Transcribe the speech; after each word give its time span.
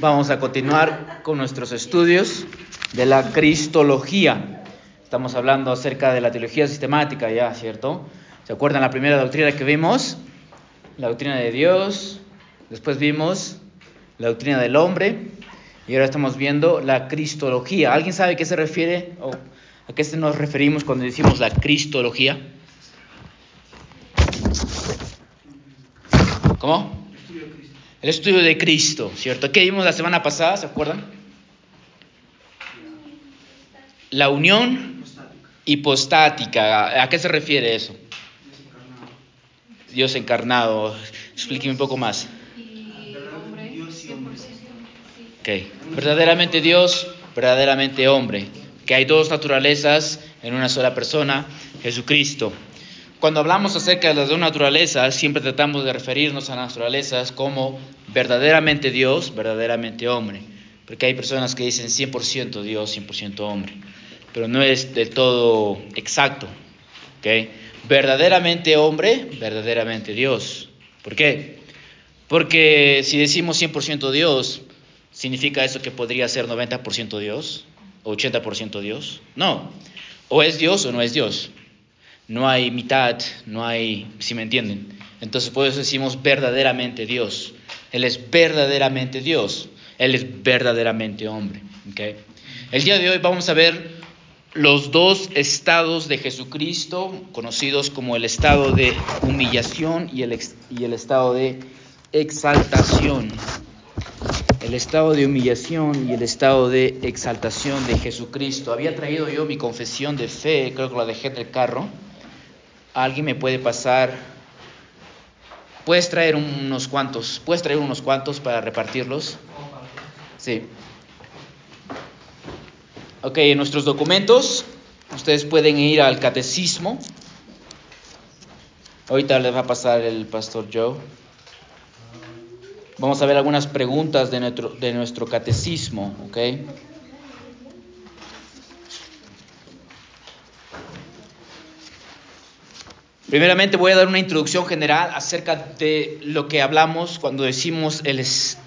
vamos 0.00 0.30
a 0.30 0.38
continuar 0.38 1.20
con 1.24 1.36
nuestros 1.36 1.72
estudios 1.72 2.46
de 2.92 3.06
la 3.06 3.32
Cristología. 3.32 4.62
Estamos 5.02 5.34
hablando 5.34 5.72
acerca 5.72 6.12
de 6.12 6.20
la 6.20 6.30
teología 6.30 6.68
sistemática 6.68 7.28
ya, 7.32 7.52
¿cierto? 7.54 8.06
¿Se 8.44 8.52
acuerdan 8.52 8.82
la 8.82 8.90
primera 8.90 9.18
doctrina 9.18 9.50
que 9.50 9.64
vimos? 9.64 10.16
La 10.96 11.08
doctrina 11.08 11.36
de 11.36 11.50
Dios. 11.50 12.20
Después 12.70 12.98
vimos 12.98 13.58
la 14.18 14.28
doctrina 14.28 14.60
del 14.60 14.76
hombre. 14.76 15.30
Y 15.88 15.94
ahora 15.94 16.04
estamos 16.04 16.36
viendo 16.36 16.80
la 16.80 17.08
Cristología. 17.08 17.92
¿Alguien 17.92 18.12
sabe 18.12 18.34
a 18.34 18.36
qué 18.36 18.44
se 18.44 18.54
refiere 18.54 19.14
o 19.20 19.32
a 19.32 19.92
qué 19.92 20.04
nos 20.16 20.38
referimos 20.38 20.84
cuando 20.84 21.04
decimos 21.04 21.40
la 21.40 21.50
Cristología? 21.50 22.38
¿Cómo? 26.58 27.03
El 28.04 28.10
estudio 28.10 28.42
de 28.42 28.58
Cristo, 28.58 29.10
¿cierto? 29.16 29.50
¿Qué 29.50 29.60
vimos 29.60 29.82
la 29.82 29.94
semana 29.94 30.22
pasada? 30.22 30.58
¿Se 30.58 30.66
acuerdan? 30.66 31.06
La 34.10 34.28
unión 34.28 35.02
hipostática. 35.64 37.02
¿A 37.02 37.08
qué 37.08 37.18
se 37.18 37.28
refiere 37.28 37.74
eso? 37.74 37.96
Dios 39.90 40.14
encarnado. 40.16 40.94
Explíqueme 41.32 41.72
un 41.72 41.78
poco 41.78 41.96
más. 41.96 42.28
Ok. 45.40 45.48
Verdaderamente 45.94 46.60
Dios, 46.60 47.06
verdaderamente 47.34 48.06
hombre. 48.08 48.48
Que 48.84 48.96
hay 48.96 49.06
dos 49.06 49.30
naturalezas 49.30 50.20
en 50.42 50.52
una 50.52 50.68
sola 50.68 50.94
persona, 50.94 51.46
Jesucristo. 51.82 52.52
Cuando 53.20 53.40
hablamos 53.40 53.74
acerca 53.74 54.08
de 54.08 54.14
las 54.14 54.28
dos 54.28 54.38
naturalezas, 54.38 55.14
siempre 55.14 55.42
tratamos 55.42 55.84
de 55.84 55.92
referirnos 55.92 56.50
a 56.50 56.56
naturalezas 56.56 57.32
como 57.32 57.78
verdaderamente 58.08 58.90
Dios, 58.90 59.34
verdaderamente 59.34 60.08
hombre. 60.08 60.42
Porque 60.86 61.06
hay 61.06 61.14
personas 61.14 61.54
que 61.54 61.64
dicen 61.64 61.86
100% 61.86 62.62
Dios, 62.62 62.98
100% 62.98 63.40
hombre. 63.40 63.72
Pero 64.34 64.48
no 64.48 64.62
es 64.62 64.94
del 64.94 65.10
todo 65.10 65.78
exacto. 65.94 66.46
¿okay? 67.20 67.50
Verdaderamente 67.88 68.76
hombre, 68.76 69.26
verdaderamente 69.40 70.12
Dios. 70.12 70.68
¿Por 71.02 71.16
qué? 71.16 71.60
Porque 72.28 73.00
si 73.04 73.16
decimos 73.16 73.62
100% 73.62 74.10
Dios, 74.10 74.62
¿significa 75.12 75.64
eso 75.64 75.80
que 75.80 75.90
podría 75.90 76.28
ser 76.28 76.46
90% 76.46 77.18
Dios? 77.18 77.64
¿O 78.02 78.14
80% 78.14 78.80
Dios? 78.80 79.22
No. 79.34 79.70
O 80.28 80.42
es 80.42 80.58
Dios 80.58 80.84
o 80.84 80.92
no 80.92 81.00
es 81.00 81.14
Dios 81.14 81.50
no 82.28 82.48
hay 82.48 82.70
mitad, 82.70 83.18
no 83.46 83.66
hay, 83.66 84.10
si 84.18 84.34
me 84.34 84.42
entienden. 84.42 84.88
Entonces 85.20 85.50
por 85.50 85.66
eso 85.66 85.78
decimos 85.78 86.22
verdaderamente 86.22 87.06
Dios. 87.06 87.54
Él 87.92 88.04
es 88.04 88.30
verdaderamente 88.30 89.20
Dios. 89.20 89.68
Él 89.98 90.14
es 90.14 90.42
verdaderamente 90.42 91.28
hombre. 91.28 91.62
¿okay? 91.90 92.16
El 92.72 92.82
día 92.82 92.98
de 92.98 93.10
hoy 93.10 93.18
vamos 93.18 93.48
a 93.48 93.54
ver 93.54 94.02
los 94.54 94.90
dos 94.90 95.30
estados 95.34 96.08
de 96.08 96.18
Jesucristo, 96.18 97.12
conocidos 97.32 97.90
como 97.90 98.16
el 98.16 98.24
estado 98.24 98.72
de 98.72 98.94
humillación 99.22 100.10
y 100.12 100.22
el, 100.22 100.38
y 100.70 100.84
el 100.84 100.92
estado 100.92 101.34
de 101.34 101.60
exaltación. 102.12 103.32
El 104.60 104.74
estado 104.74 105.12
de 105.12 105.26
humillación 105.26 106.08
y 106.08 106.14
el 106.14 106.22
estado 106.22 106.70
de 106.70 106.98
exaltación 107.02 107.86
de 107.86 107.98
Jesucristo. 107.98 108.72
Había 108.72 108.94
traído 108.94 109.28
yo 109.28 109.44
mi 109.44 109.56
confesión 109.56 110.16
de 110.16 110.28
fe, 110.28 110.72
creo 110.74 110.88
que 110.88 110.96
la 110.96 111.04
dejé 111.04 111.28
en 111.28 111.36
el 111.36 111.50
carro. 111.50 111.88
¿Alguien 112.94 113.26
me 113.26 113.34
puede 113.34 113.58
pasar? 113.58 114.14
¿Puedes 115.84 116.08
traer 116.08 116.36
unos 116.36 116.86
cuantos? 116.86 117.42
¿Puedes 117.44 117.62
traer 117.62 117.78
unos 117.78 118.00
cuantos 118.00 118.38
para 118.38 118.60
repartirlos? 118.60 119.36
Sí. 120.38 120.62
Ok, 123.22 123.38
en 123.38 123.58
nuestros 123.58 123.84
documentos 123.84 124.64
ustedes 125.14 125.44
pueden 125.44 125.78
ir 125.78 126.00
al 126.00 126.20
catecismo. 126.20 126.98
Ahorita 129.08 129.38
les 129.40 129.54
va 129.54 129.60
a 129.60 129.66
pasar 129.66 130.00
el 130.00 130.26
pastor 130.26 130.66
Joe. 130.72 130.94
Vamos 132.98 133.20
a 133.20 133.26
ver 133.26 133.36
algunas 133.36 133.66
preguntas 133.66 134.30
de 134.30 134.40
nuestro, 134.40 134.68
de 134.68 134.94
nuestro 134.94 135.26
catecismo, 135.26 136.14
¿ok? 136.28 136.38
Primeramente 143.28 143.78
voy 143.78 143.92
a 143.92 143.96
dar 143.96 144.06
una 144.06 144.18
introducción 144.18 144.66
general 144.66 145.10
acerca 145.14 145.56
de 145.56 146.18
lo 146.22 146.46
que 146.46 146.60
hablamos 146.60 147.18
cuando 147.18 147.42
decimos 147.42 148.02
el, 148.04 148.24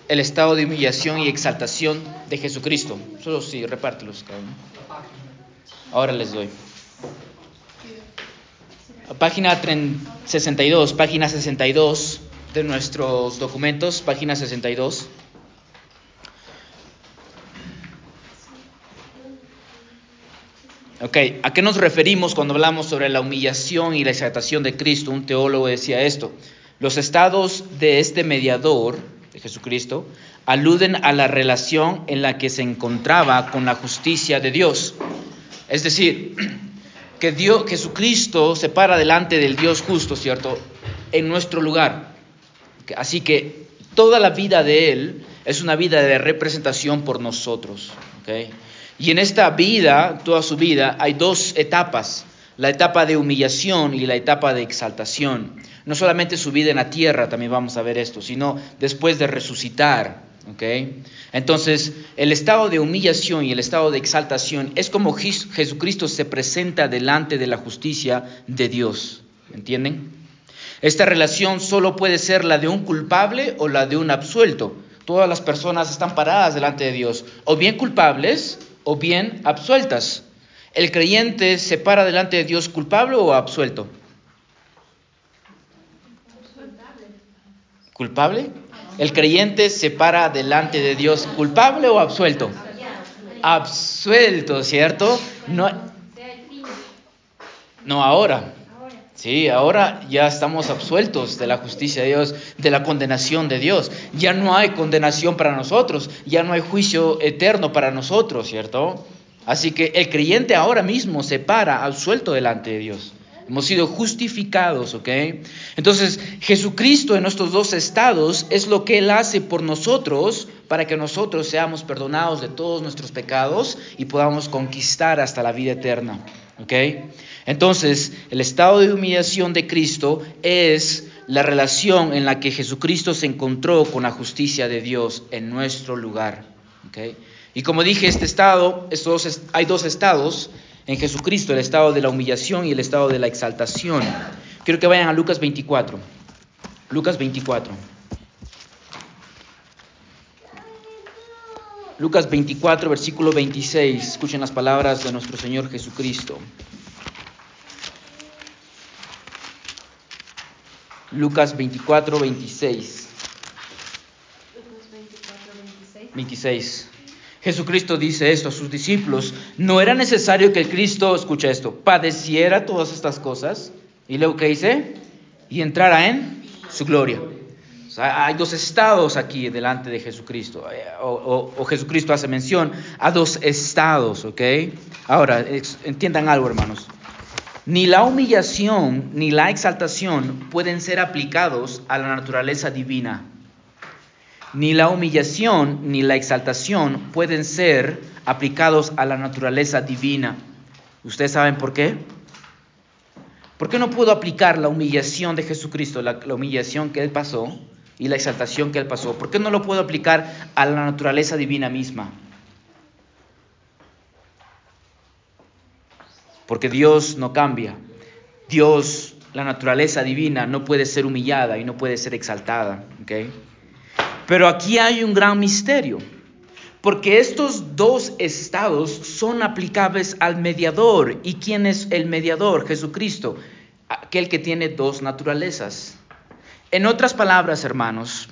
el 0.08 0.20
estado 0.20 0.56
de 0.56 0.66
humillación 0.66 1.20
y 1.20 1.28
exaltación 1.28 2.02
de 2.30 2.38
Jesucristo. 2.38 2.98
Solo 3.24 3.42
sí, 3.42 3.66
repártelos. 3.66 4.26
Ahora 5.92 6.12
les 6.12 6.34
doy. 6.34 6.50
Página 9.20 9.58
62, 10.26 10.94
página 10.94 11.30
62 11.30 12.20
de 12.54 12.64
nuestros 12.64 13.40
documentos, 13.40 14.02
página 14.02 14.36
62. 14.36 15.08
Ok, 21.00 21.16
¿a 21.44 21.54
qué 21.54 21.62
nos 21.62 21.78
referimos 21.78 22.34
cuando 22.34 22.56
hablamos 22.56 22.88
sobre 22.88 23.08
la 23.10 23.22
humillación 23.22 23.94
y 23.94 24.04
la 24.04 24.10
exaltación 24.10 24.64
de 24.64 24.76
Cristo? 24.76 25.12
Un 25.12 25.28
teólogo 25.28 25.68
decía 25.68 26.02
esto. 26.02 26.32
Los 26.80 26.98
estados 26.98 27.66
de 27.80 28.00
este 28.00 28.24
mediador, 28.24 28.98
de 29.32 29.40
Jesucristo, 29.40 30.08
aluden 30.48 30.96
a 31.06 31.14
la 31.14 31.28
relación 31.28 32.04
en 32.08 32.24
la 32.24 32.40
que 32.40 32.50
se 32.50 32.64
encontraba 32.64 33.52
con 33.52 33.64
la 33.64 33.76
justicia 33.76 34.40
de 34.40 34.50
Dios. 34.50 34.96
Es 35.70 35.84
decir, 35.84 36.36
que 37.20 37.32
Dios, 37.32 37.66
Jesucristo 37.68 38.56
se 38.56 38.70
para 38.70 38.98
delante 38.98 39.38
del 39.38 39.56
Dios 39.56 39.84
justo, 39.84 40.16
¿cierto? 40.16 40.58
En 41.12 41.28
nuestro 41.28 41.62
lugar. 41.62 42.16
Así 42.96 43.22
que 43.22 43.68
toda 43.94 44.20
la 44.20 44.32
vida 44.32 44.64
de 44.64 44.92
Él 44.92 45.26
es 45.46 45.62
una 45.62 45.76
vida 45.76 46.02
de 46.02 46.18
representación 46.18 47.04
por 47.04 47.22
nosotros. 47.22 47.92
¿okay? 48.24 48.50
Y 49.00 49.12
en 49.12 49.20
esta 49.20 49.50
vida, 49.52 50.20
toda 50.24 50.42
su 50.42 50.58
vida, 50.58 50.96
hay 51.00 51.14
dos 51.14 51.54
etapas, 51.56 52.26
la 52.58 52.70
etapa 52.70 53.06
de 53.06 53.16
humillación 53.16 53.94
y 53.94 54.06
la 54.08 54.16
etapa 54.16 54.54
de 54.54 54.64
exaltación. 54.64 55.56
No 55.86 55.94
solamente 55.94 56.38
su 56.38 56.52
vida 56.52 56.72
en 56.72 56.78
la 56.78 56.90
tierra, 56.90 57.30
también 57.30 57.52
vamos 57.52 57.78
a 57.78 57.84
ver 57.84 57.98
esto, 57.98 58.22
sino 58.22 58.60
después 58.80 59.20
de 59.20 59.28
resucitar. 59.28 60.24
¿okay? 60.52 61.04
Entonces, 61.32 61.94
el 62.16 62.32
estado 62.32 62.70
de 62.70 62.80
humillación 62.80 63.46
y 63.46 63.52
el 63.52 63.60
estado 63.60 63.92
de 63.92 64.00
exaltación 64.00 64.72
es 64.76 64.90
como 64.90 65.14
Jesucristo 65.14 66.08
se 66.08 66.26
presenta 66.26 66.88
delante 66.88 67.38
de 67.38 67.48
la 67.48 67.58
justicia 67.58 68.26
de 68.48 68.68
Dios. 68.68 69.22
¿Entienden? 69.54 70.12
Esta 70.82 71.06
relación 71.06 71.60
solo 71.60 71.96
puede 71.96 72.18
ser 72.18 72.46
la 72.46 72.58
de 72.58 72.68
un 72.68 72.84
culpable 72.84 73.56
o 73.60 73.68
la 73.68 73.86
de 73.86 73.98
un 73.98 74.10
absuelto. 74.10 74.76
Todas 75.06 75.30
las 75.30 75.42
personas 75.42 75.90
están 75.90 76.16
paradas 76.16 76.54
delante 76.54 76.84
de 76.84 76.92
Dios, 76.92 77.24
o 77.46 77.56
bien 77.56 77.78
culpables 77.78 78.60
o 78.88 78.96
bien 78.96 79.42
absueltas. 79.44 80.24
¿El 80.74 80.92
creyente 80.92 81.58
se 81.58 81.78
para 81.78 82.06
delante 82.06 82.38
de 82.38 82.46
Dios 82.46 82.70
culpable 82.70 83.18
o 83.18 83.34
absuelto? 83.34 83.86
¿Culpable? 87.92 88.50
¿El 88.98 89.12
creyente 89.12 89.70
se 89.70 89.92
para 89.92 90.30
delante 90.30 90.80
de 90.80 90.96
Dios 90.96 91.28
culpable 91.36 91.90
o 91.90 92.00
absuelto? 92.00 92.50
Absuelto, 93.42 94.64
¿cierto? 94.64 95.20
No, 95.48 95.70
no 97.84 98.04
ahora. 98.06 98.54
Sí, 99.18 99.50
ahora 99.50 100.06
ya 100.12 100.28
estamos 100.28 100.70
absueltos 100.70 101.40
de 101.40 101.48
la 101.48 101.58
justicia 101.58 102.04
de 102.04 102.10
Dios, 102.10 102.36
de 102.60 102.70
la 102.70 102.84
condenación 102.84 103.50
de 103.50 103.58
Dios. 103.58 103.92
Ya 104.14 104.34
no 104.34 104.56
hay 104.56 104.70
condenación 104.70 105.38
para 105.38 105.56
nosotros, 105.56 106.12
ya 106.28 106.44
no 106.44 106.54
hay 106.54 106.62
juicio 106.62 107.20
eterno 107.20 107.74
para 107.74 107.90
nosotros, 107.90 108.48
¿cierto? 108.48 109.04
Así 109.48 109.72
que 109.72 109.92
el 109.96 110.10
creyente 110.10 110.54
ahora 110.54 110.84
mismo 110.84 111.24
se 111.24 111.40
para 111.40 111.84
absuelto 111.84 112.32
delante 112.32 112.70
de 112.70 112.78
Dios. 112.78 113.14
Hemos 113.50 113.66
sido 113.66 113.88
justificados, 113.88 114.94
¿ok? 114.94 115.08
Entonces, 115.78 116.20
Jesucristo 116.42 117.16
en 117.16 117.26
estos 117.26 117.52
dos 117.52 117.74
estados 117.74 118.46
es 118.52 118.68
lo 118.68 118.86
que 118.86 119.00
Él 119.00 119.10
hace 119.10 119.42
por 119.42 119.64
nosotros 119.64 120.48
para 120.68 120.86
que 120.86 120.96
nosotros 120.96 121.48
seamos 121.48 121.84
perdonados 121.84 122.40
de 122.42 122.50
todos 122.50 122.84
nuestros 122.84 123.12
pecados 123.12 123.80
y 123.98 124.06
podamos 124.06 124.48
conquistar 124.48 125.20
hasta 125.20 125.42
la 125.42 125.54
vida 125.54 125.72
eterna, 125.72 126.20
¿ok? 126.62 126.74
Entonces, 127.48 128.12
el 128.30 128.42
estado 128.42 128.80
de 128.80 128.92
humillación 128.92 129.54
de 129.54 129.68
Cristo 129.68 130.22
es 130.44 131.08
la 131.28 131.44
relación 131.44 132.14
en 132.14 132.26
la 132.26 132.42
que 132.42 132.52
Jesucristo 132.52 133.14
se 133.14 133.26
encontró 133.26 133.86
con 133.86 134.04
la 134.04 134.12
justicia 134.12 134.68
de 134.68 134.82
Dios 134.82 135.24
en 135.32 135.50
nuestro 135.50 135.96
lugar. 135.96 136.44
Y 137.54 137.64
como 137.64 137.84
dije, 137.84 138.08
este 138.08 138.26
estado, 138.26 138.90
hay 139.54 139.66
dos 139.66 139.86
estados 139.86 140.50
en 140.88 140.98
Jesucristo, 140.98 141.54
el 141.54 141.60
estado 141.60 141.94
de 141.94 142.02
la 142.02 142.10
humillación 142.10 142.66
y 142.66 142.72
el 142.72 142.82
estado 142.82 143.08
de 143.08 143.18
la 143.18 143.28
exaltación. 143.28 144.04
Quiero 144.66 144.80
que 144.82 144.88
vayan 144.88 145.08
a 145.08 145.14
Lucas 145.14 145.40
24. 145.40 145.98
Lucas 146.90 147.18
24. 147.18 147.72
Lucas 152.00 152.30
24, 152.30 152.90
versículo 152.90 153.32
26. 153.32 154.06
Escuchen 154.06 154.42
las 154.42 154.52
palabras 154.52 155.06
de 155.06 155.14
nuestro 155.14 155.38
Señor 155.38 155.70
Jesucristo. 155.70 156.38
Lucas 161.12 161.56
24, 161.56 162.20
26. 162.20 163.08
26. 166.14 166.90
Jesucristo 167.42 167.98
dice 167.98 168.32
esto 168.32 168.50
a 168.50 168.52
sus 168.52 168.70
discípulos. 168.70 169.34
No 169.58 169.80
era 169.82 169.94
necesario 169.94 170.52
que 170.52 170.62
el 170.62 170.70
Cristo, 170.70 171.16
escucha 171.16 171.50
esto, 171.50 171.76
padeciera 171.76 172.66
todas 172.66 172.92
estas 172.92 173.20
cosas. 173.20 173.72
Y 174.08 174.18
luego 174.18 174.36
que 174.36 174.48
dice, 174.48 174.96
y 175.50 175.62
entrara 175.62 176.08
en 176.08 176.44
su 176.70 176.86
gloria 176.86 177.20
hay 177.98 178.36
dos 178.36 178.54
estados 178.54 179.18
aquí 179.18 179.50
delante 179.50 179.90
de 179.90 180.00
Jesucristo. 180.00 180.66
Eh, 180.72 180.86
o, 181.02 181.66
Jesucristo 181.66 182.14
hace 182.14 182.28
mención 182.28 182.72
a 183.00 183.12
dos 183.12 183.40
estados, 183.42 184.26
¿ok? 184.26 184.42
Ahora, 185.08 185.44
entiendan 185.84 186.30
algo, 186.30 186.48
hermanos. 186.48 186.88
Ni 187.68 187.86
la 187.86 188.04
humillación 188.04 189.12
ni 189.14 189.30
la 189.30 189.50
exaltación 189.50 190.48
pueden 190.50 190.82
ser 190.82 191.00
aplicados 191.00 191.84
a 191.90 191.98
la 191.98 192.16
naturaleza 192.16 192.72
divina. 192.72 193.26
Ni 194.54 194.74
la 194.74 194.88
humillación 194.88 195.92
ni 195.92 196.02
la 196.02 196.16
exaltación 196.16 197.12
pueden 197.12 197.44
ser 197.44 198.02
aplicados 198.26 198.94
a 198.96 199.06
la 199.06 199.18
naturaleza 199.18 199.82
divina. 199.82 200.38
¿Ustedes 201.04 201.34
saben 201.34 201.58
por 201.58 201.74
qué? 201.74 201.98
¿Por 203.58 203.68
qué 203.68 203.78
no 203.78 203.90
puedo 203.90 204.12
aplicar 204.12 204.58
la 204.58 204.70
humillación 204.70 205.36
de 205.36 205.44
Jesucristo, 205.44 206.02
la 206.02 206.18
humillación 206.34 206.90
que 206.92 207.04
Él 207.04 207.12
pasó, 207.12 207.60
y 208.00 208.08
la 208.08 208.16
exaltación 208.16 208.72
que 208.72 208.80
él 208.80 208.88
pasó? 208.88 209.18
¿Por 209.18 209.30
qué 209.30 209.40
no 209.40 209.50
lo 209.50 209.62
puedo 209.62 209.82
aplicar 209.82 210.52
a 210.56 210.66
la 210.66 210.86
naturaleza 210.86 211.38
divina 211.38 211.70
misma? 211.70 212.12
Porque 216.48 216.70
Dios 216.70 217.18
no 217.18 217.34
cambia. 217.34 217.76
Dios, 218.50 219.16
la 219.34 219.44
naturaleza 219.44 220.04
divina, 220.04 220.48
no 220.48 220.64
puede 220.64 220.86
ser 220.86 221.06
humillada 221.06 221.58
y 221.58 221.64
no 221.64 221.78
puede 221.78 221.98
ser 221.98 222.14
exaltada. 222.14 222.86
Pero 224.26 224.48
aquí 224.48 224.78
hay 224.78 225.04
un 225.04 225.14
gran 225.14 225.40
misterio. 225.40 226.00
Porque 226.82 227.20
estos 227.20 227.76
dos 227.76 228.14
estados 228.18 228.92
son 228.92 229.44
aplicables 229.44 230.16
al 230.20 230.38
mediador. 230.38 231.20
¿Y 231.24 231.36
quién 231.36 231.66
es 231.66 231.88
el 231.92 232.06
mediador? 232.06 232.68
Jesucristo, 232.68 233.36
aquel 233.90 234.30
que 234.30 234.40
tiene 234.40 234.70
dos 234.70 235.02
naturalezas. 235.02 235.98
En 236.72 236.86
otras 236.86 237.14
palabras, 237.14 237.64
hermanos, 237.64 238.30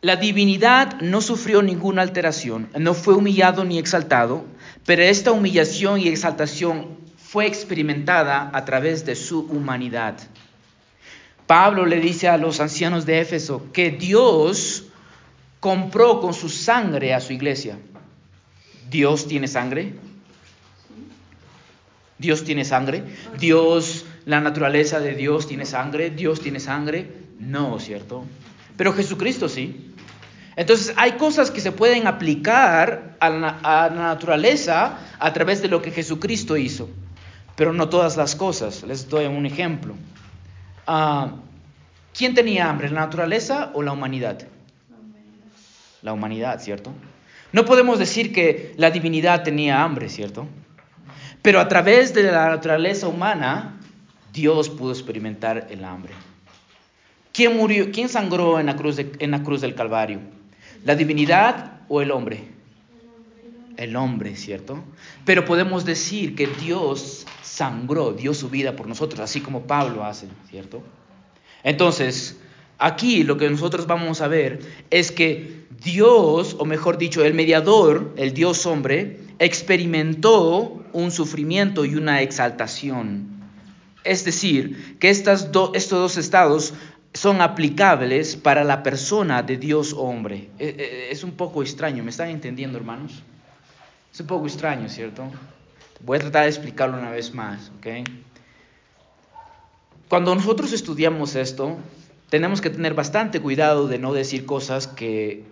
la 0.00 0.16
divinidad 0.16 1.00
no 1.00 1.20
sufrió 1.20 1.62
ninguna 1.62 2.02
alteración, 2.02 2.68
no 2.78 2.94
fue 2.94 3.14
humillado 3.14 3.64
ni 3.64 3.78
exaltado, 3.78 4.44
pero 4.86 5.02
esta 5.02 5.32
humillación 5.32 6.00
y 6.00 6.08
exaltación 6.08 6.96
fue 7.16 7.46
experimentada 7.46 8.50
a 8.52 8.64
través 8.64 9.04
de 9.04 9.16
su 9.16 9.40
humanidad. 9.40 10.16
Pablo 11.46 11.84
le 11.84 12.00
dice 12.00 12.28
a 12.28 12.38
los 12.38 12.60
ancianos 12.60 13.04
de 13.04 13.20
Éfeso 13.20 13.66
que 13.72 13.90
Dios 13.90 14.84
compró 15.60 16.20
con 16.20 16.32
su 16.32 16.48
sangre 16.48 17.12
a 17.12 17.20
su 17.20 17.32
iglesia. 17.32 17.78
¿Dios 18.88 19.26
tiene 19.26 19.48
sangre? 19.48 19.94
¿Dios 22.18 22.44
tiene 22.44 22.64
sangre? 22.64 23.02
¿Dios 23.38 24.06
la 24.26 24.40
naturaleza 24.40 24.98
de 25.00 25.14
Dios 25.14 25.46
tiene 25.46 25.64
sangre, 25.64 26.10
Dios 26.10 26.40
tiene 26.40 26.60
sangre. 26.60 27.08
No, 27.38 27.78
¿cierto? 27.78 28.24
Pero 28.76 28.92
Jesucristo 28.92 29.48
sí. 29.48 29.94
Entonces 30.56 30.94
hay 30.96 31.12
cosas 31.12 31.50
que 31.50 31.60
se 31.60 31.70
pueden 31.70 32.06
aplicar 32.06 33.14
a 33.20 33.28
la, 33.28 33.90
naturaleza 33.94 34.98
a 35.18 35.32
través 35.34 35.60
de 35.60 35.68
lo 35.68 35.82
que 35.82 35.90
Jesucristo 35.90 36.56
hizo, 36.56 36.88
pero 37.54 37.74
no 37.74 37.90
todas 37.90 38.16
las 38.16 38.34
cosas. 38.34 38.82
Les 38.82 39.08
doy 39.08 39.26
un 39.26 39.44
ejemplo. 39.44 39.94
Ah, 40.86 41.32
¿Quién 42.16 42.34
tenía 42.34 42.70
hambre, 42.70 42.88
la 42.88 43.00
naturaleza 43.00 43.70
o 43.74 43.82
la 43.82 43.92
humanidad? 43.92 44.38
La 46.00 46.14
humanidad, 46.14 46.58
¿cierto? 46.60 46.90
No 47.52 47.66
podemos 47.66 47.98
decir 47.98 48.32
que 48.32 48.74
la 48.78 48.90
divinidad 48.90 49.42
tenía 49.42 49.82
hambre, 49.82 50.08
¿cierto? 50.08 50.46
Pero 51.42 51.60
a 51.60 51.68
través 51.68 52.14
de 52.14 52.22
la 52.22 52.48
naturaleza 52.48 53.08
humana, 53.08 53.78
Dios 54.32 54.70
pudo 54.70 54.92
experimentar 54.92 55.66
el 55.70 55.84
hambre. 55.84 56.14
¿Quién 57.32 57.58
murió? 57.58 57.90
¿Quién 57.92 58.08
sangró 58.08 58.58
en 58.58 58.66
la 58.66 58.76
cruz, 58.76 58.98
en 58.98 59.30
la 59.30 59.42
cruz 59.42 59.60
del 59.60 59.74
Calvario? 59.74 60.35
¿La 60.86 60.94
divinidad 60.94 61.80
o 61.88 62.00
el 62.00 62.12
hombre? 62.12 62.44
El 63.76 63.96
hombre, 63.96 64.36
¿cierto? 64.36 64.84
Pero 65.24 65.44
podemos 65.44 65.84
decir 65.84 66.36
que 66.36 66.46
Dios 66.46 67.26
sangró, 67.42 68.12
dio 68.12 68.32
su 68.32 68.48
vida 68.50 68.76
por 68.76 68.86
nosotros, 68.86 69.18
así 69.18 69.40
como 69.40 69.62
Pablo 69.62 70.04
hace, 70.04 70.28
¿cierto? 70.48 70.84
Entonces, 71.64 72.38
aquí 72.78 73.24
lo 73.24 73.36
que 73.36 73.50
nosotros 73.50 73.88
vamos 73.88 74.20
a 74.20 74.28
ver 74.28 74.60
es 74.90 75.10
que 75.10 75.66
Dios, 75.82 76.54
o 76.56 76.64
mejor 76.64 76.98
dicho, 76.98 77.24
el 77.24 77.34
mediador, 77.34 78.14
el 78.16 78.32
Dios 78.32 78.64
hombre, 78.64 79.18
experimentó 79.40 80.84
un 80.92 81.10
sufrimiento 81.10 81.84
y 81.84 81.96
una 81.96 82.22
exaltación. 82.22 83.26
Es 84.04 84.24
decir, 84.24 84.96
que 85.00 85.10
estas 85.10 85.50
estos 85.74 85.90
dos 85.90 86.16
estados 86.16 86.74
son 87.16 87.40
aplicables 87.40 88.36
para 88.36 88.62
la 88.62 88.82
persona 88.82 89.42
de 89.42 89.56
Dios 89.56 89.94
hombre. 89.96 90.50
E, 90.58 90.68
e, 90.68 91.10
es 91.10 91.24
un 91.24 91.32
poco 91.32 91.62
extraño, 91.62 92.04
¿me 92.04 92.10
están 92.10 92.28
entendiendo, 92.28 92.76
hermanos? 92.76 93.22
Es 94.12 94.20
un 94.20 94.26
poco 94.26 94.46
extraño, 94.46 94.88
¿cierto? 94.88 95.24
Voy 96.00 96.18
a 96.18 96.20
tratar 96.20 96.42
de 96.42 96.50
explicarlo 96.50 96.98
una 96.98 97.10
vez 97.10 97.32
más, 97.32 97.72
¿ok? 97.78 98.08
Cuando 100.08 100.34
nosotros 100.34 100.72
estudiamos 100.72 101.34
esto, 101.36 101.78
tenemos 102.28 102.60
que 102.60 102.70
tener 102.70 102.92
bastante 102.92 103.40
cuidado 103.40 103.88
de 103.88 103.98
no 103.98 104.12
decir 104.12 104.44
cosas 104.44 104.86
que 104.86 105.44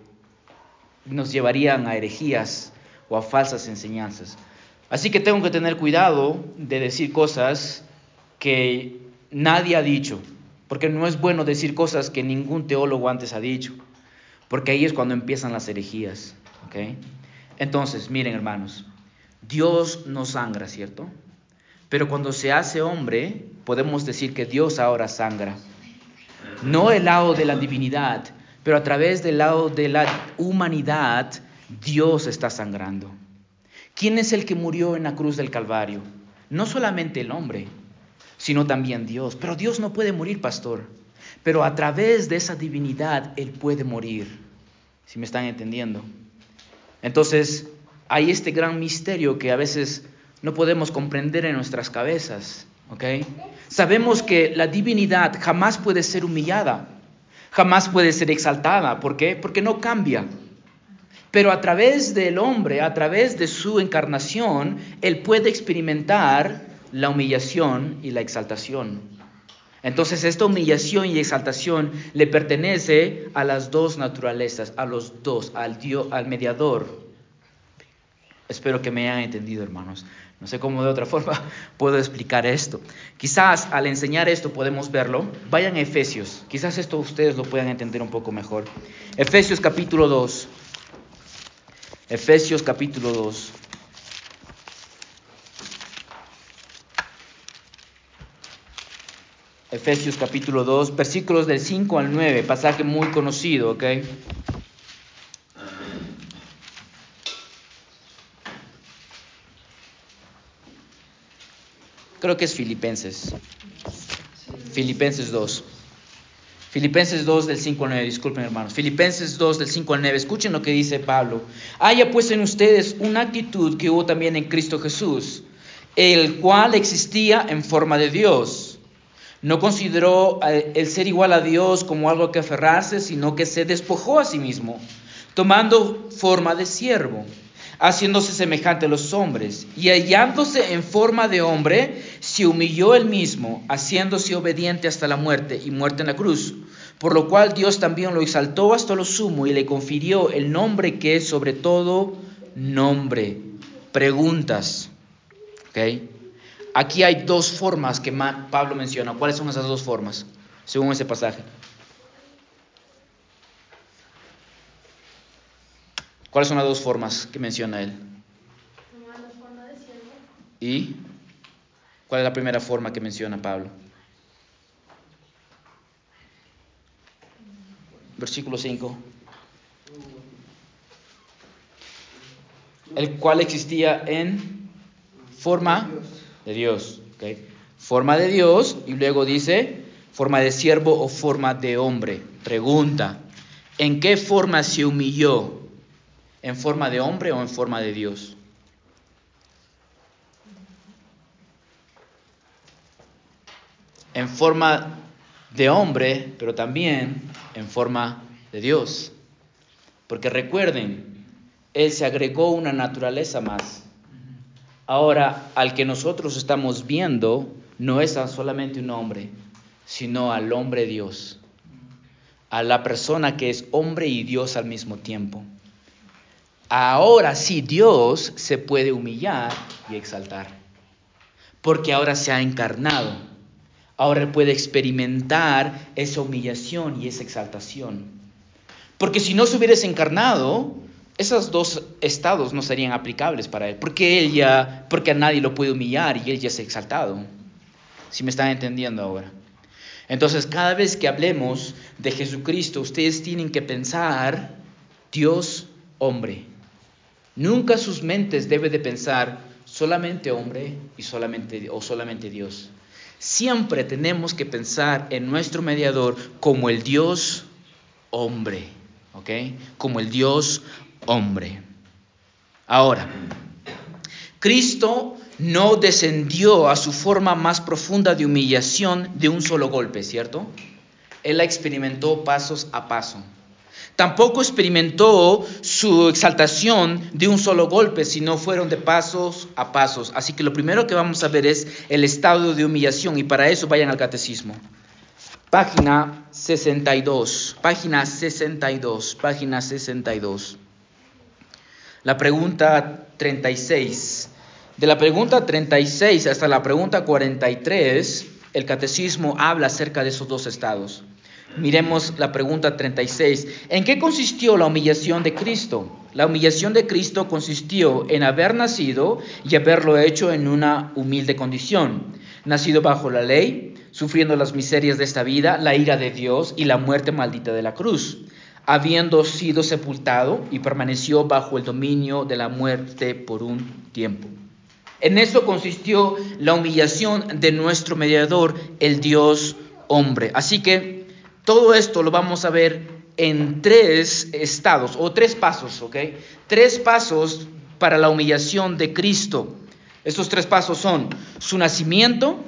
nos 1.05 1.31
llevarían 1.31 1.87
a 1.87 1.95
herejías 1.95 2.73
o 3.09 3.17
a 3.17 3.23
falsas 3.23 3.67
enseñanzas. 3.67 4.37
Así 4.89 5.09
que 5.09 5.19
tengo 5.19 5.41
que 5.41 5.49
tener 5.49 5.77
cuidado 5.77 6.45
de 6.57 6.79
decir 6.79 7.11
cosas 7.11 7.83
que 8.37 8.99
nadie 9.31 9.75
ha 9.75 9.81
dicho, 9.81 10.21
porque 10.75 10.89
no 10.89 11.07
es 11.07 11.21
bueno 11.21 11.45
decir 11.45 11.73
cosas 11.73 12.09
que 12.09 12.21
ningún 12.21 12.67
teólogo 12.67 13.07
antes 13.07 13.31
ha 13.31 13.39
dicho, 13.39 13.71
porque 14.49 14.71
ahí 14.71 14.83
es 14.83 14.91
cuando 14.91 15.13
empiezan 15.13 15.53
las 15.53 15.69
herejías. 15.69 16.35
Entonces, 17.57 18.09
miren 18.09 18.35
hermanos, 18.35 18.85
Dios 19.41 20.05
no 20.05 20.25
sangra, 20.25 20.67
¿cierto? 20.67 21.07
Pero 21.87 22.09
cuando 22.09 22.33
se 22.33 22.51
hace 22.51 22.81
hombre, 22.81 23.45
podemos 23.63 24.05
decir 24.05 24.33
que 24.33 24.45
Dios 24.45 24.77
ahora 24.77 25.07
sangra. 25.07 25.55
No 26.61 26.91
el 26.91 27.05
lado 27.05 27.35
de 27.35 27.45
la 27.45 27.55
divinidad, 27.55 28.25
pero 28.61 28.75
a 28.75 28.83
través 28.83 29.23
del 29.23 29.37
lado 29.37 29.69
de 29.69 29.87
la 29.87 30.05
humanidad, 30.37 31.31
Dios 31.85 32.27
está 32.27 32.49
sangrando. 32.49 33.09
¿Quién 33.93 34.17
es 34.17 34.33
el 34.33 34.43
que 34.43 34.55
murió 34.55 34.97
en 34.97 35.03
la 35.03 35.15
cruz 35.15 35.37
del 35.37 35.51
Calvario? 35.51 36.01
No 36.49 36.65
solamente 36.65 37.21
el 37.21 37.31
hombre, 37.31 37.65
sino 38.45 38.67
también 38.67 39.07
Dios. 39.07 39.35
Pero 39.35 39.55
Dios 39.55 39.79
no 39.79 39.91
puede 39.91 40.11
morir, 40.11 40.39
pastor. 40.39 40.83
Pero 41.41 41.63
a 41.63 41.73
través 41.73 42.29
de 42.29 42.35
esa 42.35 42.55
divinidad 42.55 43.33
Él 43.37 43.49
puede 43.49 43.83
morir. 43.83 44.27
Si 45.07 45.17
me 45.17 45.25
están 45.25 45.45
entendiendo. 45.45 46.03
Entonces, 47.01 47.65
hay 48.07 48.29
este 48.29 48.51
gran 48.51 48.79
misterio 48.79 49.39
que 49.39 49.51
a 49.51 49.55
veces 49.55 50.05
no 50.43 50.53
podemos 50.53 50.91
comprender 50.91 51.43
en 51.45 51.55
nuestras 51.55 51.89
cabezas. 51.89 52.67
¿ok? 52.91 53.03
Sabemos 53.67 54.21
que 54.21 54.53
la 54.55 54.67
divinidad 54.67 55.35
jamás 55.41 55.79
puede 55.79 56.03
ser 56.03 56.23
humillada, 56.23 56.87
jamás 57.49 57.89
puede 57.89 58.13
ser 58.13 58.29
exaltada. 58.29 58.99
¿Por 58.99 59.17
qué? 59.17 59.35
Porque 59.35 59.63
no 59.63 59.81
cambia. 59.81 60.23
Pero 61.31 61.51
a 61.51 61.61
través 61.61 62.13
del 62.13 62.37
hombre, 62.37 62.81
a 62.81 62.93
través 62.93 63.39
de 63.39 63.47
su 63.47 63.79
encarnación, 63.79 64.77
Él 65.01 65.23
puede 65.23 65.49
experimentar 65.49 66.64
la 66.95 67.09
humillación 67.09 67.99
y 68.03 68.11
la 68.11 68.21
exaltación. 68.21 69.01
Entonces 69.83 70.23
esta 70.23 70.45
humillación 70.45 71.05
y 71.07 71.19
exaltación 71.19 71.91
le 72.13 72.25
pertenece 72.25 73.27
a 73.33 73.43
las 73.43 73.69
dos 73.69 73.97
naturalezas, 73.97 74.71
a 74.77 74.85
los 74.85 75.21
dos, 75.21 75.51
al 75.55 75.77
Dios, 75.77 76.07
al 76.11 76.25
mediador. 76.27 76.87
Espero 78.47 78.81
que 78.81 78.91
me 78.91 79.09
hayan 79.09 79.23
entendido, 79.23 79.61
hermanos. 79.61 80.05
No 80.39 80.47
sé 80.47 80.57
cómo 80.57 80.83
de 80.83 80.89
otra 80.89 81.05
forma 81.13 81.43
puedo 81.75 81.97
explicar 81.97 82.45
esto. 82.45 82.79
Quizás 83.17 83.67
al 83.73 83.87
enseñar 83.87 84.29
esto 84.29 84.53
podemos 84.53 84.89
verlo. 84.89 85.25
Vayan 85.49 85.75
a 85.75 85.81
Efesios. 85.81 86.45
Quizás 86.47 86.77
esto 86.77 86.97
ustedes 86.97 87.35
lo 87.35 87.43
puedan 87.43 87.67
entender 87.67 88.01
un 88.01 88.09
poco 88.09 88.31
mejor. 88.31 88.63
Efesios 89.17 89.59
capítulo 89.59 90.07
2. 90.07 90.47
Efesios 92.07 92.63
capítulo 92.63 93.11
2. 93.11 93.51
Efesios 99.75 100.15
capítulo 100.15 100.63
2, 100.63 100.95
versículos 100.95 101.47
del 101.47 101.59
5 101.59 101.99
al 101.99 102.13
9, 102.13 102.43
pasaje 102.43 102.85
muy 102.85 103.09
conocido, 103.09 103.71
¿ok? 103.71 103.83
Creo 112.21 112.37
que 112.37 112.45
es 112.45 112.53
Filipenses. 112.53 113.35
Filipenses 114.71 115.31
2. 115.31 115.63
Filipenses 116.71 117.25
2 117.25 117.45
del 117.45 117.57
5 117.57 117.83
al 117.83 117.89
9, 117.89 118.05
disculpen 118.05 118.45
hermanos. 118.45 118.73
Filipenses 118.73 119.37
2 119.37 119.59
del 119.59 119.67
5 119.67 119.93
al 119.93 120.01
9, 120.01 120.17
escuchen 120.17 120.53
lo 120.53 120.61
que 120.61 120.71
dice 120.71 120.99
Pablo. 120.99 121.41
Haya 121.79 122.11
pues 122.11 122.31
en 122.31 122.39
ustedes 122.39 122.95
una 122.99 123.21
actitud 123.21 123.77
que 123.77 123.89
hubo 123.89 124.05
también 124.05 124.37
en 124.37 124.45
Cristo 124.45 124.79
Jesús, 124.79 125.43
el 125.97 126.35
cual 126.37 126.75
existía 126.75 127.45
en 127.49 127.61
forma 127.61 127.97
de 127.97 128.09
Dios 128.09 128.74
no 129.45 129.59
consideró 129.59 130.39
eh, 130.41 130.71
el 130.73 130.87
ser 130.87 131.05
igual 131.05 131.31
a 131.31 131.39
Dios 131.39 131.83
como 131.83 132.09
algo 132.09 132.31
que 132.31 132.39
aferrarse, 132.39 132.99
sino 132.99 133.35
que 133.35 133.45
se 133.45 133.63
despojó 133.63 134.19
a 134.19 134.25
sí 134.25 134.39
mismo, 134.39 134.81
tomando 135.35 136.09
forma 136.09 136.55
de 136.55 136.65
siervo 136.65 137.23
haciéndose 137.77 138.31
semejante 138.31 138.87
a 138.87 138.89
los 138.89 139.13
hombres, 139.13 139.67
y 139.77 139.89
hallándose 139.89 140.73
en 140.73 140.81
forma 140.81 141.27
de 141.27 141.41
hombre, 141.41 142.01
se 142.21 142.47
humilló 142.47 142.95
él 142.95 143.05
mismo, 143.05 143.63
haciéndose 143.69 144.35
obediente 144.35 144.87
hasta 144.87 145.07
la 145.07 145.17
muerte 145.17 145.61
y 145.63 145.69
muerte 145.69 146.01
en 146.01 146.07
la 146.07 146.15
cruz. 146.15 146.55
Por 146.97 147.13
lo 147.13 147.27
cual 147.27 147.53
Dios 147.53 147.79
también 147.79 148.15
lo 148.15 148.21
exaltó 148.21 148.73
hasta 148.73 148.95
lo 148.95 149.05
sumo 149.05 149.45
y 149.45 149.53
le 149.53 149.67
confirió 149.67 150.31
el 150.31 150.51
nombre 150.51 150.97
que 150.97 151.17
es 151.17 151.27
sobre 151.27 151.53
todo 151.53 152.15
nombre. 152.55 153.37
Preguntas. 153.91 154.89
¿Okay? 155.69 156.14
Aquí 156.77 157.03
hay 157.03 157.23
dos 157.23 157.53
formas 157.53 158.01
que 158.01 158.11
Pablo 158.11 158.75
menciona. 158.75 159.13
¿Cuáles 159.13 159.37
son 159.37 159.47
esas 159.47 159.63
dos 159.63 159.81
formas? 159.81 160.25
Según 160.65 160.91
ese 160.91 161.05
pasaje. 161.05 161.41
¿Cuáles 166.29 166.49
son 166.49 166.57
las 166.57 166.65
dos 166.65 166.81
formas 166.81 167.27
que 167.27 167.39
menciona 167.39 167.81
él? 167.81 167.97
¿Y 170.59 170.97
cuál 172.09 172.19
es 172.19 172.25
la 172.25 172.33
primera 172.33 172.59
forma 172.59 172.91
que 172.91 172.99
menciona 172.99 173.41
Pablo? 173.41 173.69
Versículo 178.17 178.57
5. 178.57 178.97
El 182.97 183.11
cual 183.11 183.39
existía 183.39 184.03
en 184.05 184.69
forma 185.39 185.89
de 186.45 186.53
Dios. 186.53 187.01
Forma 187.77 188.17
de 188.17 188.27
Dios 188.27 188.77
y 188.87 188.93
luego 188.93 189.25
dice 189.25 189.83
forma 190.13 190.39
de 190.39 190.51
siervo 190.51 191.01
o 191.01 191.09
forma 191.09 191.53
de 191.53 191.77
hombre. 191.77 192.21
Pregunta, 192.43 193.19
¿en 193.77 193.99
qué 193.99 194.17
forma 194.17 194.63
se 194.63 194.85
humilló? 194.85 195.65
en 196.45 196.55
forma 196.55 196.91
de 196.91 196.99
hombre 196.99 197.31
o 197.31 197.41
en 197.41 197.49
forma 197.49 197.81
de 197.81 197.91
Dios? 197.91 198.37
En 204.13 204.29
forma 204.29 204.99
de 205.49 205.71
hombre, 205.71 206.35
pero 206.37 206.53
también 206.53 207.19
en 207.55 207.67
forma 207.67 208.21
de 208.51 208.61
Dios. 208.61 209.11
Porque 210.05 210.29
recuerden, 210.29 211.25
Él 211.73 211.91
se 211.91 212.05
agregó 212.05 212.51
una 212.51 212.71
naturaleza 212.71 213.41
más. 213.41 213.84
Ahora, 214.87 215.49
al 215.55 215.73
que 215.73 215.83
nosotros 215.83 216.37
estamos 216.37 216.85
viendo, 216.85 217.51
no 217.79 218.01
es 218.01 218.13
solamente 218.13 218.79
un 218.79 218.91
hombre, 218.91 219.29
sino 219.85 220.31
al 220.31 220.53
hombre 220.53 220.85
Dios, 220.85 221.39
a 222.51 222.61
la 222.61 222.83
persona 222.83 223.35
que 223.35 223.49
es 223.49 223.65
hombre 223.71 224.07
y 224.07 224.23
Dios 224.23 224.55
al 224.57 224.65
mismo 224.65 224.97
tiempo. 224.97 225.43
Ahora 226.69 227.33
sí 227.35 227.61
Dios 227.61 228.33
se 228.35 228.59
puede 228.59 228.91
humillar 228.91 229.51
y 229.89 229.95
exaltar, 229.95 230.47
porque 231.61 231.91
ahora 231.91 232.15
se 232.15 232.31
ha 232.31 232.41
encarnado. 232.41 233.11
Ahora 233.97 234.31
puede 234.31 234.51
experimentar 234.51 235.87
esa 235.95 236.21
humillación 236.21 237.01
y 237.01 237.07
esa 237.07 237.23
exaltación. 237.23 238.05
Porque 238.97 239.19
si 239.19 239.33
no 239.33 239.45
se 239.45 239.57
hubiese 239.57 239.87
encarnado, 239.87 240.75
esos 241.17 241.51
dos 241.51 241.83
estados 242.01 242.53
no 242.53 242.61
serían 242.61 242.91
aplicables 242.91 243.47
para 243.47 243.69
él, 243.69 243.77
porque 243.77 244.19
él 244.19 244.33
ya, 244.33 244.85
porque 244.89 245.11
a 245.11 245.15
nadie 245.15 245.41
lo 245.41 245.55
puede 245.55 245.71
humillar 245.71 246.21
y 246.25 246.31
él 246.31 246.39
ya 246.39 246.49
ha 246.49 246.61
exaltado. 246.61 247.23
Si 248.09 248.23
me 248.23 248.29
están 248.29 248.49
entendiendo 248.49 249.01
ahora. 249.01 249.31
Entonces, 250.07 250.45
cada 250.45 250.73
vez 250.73 250.97
que 250.97 251.07
hablemos 251.07 251.73
de 251.97 252.11
Jesucristo, 252.11 252.81
ustedes 252.81 253.23
tienen 253.23 253.49
que 253.49 253.61
pensar 253.61 254.55
Dios 255.11 255.67
hombre. 255.97 256.45
Nunca 257.35 257.77
sus 257.77 258.03
mentes 258.03 258.47
debe 258.47 258.69
de 258.69 258.79
pensar 258.79 259.39
solamente 259.65 260.31
hombre 260.31 260.77
y 260.95 261.03
solamente 261.03 261.69
o 261.69 261.81
solamente 261.81 262.29
Dios. 262.29 262.69
Siempre 263.17 263.83
tenemos 263.83 264.33
que 264.33 264.45
pensar 264.45 265.07
en 265.09 265.29
nuestro 265.29 265.61
mediador 265.61 266.15
como 266.39 266.69
el 266.69 266.83
Dios 266.83 267.45
hombre, 268.11 268.67
¿ok? 269.13 269.29
Como 269.77 269.99
el 269.99 270.09
Dios 270.11 270.61
hombre. 271.05 271.61
Ahora, 272.67 273.07
Cristo 274.39 275.17
no 275.37 275.75
descendió 275.75 276.69
a 276.69 276.75
su 276.75 276.91
forma 276.93 277.35
más 277.35 277.61
profunda 277.61 278.15
de 278.15 278.25
humillación 278.25 279.09
de 279.15 279.29
un 279.29 279.41
solo 279.41 279.69
golpe, 279.69 280.03
¿cierto? 280.03 280.47
Él 281.23 281.37
la 281.37 281.43
experimentó 281.43 282.23
pasos 282.23 282.67
a 282.71 282.87
paso. 282.87 283.23
Tampoco 283.95 284.41
experimentó 284.41 285.45
su 285.61 286.09
exaltación 286.09 287.09
de 287.13 287.29
un 287.29 287.39
solo 287.39 287.69
golpe, 287.69 288.03
sino 288.03 288.37
fueron 288.37 288.69
de 288.69 288.77
pasos 288.77 289.47
a 289.55 289.71
pasos. 289.71 290.11
Así 290.15 290.33
que 290.33 290.43
lo 290.43 290.51
primero 290.51 290.85
que 290.85 290.95
vamos 290.95 291.23
a 291.23 291.29
ver 291.29 291.45
es 291.45 291.67
el 291.87 292.03
estado 292.03 292.53
de 292.53 292.65
humillación 292.65 293.17
y 293.17 293.23
para 293.23 293.49
eso 293.49 293.67
vayan 293.67 293.89
al 293.89 293.97
catecismo. 293.97 294.53
Página 295.49 296.25
62, 296.31 297.55
página 297.61 298.05
62, 298.05 299.15
página 299.15 299.61
62. 299.61 300.57
La 302.05 302.17
pregunta 302.17 303.07
36. 303.17 304.29
De 304.77 304.85
la 304.85 304.99
pregunta 304.99 305.43
36 305.43 306.27
hasta 306.27 306.47
la 306.47 306.61
pregunta 306.61 307.03
43, 307.03 308.27
el 308.53 308.65
catecismo 308.65 309.35
habla 309.39 309.65
acerca 309.65 310.03
de 310.03 310.09
esos 310.09 310.27
dos 310.27 310.45
estados. 310.45 311.03
Miremos 311.57 312.13
la 312.19 312.31
pregunta 312.31 312.77
36. 312.77 313.47
¿En 313.69 313.83
qué 313.83 313.97
consistió 313.97 314.55
la 314.55 314.67
humillación 314.67 315.23
de 315.23 315.33
Cristo? 315.33 315.91
La 316.13 316.27
humillación 316.27 316.73
de 316.73 316.85
Cristo 316.85 317.27
consistió 317.27 318.05
en 318.07 318.21
haber 318.21 318.53
nacido 318.53 319.17
y 319.43 319.55
haberlo 319.55 319.97
hecho 319.97 320.31
en 320.31 320.47
una 320.47 320.91
humilde 320.93 321.35
condición. 321.35 322.03
Nacido 322.45 322.83
bajo 322.83 323.09
la 323.09 323.23
ley, 323.23 323.73
sufriendo 323.89 324.35
las 324.35 324.53
miserias 324.53 324.99
de 324.99 325.05
esta 325.05 325.23
vida, 325.23 325.57
la 325.57 325.73
ira 325.73 325.97
de 325.97 326.11
Dios 326.11 326.53
y 326.55 326.65
la 326.65 326.77
muerte 326.77 327.11
maldita 327.11 327.51
de 327.51 327.63
la 327.63 327.73
cruz. 327.73 328.19
Habiendo 328.65 329.23
sido 329.23 329.63
sepultado 329.63 330.43
y 330.51 330.59
permaneció 330.59 331.25
bajo 331.25 331.57
el 331.57 331.63
dominio 331.63 332.25
de 332.25 332.35
la 332.35 332.49
muerte 332.49 333.13
por 333.13 333.43
un 333.43 333.59
tiempo. 333.91 334.27
En 335.01 335.17
eso 335.17 335.45
consistió 335.45 336.15
la 336.39 336.53
humillación 336.53 337.39
de 337.39 337.51
nuestro 337.51 337.95
mediador, 337.95 338.55
el 338.79 339.01
Dios 339.01 339.55
hombre. 339.87 340.31
Así 340.33 340.63
que 340.63 341.05
todo 341.43 341.73
esto 341.73 342.01
lo 342.01 342.11
vamos 342.11 342.43
a 342.45 342.49
ver 342.49 342.87
en 343.17 343.61
tres 343.61 344.29
estados 344.33 344.95
o 344.97 345.11
tres 345.11 345.35
pasos, 345.35 345.81
¿ok? 345.81 345.95
Tres 346.47 346.79
pasos 346.79 347.47
para 347.77 347.97
la 347.97 348.09
humillación 348.09 348.77
de 348.77 348.93
Cristo. 348.93 349.55
Estos 350.03 350.29
tres 350.29 350.45
pasos 350.45 350.77
son 350.77 351.09
su 351.39 351.57
nacimiento, 351.57 352.39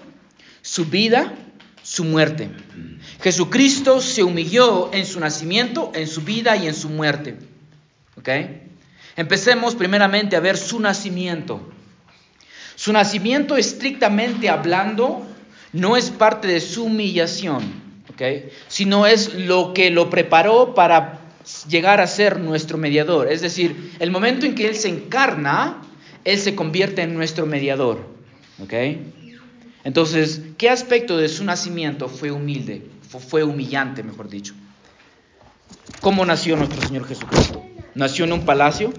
su 0.62 0.86
vida, 0.86 1.34
su 1.88 2.04
muerte. 2.04 2.50
Jesucristo 3.22 4.02
se 4.02 4.24
humilló 4.24 4.94
en 4.94 5.06
su 5.06 5.20
nacimiento, 5.20 5.92
en 5.96 6.08
su 6.08 6.22
vida 6.22 6.56
y 6.56 6.68
en 6.68 6.74
su 6.74 6.90
muerte. 6.90 7.38
¿Ok? 8.18 8.30
Empecemos 9.16 9.76
primeramente 9.76 10.36
a 10.36 10.40
ver 10.40 10.58
su 10.58 10.80
nacimiento. 10.80 11.72
Su 12.76 12.94
nacimiento, 12.94 13.58
estrictamente 13.58 14.50
hablando, 14.50 15.26
no 15.74 15.98
es 15.98 16.10
parte 16.12 16.48
de 16.48 16.60
su 16.60 16.86
humillación 16.86 17.88
sino 18.68 19.06
es 19.06 19.34
lo 19.34 19.74
que 19.74 19.90
lo 19.90 20.10
preparó 20.10 20.74
para 20.74 21.20
llegar 21.70 22.02
a 22.02 22.08
ser 22.08 22.40
nuestro 22.40 22.78
mediador. 22.78 23.32
Es 23.32 23.42
decir, 23.42 23.94
el 24.00 24.12
momento 24.12 24.46
en 24.46 24.56
que 24.56 24.68
Él 24.68 24.76
se 24.76 24.90
encarna, 24.90 25.82
Él 26.24 26.40
se 26.40 26.56
convierte 26.56 27.04
en 27.04 27.14
nuestro 27.14 27.46
mediador. 27.46 28.06
Entonces, 29.88 30.42
¿qué 30.58 30.70
aspecto 30.70 31.16
de 31.16 31.30
su 31.30 31.46
nacimiento 31.46 32.10
fue 32.10 32.30
humilde? 32.30 32.86
Fue 33.08 33.46
humillante, 33.46 34.04
mejor 34.04 34.28
dicho. 34.28 34.54
¿Cómo 36.02 36.26
nació 36.26 36.58
nuestro 36.58 36.82
Señor 36.82 37.08
Jesucristo? 37.08 37.64
Nació 37.96 38.26
en 38.26 38.34
un 38.34 38.44
palacio, 38.44 38.92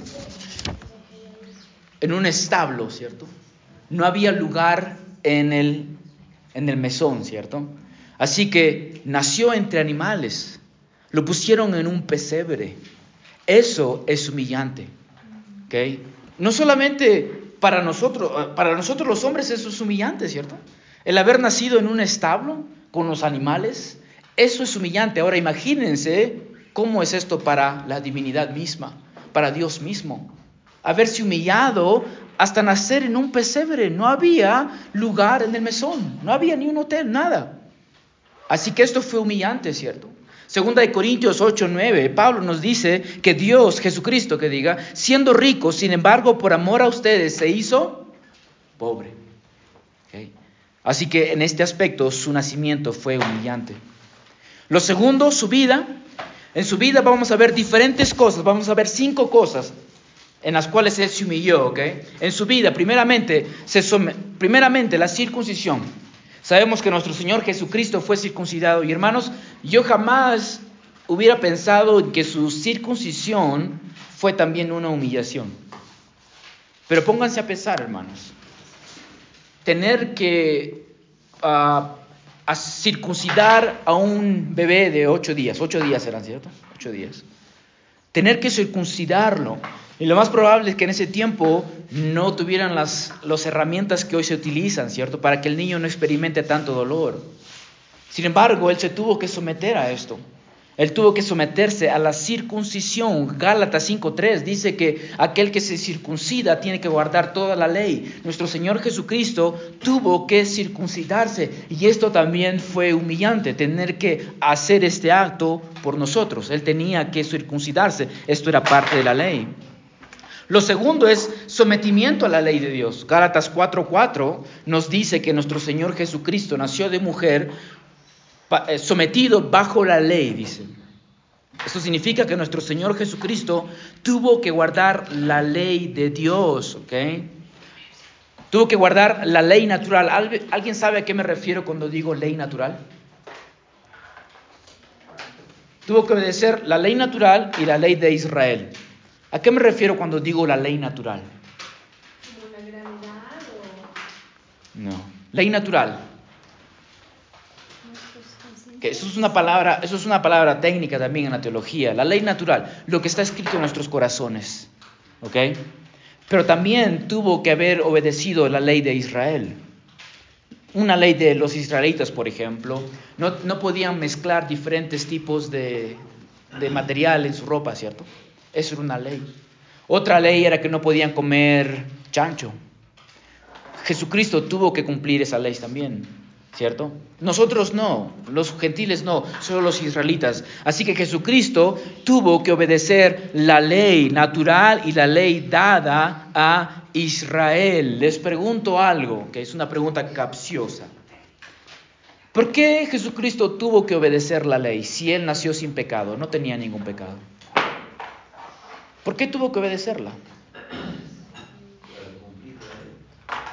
en 2.01 2.15
un 2.15 2.25
establo, 2.25 2.89
¿cierto? 2.89 3.29
No 3.91 4.07
había 4.07 4.33
lugar 4.33 4.97
en 5.25 5.53
el, 5.53 5.89
en 6.55 6.71
el 6.71 6.79
mesón, 6.79 7.23
¿cierto? 7.27 7.69
Así 8.17 8.49
que 8.49 9.03
nació 9.05 9.53
entre 9.53 9.81
animales, 9.81 10.59
lo 11.11 11.23
pusieron 11.23 11.75
en 11.75 11.87
un 11.87 12.01
pesebre. 12.01 12.77
Eso 13.47 14.05
es 14.07 14.27
humillante. 14.31 14.87
¿okay? 15.67 16.03
No 16.39 16.51
solamente 16.51 17.53
para 17.61 17.83
nosotros, 17.83 18.55
para 18.57 18.75
nosotros 18.75 19.07
los 19.07 19.23
hombres 19.25 19.51
eso 19.51 19.69
es 19.69 19.79
humillante, 19.83 20.29
¿cierto? 20.29 20.57
El 21.05 21.19
haber 21.19 21.41
nacido 21.41 21.79
en 21.79 21.87
un 21.87 22.01
establo 22.01 22.65
con 22.91 23.07
los 23.09 23.23
animales, 23.23 23.99
eso 24.37 24.63
es 24.63 24.77
humillante. 24.77 25.21
Ahora 25.21 25.37
imagínense 25.37 26.43
cómo 26.73 27.03
es 27.03 27.13
esto 27.13 27.41
para 27.41 27.85
la 27.87 28.01
divinidad 28.01 28.51
misma, 28.51 28.97
para 29.33 29.51
Dios 29.51 29.81
mismo. 29.81 30.31
Haberse 30.83 31.23
humillado 31.23 32.05
hasta 32.39 32.63
nacer 32.63 33.03
en 33.03 33.17
un 33.17 33.33
pesebre. 33.33 33.91
No 33.91 34.07
había 34.07 34.71
lugar 34.93 35.43
en 35.43 35.55
el 35.55 35.63
mesón, 35.63 36.21
no 36.23 36.33
había 36.33 36.57
ni 36.57 36.67
un 36.67 36.79
hotel, 36.79 37.11
nada. 37.11 37.59
Así 38.49 38.73
que 38.73 38.83
esto 38.83 39.03
fue 39.03 39.21
humillante, 39.21 39.75
¿cierto? 39.75 40.09
Segunda 40.47 40.81
de 40.81 40.91
Corintios 40.91 41.43
8, 41.43 41.69
9, 41.69 42.09
Pablo 42.09 42.41
nos 42.41 42.63
dice 42.63 43.03
que 43.03 43.35
Dios, 43.35 43.81
Jesucristo, 43.81 44.39
que 44.39 44.49
diga, 44.49 44.79
siendo 44.95 45.35
rico, 45.35 45.73
sin 45.73 45.93
embargo, 45.93 46.39
por 46.39 46.55
amor 46.55 46.81
a 46.81 46.89
ustedes, 46.89 47.37
se 47.37 47.49
hizo 47.49 48.07
pobre. 48.79 49.13
Así 50.89 51.07
que 51.07 51.35
en 51.35 51.43
este 51.43 51.63
aspecto 51.63 52.11
su 52.11 52.33
nacimiento 52.33 52.95
fue 52.95 53.19
humillante. 53.19 53.75
Lo 54.71 54.81
segundo, 54.81 55.31
su 55.31 55.47
vida. 55.47 55.87
En 56.55 56.65
su 56.65 56.79
vida 56.79 57.03
vamos 57.03 57.31
a 57.31 57.37
ver 57.37 57.53
diferentes 57.53 58.15
cosas, 58.15 58.43
vamos 58.43 58.71
a 58.71 58.75
ver 58.75 58.89
cinco 58.89 59.29
cosas 59.29 59.75
en 60.43 60.55
las 60.55 60.67
cuales 60.67 60.99
él 60.99 61.11
se 61.11 61.27
humilló, 61.27 61.67
¿ok? 61.67 61.79
En 62.21 62.33
su 62.33 62.47
vida, 62.47 62.73
primeramente, 62.73 63.45
la 64.99 65.09
circuncisión. 65.09 65.83
Sabemos 66.41 66.81
que 66.81 66.91
nuestro 66.91 67.13
Señor 67.13 67.43
Jesucristo 67.43 68.01
fue 68.01 68.17
circuncidado 68.17 68.83
y 68.83 68.91
hermanos, 68.91 69.31
yo 69.63 69.85
jamás 69.85 70.61
hubiera 71.07 71.39
pensado 71.39 72.13
que 72.13 72.25
su 72.25 72.51
circuncisión 72.51 73.79
fue 74.17 74.33
también 74.33 74.73
una 74.73 74.89
humillación. 74.89 75.53
Pero 76.89 77.05
pónganse 77.05 77.41
a 77.41 77.47
pensar, 77.47 77.79
hermanos, 77.83 78.33
tener 79.69 80.15
que 80.15 80.87
ah, 81.43 81.95
circuncidar 82.55 83.83
a 83.85 83.93
un 83.93 84.55
bebé 84.55 84.91
de 84.91 85.07
ocho 85.07 85.35
días, 85.35 85.61
ocho 85.61 85.79
días 85.79 86.07
eran, 86.07 86.25
¿cierto? 86.25 86.49
Ocho 86.75 86.91
días. 86.91 87.23
Tener 88.11 88.41
que 88.41 88.49
circuncidarlo 88.49 89.59
y 89.99 90.07
lo 90.07 90.17
más 90.17 90.31
probable 90.31 90.71
es 90.71 90.77
que 90.77 90.85
en 90.85 90.91
ese 90.91 91.07
tiempo 91.07 91.67
no 91.91 92.35
tuvieran 92.35 92.75
las, 92.75 93.13
las 93.23 93.45
herramientas 93.45 94.07
que 94.07 94.17
hoy 94.17 94.25
se 94.25 94.37
utilizan, 94.37 94.89
¿cierto? 94.89 95.21
Para 95.21 95.43
que 95.43 95.51
el 95.51 95.59
niño 95.59 95.79
no 95.79 95.87
experimente 95.87 96.43
tanto 96.43 96.73
dolor. 96.73 97.23
Sin 98.09 98.25
embargo, 98.25 98.71
él 98.71 98.79
se 98.79 98.89
tuvo 98.89 99.19
que 99.19 99.29
someter 99.29 99.77
a 99.77 99.91
esto. 99.91 100.19
Él 100.79 100.93
tuvo 100.93 101.13
que 101.13 101.23
someterse 101.23 101.91
a 101.91 101.99
la 101.99 102.13
circuncisión. 102.13 103.37
Gálatas 103.37 103.91
5.3 103.91 104.45
dice 104.45 104.77
que 104.77 105.11
aquel 105.19 105.51
que 105.51 105.61
se 105.61 105.77
circuncida 105.77 106.61
tiene 106.61 106.81
que 106.81 106.87
guardar 106.87 107.33
toda 107.33 107.57
la 107.57 107.67
ley. 107.67 108.15
Nuestro 108.23 108.47
Señor 108.47 108.79
Jesucristo 108.81 109.59
tuvo 109.83 110.29
que 110.29 110.47
circuncidarse 110.47 111.51
y 111.69 111.87
esto 111.87 112.13
también 112.13 112.61
fue 112.61 112.95
humillante, 112.95 113.55
tener 113.55 113.99
que 113.99 114.29
hacer 114.41 114.85
este 114.85 115.11
acto 115.11 115.61
por 115.83 115.99
nosotros. 115.99 116.49
Él 116.49 116.63
tenía 116.63 117.11
que 117.11 117.25
circuncidarse. 117.25 118.07
Esto 118.29 118.49
era 118.49 118.63
parte 118.63 118.95
de 118.95 119.03
la 119.03 119.15
ley. 119.15 119.49
Lo 120.49 120.63
segundo 120.63 121.07
es 121.09 121.29
sometimiento 121.47 122.25
a 122.25 122.29
la 122.31 122.41
ley 122.41 122.59
de 122.59 122.71
Dios. 122.71 123.07
Gálatas 123.07 123.53
4:4 123.53 124.45
nos 124.65 124.89
dice 124.89 125.21
que 125.21 125.35
nuestro 125.35 125.61
Señor 125.61 125.95
Jesucristo 125.95 126.57
nació 126.57 126.89
de 126.89 127.01
mujer 127.01 127.51
sometido 128.79 129.51
bajo 129.51 129.85
la 129.85 130.01
ley, 130.01 130.31
dice. 130.31 130.65
Eso 131.67 131.81
significa 131.81 132.27
que 132.27 132.37
nuestro 132.37 132.61
Señor 132.61 132.97
Jesucristo 132.97 133.69
tuvo 134.03 134.41
que 134.41 134.51
guardar 134.51 135.13
la 135.13 135.43
ley 135.43 135.89
de 135.89 136.11
Dios, 136.11 136.77
¿ok? 136.77 136.93
Tuvo 138.51 138.69
que 138.69 138.77
guardar 138.77 139.27
la 139.27 139.43
ley 139.43 139.67
natural. 139.67 140.09
¿Alguien 140.51 140.75
sabe 140.75 140.99
a 140.99 141.05
qué 141.05 141.15
me 141.15 141.23
refiero 141.23 141.65
cuando 141.65 141.89
digo 141.89 142.15
ley 142.15 142.37
natural? 142.37 142.79
Tuvo 145.87 146.07
que 146.07 146.13
obedecer 146.13 146.67
la 146.67 146.79
ley 146.79 146.95
natural 146.95 147.51
y 147.59 147.65
la 147.65 147.77
ley 147.77 147.95
de 147.97 148.13
Israel. 148.13 148.71
¿A 149.31 149.41
qué 149.41 149.51
me 149.51 149.61
refiero 149.61 149.97
cuando 149.97 150.21
digo 150.21 150.47
la 150.47 150.57
ley 150.57 150.79
natural? 150.79 151.23
¿Como 152.35 152.53
la 152.53 152.67
gravedad 152.67 153.43
o...? 153.55 154.79
No, 154.79 155.03
ley 155.33 155.51
natural. 155.51 156.08
Eso 158.81 159.07
es 159.07 159.17
una 159.17 159.33
palabra, 159.33 159.81
eso 159.83 159.97
es 159.97 160.07
una 160.07 160.23
palabra 160.23 160.61
técnica 160.61 160.99
también 160.99 161.27
en 161.27 161.33
la 161.33 161.41
teología. 161.41 161.95
La 161.95 162.05
ley 162.05 162.21
natural, 162.21 162.83
lo 162.87 163.03
que 163.03 163.09
está 163.09 163.23
escrito 163.23 163.53
en 163.55 163.61
nuestros 163.61 163.89
corazones, 163.89 164.69
¿ok? 165.21 165.37
Pero 166.29 166.45
también 166.45 167.09
tuvo 167.09 167.43
que 167.43 167.51
haber 167.51 167.81
obedecido 167.81 168.49
la 168.49 168.61
ley 168.61 168.81
de 168.81 168.95
Israel. 168.95 169.55
Una 170.75 170.97
ley 170.97 171.15
de 171.15 171.35
los 171.35 171.57
israelitas, 171.57 172.13
por 172.13 172.29
ejemplo, 172.29 172.83
no, 173.17 173.35
no 173.45 173.59
podían 173.59 173.99
mezclar 173.99 174.47
diferentes 174.47 175.07
tipos 175.07 175.51
de, 175.51 175.97
de 176.61 176.71
material 176.71 177.27
en 177.27 177.35
su 177.35 177.47
ropa, 177.47 177.75
¿cierto? 177.75 178.05
Eso 178.53 178.75
era 178.75 178.83
una 178.83 178.99
ley. 178.99 179.23
Otra 179.87 180.21
ley 180.21 180.45
era 180.45 180.61
que 180.61 180.69
no 180.69 180.81
podían 180.81 181.13
comer 181.13 181.85
chancho. 182.11 182.53
Jesucristo 183.85 184.45
tuvo 184.45 184.73
que 184.73 184.85
cumplir 184.85 185.23
esa 185.23 185.39
ley 185.39 185.55
también, 185.55 186.07
¿cierto? 186.55 186.93
Nosotros 187.21 187.75
no, 187.75 188.13
los 188.31 188.53
gentiles 188.59 189.03
no, 189.03 189.25
solo 189.41 189.61
los 189.61 189.83
israelitas. 189.83 190.45
Así 190.65 190.85
que 190.85 190.95
Jesucristo 190.95 191.79
tuvo 192.05 192.43
que 192.43 192.53
obedecer 192.53 193.31
la 193.35 193.61
ley 193.61 194.11
natural 194.11 194.83
y 194.85 194.93
la 194.93 195.07
ley 195.07 195.47
dada 195.49 196.29
a 196.35 196.85
Israel. 196.93 197.99
Les 197.99 198.19
pregunto 198.19 198.81
algo, 198.81 199.31
que 199.33 199.43
es 199.43 199.55
una 199.55 199.69
pregunta 199.69 200.09
capciosa. 200.11 200.87
¿Por 202.33 202.53
qué 202.53 202.87
Jesucristo 202.91 203.53
tuvo 203.53 203.85
que 203.87 203.97
obedecer 203.97 204.47
la 204.47 204.59
ley 204.59 204.85
si 204.85 205.13
él 205.13 205.27
nació 205.27 205.55
sin 205.55 205.73
pecado? 205.73 206.17
No 206.17 206.29
tenía 206.29 206.57
ningún 206.57 206.83
pecado. 206.83 207.17
¿Por 209.03 209.17
qué 209.17 209.27
tuvo 209.27 209.51
que 209.51 209.59
obedecerla? 209.59 210.13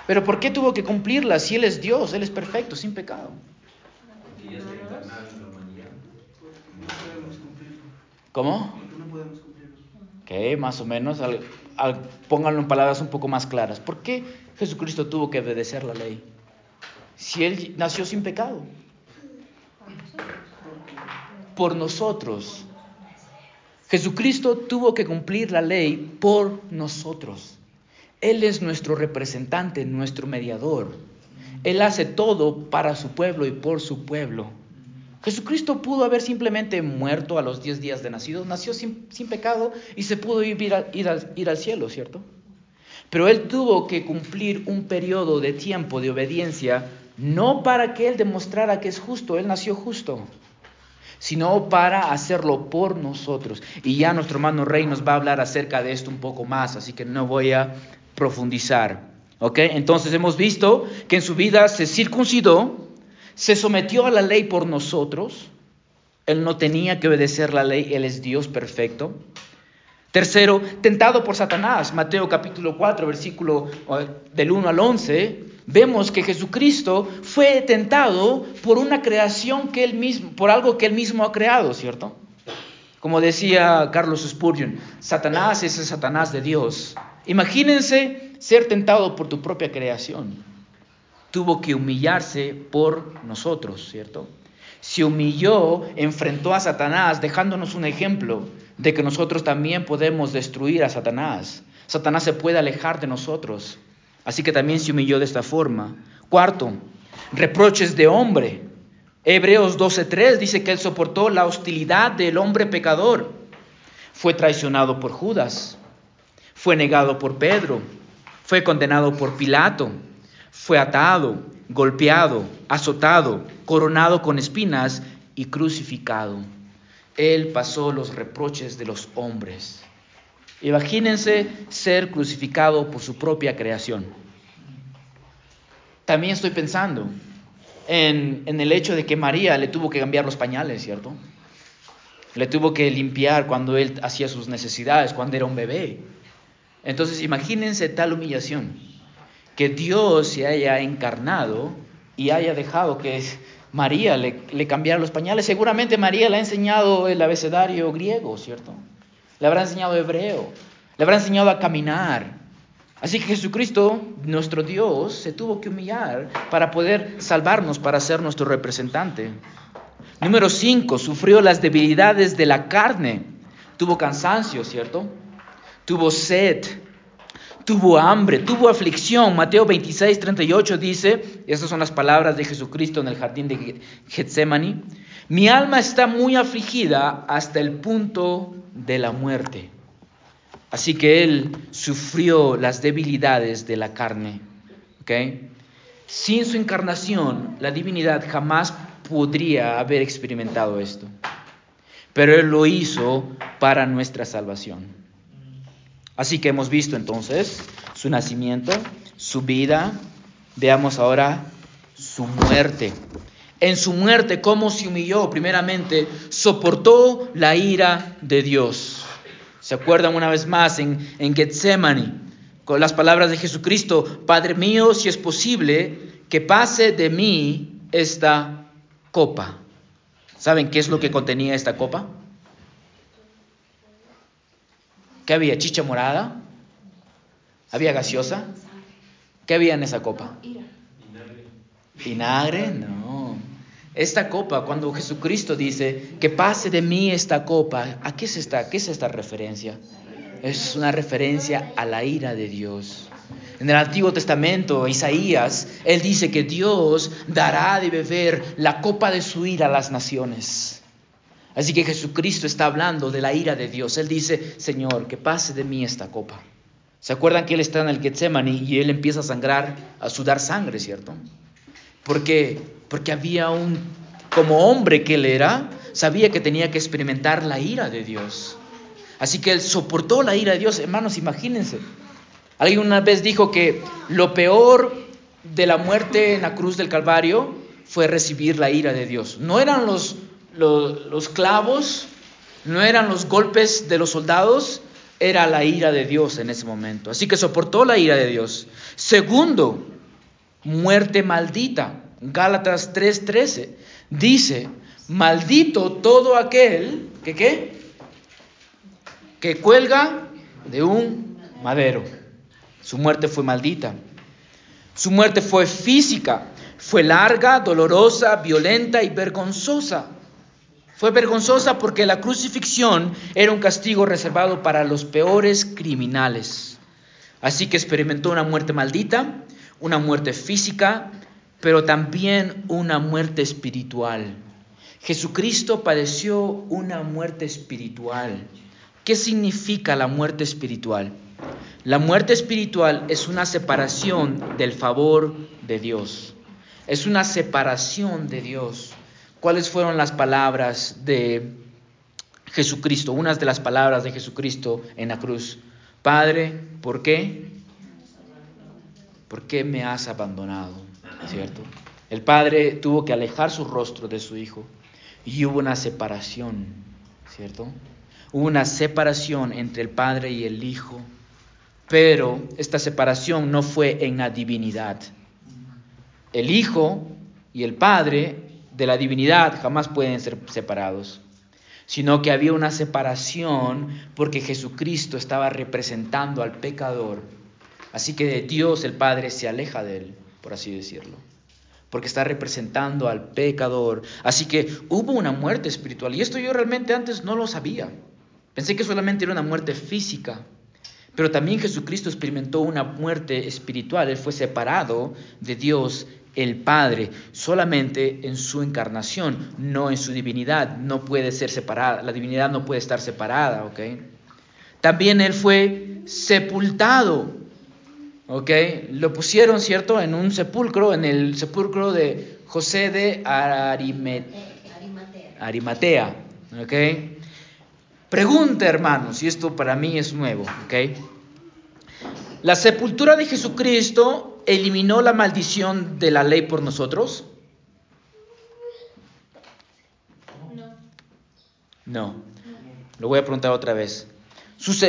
Pero 0.07 0.23
¿por 0.23 0.39
qué 0.39 0.51
tuvo 0.51 0.73
que 0.73 0.83
cumplirla 0.83 1.39
si 1.39 1.55
Él 1.55 1.63
es 1.63 1.81
Dios, 1.81 2.13
Él 2.13 2.23
es 2.23 2.29
perfecto, 2.29 2.75
sin 2.75 2.93
pecado? 2.93 3.31
¿Cómo? 8.31 8.73
Ok, 10.21 10.59
más 10.59 10.81
o 10.81 10.85
menos. 10.85 11.21
pónganlo 12.27 12.59
en 12.59 12.67
palabras 12.67 13.01
un 13.01 13.07
poco 13.07 13.27
más 13.27 13.47
claras. 13.47 13.79
¿Por 13.79 13.99
qué 13.99 14.23
Jesucristo 14.57 15.07
tuvo 15.07 15.29
que 15.29 15.39
obedecer 15.39 15.83
la 15.83 15.93
ley? 15.93 16.21
Si 17.15 17.43
Él 17.43 17.75
nació 17.77 18.05
sin 18.05 18.23
pecado. 18.23 18.61
Por 21.55 21.75
nosotros. 21.75 22.65
Jesucristo 23.87 24.57
tuvo 24.57 24.93
que 24.93 25.05
cumplir 25.05 25.51
la 25.51 25.61
ley 25.61 26.17
por 26.19 26.59
nosotros. 26.71 27.54
Él 28.21 28.43
es 28.43 28.61
nuestro 28.61 28.95
representante, 28.95 29.85
nuestro 29.85 30.27
mediador. 30.27 30.95
Él 31.63 31.81
hace 31.81 32.05
todo 32.05 32.69
para 32.69 32.95
su 32.95 33.09
pueblo 33.09 33.45
y 33.45 33.51
por 33.51 33.81
su 33.81 34.05
pueblo. 34.05 34.49
Jesucristo 35.23 35.81
pudo 35.81 36.05
haber 36.05 36.21
simplemente 36.21 36.81
muerto 36.83 37.39
a 37.39 37.41
los 37.41 37.63
10 37.63 37.81
días 37.81 38.03
de 38.03 38.11
nacido, 38.11 38.45
nació 38.45 38.75
sin, 38.75 39.07
pecado 39.27 39.73
y 39.95 40.03
se 40.03 40.17
pudo 40.17 40.43
ir, 40.43 40.57
ir 40.93 41.49
al 41.49 41.57
cielo, 41.57 41.89
¿cierto? 41.89 42.21
Pero 43.09 43.27
él 43.27 43.47
tuvo 43.47 43.87
que 43.87 44.05
cumplir 44.05 44.63
un 44.65 44.83
periodo 44.83 45.39
de 45.39 45.53
tiempo 45.53 46.01
de 46.01 46.11
obediencia, 46.11 46.85
no 47.17 47.63
para 47.63 47.93
que 47.93 48.07
él 48.07 48.17
demostrara 48.17 48.79
que 48.79 48.89
es 48.89 48.99
justo, 48.99 49.37
él 49.37 49.47
nació 49.47 49.73
justo, 49.73 50.19
sino 51.19 51.69
para 51.69 52.11
hacerlo 52.11 52.69
por 52.69 52.97
nosotros. 52.97 53.63
Y 53.83 53.97
ya 53.97 54.13
nuestro 54.13 54.37
hermano 54.37 54.65
Rey 54.65 54.85
nos 54.85 55.07
va 55.07 55.13
a 55.13 55.15
hablar 55.15 55.39
acerca 55.39 55.81
de 55.81 55.91
esto 55.91 56.09
un 56.09 56.17
poco 56.17 56.45
más, 56.45 56.75
así 56.75 56.93
que 56.93 57.05
no 57.05 57.25
voy 57.25 57.53
a 57.53 57.75
profundizar. 58.15 59.13
¿Ok? 59.39 59.59
Entonces 59.59 60.13
hemos 60.13 60.37
visto 60.37 60.87
que 61.07 61.17
en 61.17 61.21
su 61.21 61.35
vida 61.35 61.67
se 61.67 61.85
circuncidó, 61.85 62.87
se 63.35 63.55
sometió 63.55 64.05
a 64.05 64.11
la 64.11 64.21
ley 64.21 64.45
por 64.45 64.65
nosotros. 64.65 65.49
Él 66.25 66.43
no 66.43 66.57
tenía 66.57 66.99
que 66.99 67.07
obedecer 67.07 67.53
la 67.53 67.63
ley, 67.63 67.93
Él 67.93 68.05
es 68.05 68.21
Dios 68.21 68.47
perfecto. 68.47 69.13
Tercero, 70.11 70.61
tentado 70.81 71.23
por 71.23 71.35
Satanás. 71.35 71.93
Mateo 71.93 72.29
capítulo 72.29 72.77
4, 72.77 73.05
versículo 73.05 73.67
del 74.33 74.51
1 74.51 74.69
al 74.69 74.79
11 74.79 75.55
vemos 75.67 76.11
que 76.11 76.23
Jesucristo 76.23 77.07
fue 77.23 77.61
tentado 77.61 78.45
por 78.63 78.77
una 78.77 79.01
creación 79.01 79.69
que 79.69 79.83
él 79.83 79.95
mismo, 79.95 80.31
por 80.31 80.49
algo 80.49 80.77
que 80.77 80.85
él 80.85 80.93
mismo 80.93 81.23
ha 81.23 81.31
creado, 81.31 81.73
¿cierto? 81.73 82.15
Como 82.99 83.21
decía 83.21 83.89
Carlos 83.91 84.27
Spurgeon, 84.27 84.79
Satanás 84.99 85.63
es 85.63 85.77
el 85.77 85.85
Satanás 85.85 86.31
de 86.31 86.41
Dios. 86.41 86.95
Imagínense 87.27 88.33
ser 88.39 88.67
tentado 88.67 89.15
por 89.15 89.27
tu 89.27 89.41
propia 89.41 89.71
creación. 89.71 90.43
Tuvo 91.31 91.61
que 91.61 91.75
humillarse 91.75 92.53
por 92.53 93.23
nosotros, 93.25 93.89
¿cierto? 93.89 94.27
Se 94.79 95.03
humilló, 95.03 95.83
enfrentó 95.95 96.53
a 96.53 96.59
Satanás, 96.59 97.21
dejándonos 97.21 97.73
un 97.75 97.85
ejemplo 97.85 98.43
de 98.77 98.93
que 98.93 99.03
nosotros 99.03 99.43
también 99.43 99.85
podemos 99.85 100.31
destruir 100.31 100.83
a 100.83 100.89
Satanás. 100.89 101.63
Satanás 101.87 102.23
se 102.23 102.33
puede 102.33 102.59
alejar 102.59 102.99
de 102.99 103.07
nosotros. 103.07 103.79
Así 104.23 104.43
que 104.43 104.51
también 104.51 104.79
se 104.79 104.91
humilló 104.91 105.19
de 105.19 105.25
esta 105.25 105.43
forma. 105.43 105.95
Cuarto, 106.29 106.73
reproches 107.31 107.95
de 107.95 108.07
hombre. 108.07 108.61
Hebreos 109.23 109.77
12:3 109.77 110.37
dice 110.37 110.63
que 110.63 110.71
él 110.71 110.79
soportó 110.79 111.29
la 111.29 111.45
hostilidad 111.45 112.11
del 112.11 112.37
hombre 112.37 112.65
pecador. 112.65 113.33
Fue 114.13 114.33
traicionado 114.33 114.99
por 114.99 115.11
Judas, 115.11 115.77
fue 116.65 116.75
negado 116.75 117.19
por 117.19 117.37
Pedro, 117.37 117.79
fue 118.43 118.63
condenado 118.63 119.15
por 119.15 119.37
Pilato, 119.37 119.91
fue 120.49 120.79
atado, 120.79 121.43
golpeado, 121.69 122.43
azotado, 122.67 123.45
coronado 123.65 124.23
con 124.23 124.39
espinas 124.39 125.03
y 125.35 125.45
crucificado. 125.45 126.39
Él 127.17 127.49
pasó 127.49 127.91
los 127.91 128.15
reproches 128.15 128.79
de 128.79 128.85
los 128.85 129.09
hombres. 129.13 129.83
Imagínense 130.59 131.45
ser 131.69 132.09
crucificado 132.09 132.89
por 132.89 132.99
su 132.99 133.15
propia 133.15 133.55
creación. 133.55 134.03
También 136.05 136.33
estoy 136.33 136.49
pensando 136.49 137.07
en, 137.87 138.43
el 138.47 138.71
hecho 138.71 138.95
de 138.95 139.05
que 139.05 139.15
María 139.15 139.55
le 139.59 139.67
tuvo 139.67 139.91
que 139.91 139.99
cambiar 139.99 140.25
los 140.25 140.35
pañales, 140.35 140.81
¿cierto? 140.81 141.13
Le 142.33 142.47
tuvo 142.47 142.73
que 142.73 142.89
limpiar 142.89 143.45
cuando 143.45 143.77
él 143.77 143.99
hacía 144.01 144.27
sus 144.27 144.47
necesidades, 144.47 145.13
cuando 145.13 145.37
era 145.37 145.45
un 145.45 145.55
bebé. 145.55 146.14
Entonces 146.85 147.21
imagínense 147.21 147.89
tal 147.89 148.13
humillación, 148.13 148.79
que 149.55 149.69
Dios 149.69 150.27
se 150.27 150.45
haya 150.45 150.79
encarnado 150.79 151.71
y 152.15 152.29
haya 152.29 152.53
dejado 152.53 152.97
que 152.99 153.23
María 153.71 154.17
le, 154.17 154.67
cambiara 154.67 154.99
los 154.99 155.11
pañales. 155.11 155.45
Seguramente 155.45 155.97
María 155.97 156.29
le 156.29 156.37
ha 156.37 156.39
enseñado 156.39 157.07
el 157.07 157.21
abecedario 157.21 157.91
griego, 157.91 158.37
¿cierto? 158.37 158.73
Le 159.39 159.47
habrá 159.47 159.63
enseñado 159.63 159.97
hebreo, 159.97 160.51
le 160.97 161.03
habrá 161.03 161.17
enseñado 161.17 161.49
a 161.49 161.59
caminar. 161.59 162.45
Así 163.01 163.19
que 163.19 163.25
Jesucristo, 163.25 164.01
nuestro 164.23 164.63
Dios, 164.63 165.15
se 165.15 165.33
tuvo 165.33 165.59
que 165.59 165.69
humillar 165.69 166.29
para 166.49 166.71
poder 166.71 167.15
salvarnos, 167.17 167.79
para 167.79 167.99
ser 167.99 168.21
nuestro 168.21 168.45
representante. 168.45 169.31
Número 170.21 170.49
5, 170.49 170.97
sufrió 170.97 171.41
las 171.41 171.61
debilidades 171.61 172.37
de 172.37 172.45
la 172.45 172.69
carne. 172.69 173.23
Tuvo 173.77 173.97
cansancio, 173.97 174.63
¿cierto? 174.63 175.05
Tuvo 175.85 176.11
sed, 176.11 176.65
tuvo 177.63 177.97
hambre, 177.97 178.39
tuvo 178.39 178.69
aflicción. 178.69 179.35
Mateo 179.35 179.65
26, 179.65 180.19
38 180.19 180.77
dice, 180.77 181.23
estas 181.47 181.69
son 181.69 181.79
las 181.79 181.91
palabras 181.91 182.35
de 182.37 182.45
Jesucristo 182.45 183.01
en 183.01 183.07
el 183.07 183.15
jardín 183.15 183.47
de 183.47 183.81
Getsemaní, 184.07 184.83
mi 185.29 185.47
alma 185.47 185.79
está 185.79 186.05
muy 186.05 186.35
afligida 186.35 187.25
hasta 187.27 187.59
el 187.59 187.71
punto 187.71 188.55
de 188.73 188.99
la 188.99 189.11
muerte. 189.11 189.69
Así 190.69 190.93
que 190.93 191.23
él 191.23 191.51
sufrió 191.71 192.57
las 192.57 192.81
debilidades 192.81 193.65
de 193.65 193.77
la 193.77 193.93
carne. 193.93 194.41
Sin 196.05 196.45
su 196.45 196.57
encarnación, 196.57 197.55
la 197.59 197.71
divinidad 197.71 198.23
jamás 198.29 198.73
podría 199.07 199.79
haber 199.79 200.01
experimentado 200.01 200.79
esto. 200.79 201.07
Pero 202.13 202.35
él 202.35 202.47
lo 202.47 202.65
hizo 202.65 203.25
para 203.59 203.85
nuestra 203.85 204.25
salvación. 204.25 205.04
Así 206.17 206.39
que 206.39 206.49
hemos 206.49 206.69
visto 206.69 206.95
entonces 206.95 207.59
su 207.93 208.09
nacimiento, 208.09 208.71
su 209.17 209.41
vida. 209.41 209.93
Veamos 210.55 210.99
ahora 210.99 211.51
su 211.97 212.25
muerte. 212.25 212.93
En 213.59 213.77
su 213.77 213.93
muerte, 213.93 214.41
¿cómo 214.41 214.69
se 214.69 214.87
humilló? 214.87 215.29
Primeramente, 215.29 216.07
soportó 216.29 217.29
la 217.33 217.55
ira 217.55 218.17
de 218.21 218.41
Dios. 218.41 219.05
¿Se 219.59 219.75
acuerdan 219.75 220.15
una 220.15 220.29
vez 220.29 220.45
más 220.45 220.79
en, 220.79 220.99
en? 221.19 221.33
Con 222.65 222.79
las 222.79 222.93
palabras 222.93 223.29
de 223.29 223.37
Jesucristo, 223.37 224.21
Padre 224.25 224.55
mío, 224.55 224.93
si 224.93 225.09
es 225.09 225.17
posible, 225.17 226.21
que 226.29 226.41
pase 226.41 226.91
de 226.91 227.09
mí 227.09 227.79
esta 227.91 228.67
copa. 229.11 229.57
¿Saben 230.37 230.69
qué 230.69 230.79
es 230.79 230.89
lo 230.89 230.99
que 230.99 231.11
contenía 231.11 231.55
esta 231.55 231.77
copa? 231.77 232.07
¿Qué 235.25 235.33
había? 235.33 235.57
¿Chicha 235.57 235.83
morada? 235.83 236.41
¿Había 237.71 237.91
gaseosa? 237.93 238.45
¿Qué 239.45 239.55
había 239.55 239.73
en 239.73 239.83
esa 239.83 240.01
copa? 240.01 240.37
¿Vinagre? 241.95 242.71
No. 242.71 243.37
Esta 243.95 244.29
copa, 244.29 244.65
cuando 244.65 244.93
Jesucristo 244.93 245.55
dice 245.55 246.15
que 246.19 246.29
pase 246.29 246.69
de 246.69 246.81
mí 246.81 247.11
esta 247.11 247.45
copa, 247.45 247.97
¿a 248.03 248.15
qué 248.15 248.25
es 248.25 248.37
esta, 248.37 248.69
qué 248.69 248.77
es 248.77 248.87
esta 248.87 249.07
referencia? 249.07 249.79
Es 250.43 250.75
una 250.75 250.91
referencia 250.91 251.71
a 251.75 251.85
la 251.85 252.03
ira 252.03 252.35
de 252.35 252.47
Dios. 252.47 253.07
En 253.59 253.69
el 253.69 253.75
Antiguo 253.77 254.11
Testamento, 254.11 254.87
Isaías, 254.87 255.67
él 255.85 256.01
dice 256.01 256.29
que 256.29 256.43
Dios 256.43 257.11
dará 257.27 257.79
de 257.79 257.89
beber 257.89 258.43
la 258.57 258.81
copa 258.81 259.11
de 259.11 259.21
su 259.21 259.45
ira 259.45 259.67
a 259.67 259.69
las 259.69 259.91
naciones. 259.91 260.81
Así 261.55 261.73
que 261.73 261.85
Jesucristo 261.85 262.45
está 262.47 262.65
hablando 262.65 263.11
de 263.11 263.21
la 263.21 263.33
ira 263.33 263.55
de 263.55 263.69
Dios. 263.69 263.97
Él 263.97 264.07
dice, 264.07 264.55
Señor, 264.59 265.07
que 265.07 265.17
pase 265.17 265.53
de 265.53 265.63
mí 265.63 265.83
esta 265.85 266.11
copa. 266.11 266.41
¿Se 266.99 267.13
acuerdan 267.13 267.45
que 267.45 267.53
él 267.53 267.59
está 267.59 267.81
en 267.81 267.89
el 267.89 268.01
Getsemaní 268.01 268.63
y 268.67 268.79
él 268.79 268.89
empieza 268.89 269.21
a 269.21 269.23
sangrar, 269.23 269.75
a 269.99 270.09
sudar 270.09 270.39
sangre, 270.39 270.79
¿cierto? 270.79 271.13
Porque, 272.03 272.59
porque 272.89 273.11
había 273.11 273.49
un, 273.51 273.77
como 274.33 274.67
hombre 274.67 275.03
que 275.03 275.15
él 275.15 275.25
era, 275.25 275.69
sabía 275.93 276.29
que 276.29 276.41
tenía 276.41 276.71
que 276.71 276.77
experimentar 276.77 277.43
la 277.43 277.59
ira 277.59 277.89
de 277.89 278.03
Dios. 278.03 278.57
Así 279.19 279.39
que 279.39 279.51
él 279.51 279.61
soportó 279.61 280.23
la 280.23 280.35
ira 280.35 280.53
de 280.53 280.59
Dios. 280.59 280.79
Hermanos, 280.79 281.17
imagínense. 281.17 281.79
Alguien 282.57 282.79
una 282.79 283.01
vez 283.01 283.23
dijo 283.23 283.51
que 283.51 283.81
lo 284.09 284.33
peor 284.33 284.93
de 285.43 285.67
la 285.67 285.77
muerte 285.77 286.35
en 286.35 286.41
la 286.41 286.55
cruz 286.55 286.75
del 286.75 286.89
Calvario 286.89 287.55
fue 287.85 288.07
recibir 288.07 288.59
la 288.59 288.71
ira 288.71 288.93
de 288.93 289.05
Dios. 289.05 289.37
No 289.39 289.59
eran 289.59 289.85
los, 289.85 290.15
los, 290.57 291.29
clavos, 291.29 292.07
no 292.63 292.81
eran 292.81 293.09
los 293.09 293.25
golpes 293.25 293.89
de 293.89 293.97
los 293.97 294.11
soldados, 294.11 294.81
era 295.19 295.47
la 295.47 295.63
ira 295.63 295.91
de 295.91 296.05
Dios 296.05 296.37
en 296.39 296.49
ese 296.49 296.65
momento. 296.65 297.11
Así 297.11 297.27
que 297.27 297.37
soportó 297.37 297.85
la 297.85 297.97
ira 297.97 298.15
de 298.15 298.27
Dios. 298.27 298.67
Segundo, 298.95 299.87
muerte 300.63 301.23
maldita. 301.23 302.01
Gálatas 302.21 302.93
3:13 302.93 303.69
dice, 304.09 304.69
maldito 305.07 305.91
todo 305.93 306.35
aquel 306.35 307.09
que? 307.23 307.75
Que 309.39 309.57
cuelga 309.57 310.27
de 310.65 310.83
un 310.83 311.37
madero. 311.61 312.03
Su 312.81 312.97
muerte 312.97 313.27
fue 313.27 313.43
maldita. 313.43 313.93
Su 314.95 315.11
muerte 315.11 315.41
fue 315.41 315.65
física, 315.65 316.47
fue 316.77 317.03
larga, 317.03 317.59
dolorosa, 317.59 318.37
violenta 318.37 319.03
y 319.03 319.09
vergonzosa. 319.09 320.07
Fue 320.95 321.11
vergonzosa 321.11 321.77
porque 321.77 322.05
la 322.05 322.21
crucifixión 322.21 323.13
era 323.35 323.51
un 323.51 323.59
castigo 323.59 324.05
reservado 324.05 324.63
para 324.63 324.85
los 324.85 325.03
peores 325.03 325.65
criminales. 325.65 326.77
Así 327.41 327.67
que 327.67 327.75
experimentó 327.75 328.31
una 328.31 328.43
muerte 328.43 328.71
maldita, 328.71 329.43
una 329.81 329.99
muerte 329.99 330.31
física, 330.31 331.11
pero 331.59 331.83
también 331.83 332.63
una 332.69 332.99
muerte 332.99 333.41
espiritual. 333.41 334.37
Jesucristo 335.01 335.83
padeció 335.83 336.41
una 336.43 337.03
muerte 337.03 337.43
espiritual. 337.43 338.47
¿Qué 339.03 339.15
significa 339.15 339.95
la 339.95 340.07
muerte 340.07 340.43
espiritual? 340.43 341.11
La 341.83 341.99
muerte 341.99 342.33
espiritual 342.33 343.05
es 343.09 343.27
una 343.27 343.45
separación 343.45 344.57
del 344.57 344.71
favor 344.71 345.35
de 345.67 345.79
Dios. 345.79 346.33
Es 346.87 347.05
una 347.05 347.23
separación 347.23 348.27
de 348.27 348.41
Dios. 348.41 348.93
¿Cuáles 349.45 349.69
fueron 349.69 349.95
las 349.95 350.11
palabras 350.11 351.05
de 351.05 351.51
Jesucristo? 352.47 353.11
Unas 353.11 353.39
de 353.39 353.45
las 353.45 353.59
palabras 353.59 354.03
de 354.03 354.11
Jesucristo 354.11 354.81
en 354.97 355.09
la 355.09 355.19
cruz. 355.19 355.59
Padre, 356.01 356.51
¿por 356.81 357.03
qué? 357.03 357.51
¿por 359.27 359.43
qué 359.43 359.63
me 359.63 359.83
has 359.83 360.07
abandonado? 360.07 360.73
¿Cierto? 361.27 361.61
El 362.09 362.23
padre 362.23 362.71
tuvo 362.71 363.05
que 363.05 363.13
alejar 363.13 363.51
su 363.51 363.65
rostro 363.65 364.07
de 364.07 364.19
su 364.19 364.35
hijo 364.35 364.65
y 365.25 365.45
hubo 365.45 365.59
una 365.59 365.75
separación, 365.75 366.65
¿cierto? 367.29 367.67
Hubo 368.31 368.47
una 368.47 368.65
separación 368.65 369.53
entre 369.53 369.83
el 369.83 369.91
padre 369.91 370.31
y 370.31 370.45
el 370.45 370.63
hijo, 370.63 370.99
pero 371.87 372.41
esta 372.57 372.79
separación 372.79 373.51
no 373.51 373.61
fue 373.61 374.07
en 374.07 374.17
la 374.17 374.31
divinidad. 374.31 374.99
El 376.33 376.49
hijo 376.49 377.07
y 377.53 377.63
el 377.63 377.75
padre 377.75 378.44
de 378.75 378.87
la 378.87 378.97
divinidad 378.97 379.61
jamás 379.61 379.87
pueden 379.87 380.19
ser 380.19 380.37
separados, 380.47 381.21
sino 381.85 382.21
que 382.21 382.31
había 382.31 382.53
una 382.53 382.71
separación 382.71 383.89
porque 384.15 384.41
Jesucristo 384.41 385.17
estaba 385.17 385.49
representando 385.49 386.43
al 386.43 386.53
pecador 386.53 387.21
Así 387.95 388.11
que 388.11 388.41
Dios 388.41 388.83
el 388.83 388.91
Padre 388.91 389.31
se 389.31 389.47
aleja 389.47 389.81
de 389.81 389.95
él, 389.95 390.15
por 390.41 390.51
así 390.51 390.75
decirlo, 390.75 391.15
porque 391.89 392.07
está 392.07 392.25
representando 392.25 393.07
al 393.07 393.29
pecador. 393.29 394.01
Así 394.21 394.47
que 394.47 394.67
hubo 394.89 395.13
una 395.13 395.31
muerte 395.31 395.69
espiritual 395.69 396.13
y 396.13 396.19
esto 396.19 396.37
yo 396.37 396.51
realmente 396.51 396.93
antes 396.93 397.23
no 397.23 397.37
lo 397.37 397.47
sabía. 397.47 397.89
Pensé 398.53 398.75
que 398.75 398.83
solamente 398.83 399.23
era 399.23 399.31
una 399.31 399.43
muerte 399.43 399.73
física, 399.73 400.45
Pero 401.15 401.31
también 401.31 401.61
Jesucristo 401.61 402.09
experimentó 402.09 402.59
una 402.59 402.83
muerte 402.83 403.47
espiritual. 403.47 404.09
Él 404.09 404.17
fue 404.17 404.33
separado 404.33 405.13
de 405.39 405.55
Dios 405.55 406.07
el 406.35 406.57
Padre 406.57 407.09
solamente 407.31 408.27
en 408.27 408.35
su 408.37 408.61
encarnación, 408.61 409.49
no 409.57 409.89
en 409.89 409.97
su 409.97 410.11
divinidad. 410.11 410.77
No 410.77 411.05
puede 411.05 411.31
ser 411.31 411.49
separada. 411.49 412.01
La 412.03 412.13
divinidad 412.13 412.51
no 412.51 412.65
puede 412.65 412.79
estar 412.79 412.99
separada, 413.01 413.63
¿ok? 413.65 413.79
También 414.81 415.21
Él 415.21 415.33
fue 415.33 416.01
sepultado, 416.05 417.31
¿ok? 418.27 418.51
Lo 418.91 419.13
pusieron, 419.13 419.59
¿cierto? 419.59 419.99
En 419.99 420.13
un 420.13 420.31
sepulcro, 420.31 420.93
en 420.93 421.05
el 421.05 421.37
sepulcro 421.37 421.91
de 421.91 422.39
José 422.45 422.91
de 422.91 423.23
Arimatea, 425.39 426.15
¿ok? 426.61 426.73
Pregunta, 428.09 428.67
hermanos, 428.67 429.23
y 429.23 429.27
esto 429.27 429.55
para 429.55 429.75
mí 429.75 429.97
es 429.97 430.13
nuevo, 430.13 430.43
¿ok? 430.43 430.73
¿La 432.43 432.55
sepultura 432.55 433.15
de 433.15 433.25
Jesucristo 433.25 434.34
eliminó 434.47 435.01
la 435.01 435.13
maldición 435.13 435.99
de 435.99 436.11
la 436.11 436.23
ley 436.23 436.43
por 436.43 436.61
nosotros? 436.61 437.25
No. 440.55 440.75
No. 441.85 442.15
Lo 442.99 443.07
voy 443.07 443.19
a 443.19 443.23
preguntar 443.23 443.51
otra 443.51 443.73
vez. 443.73 444.07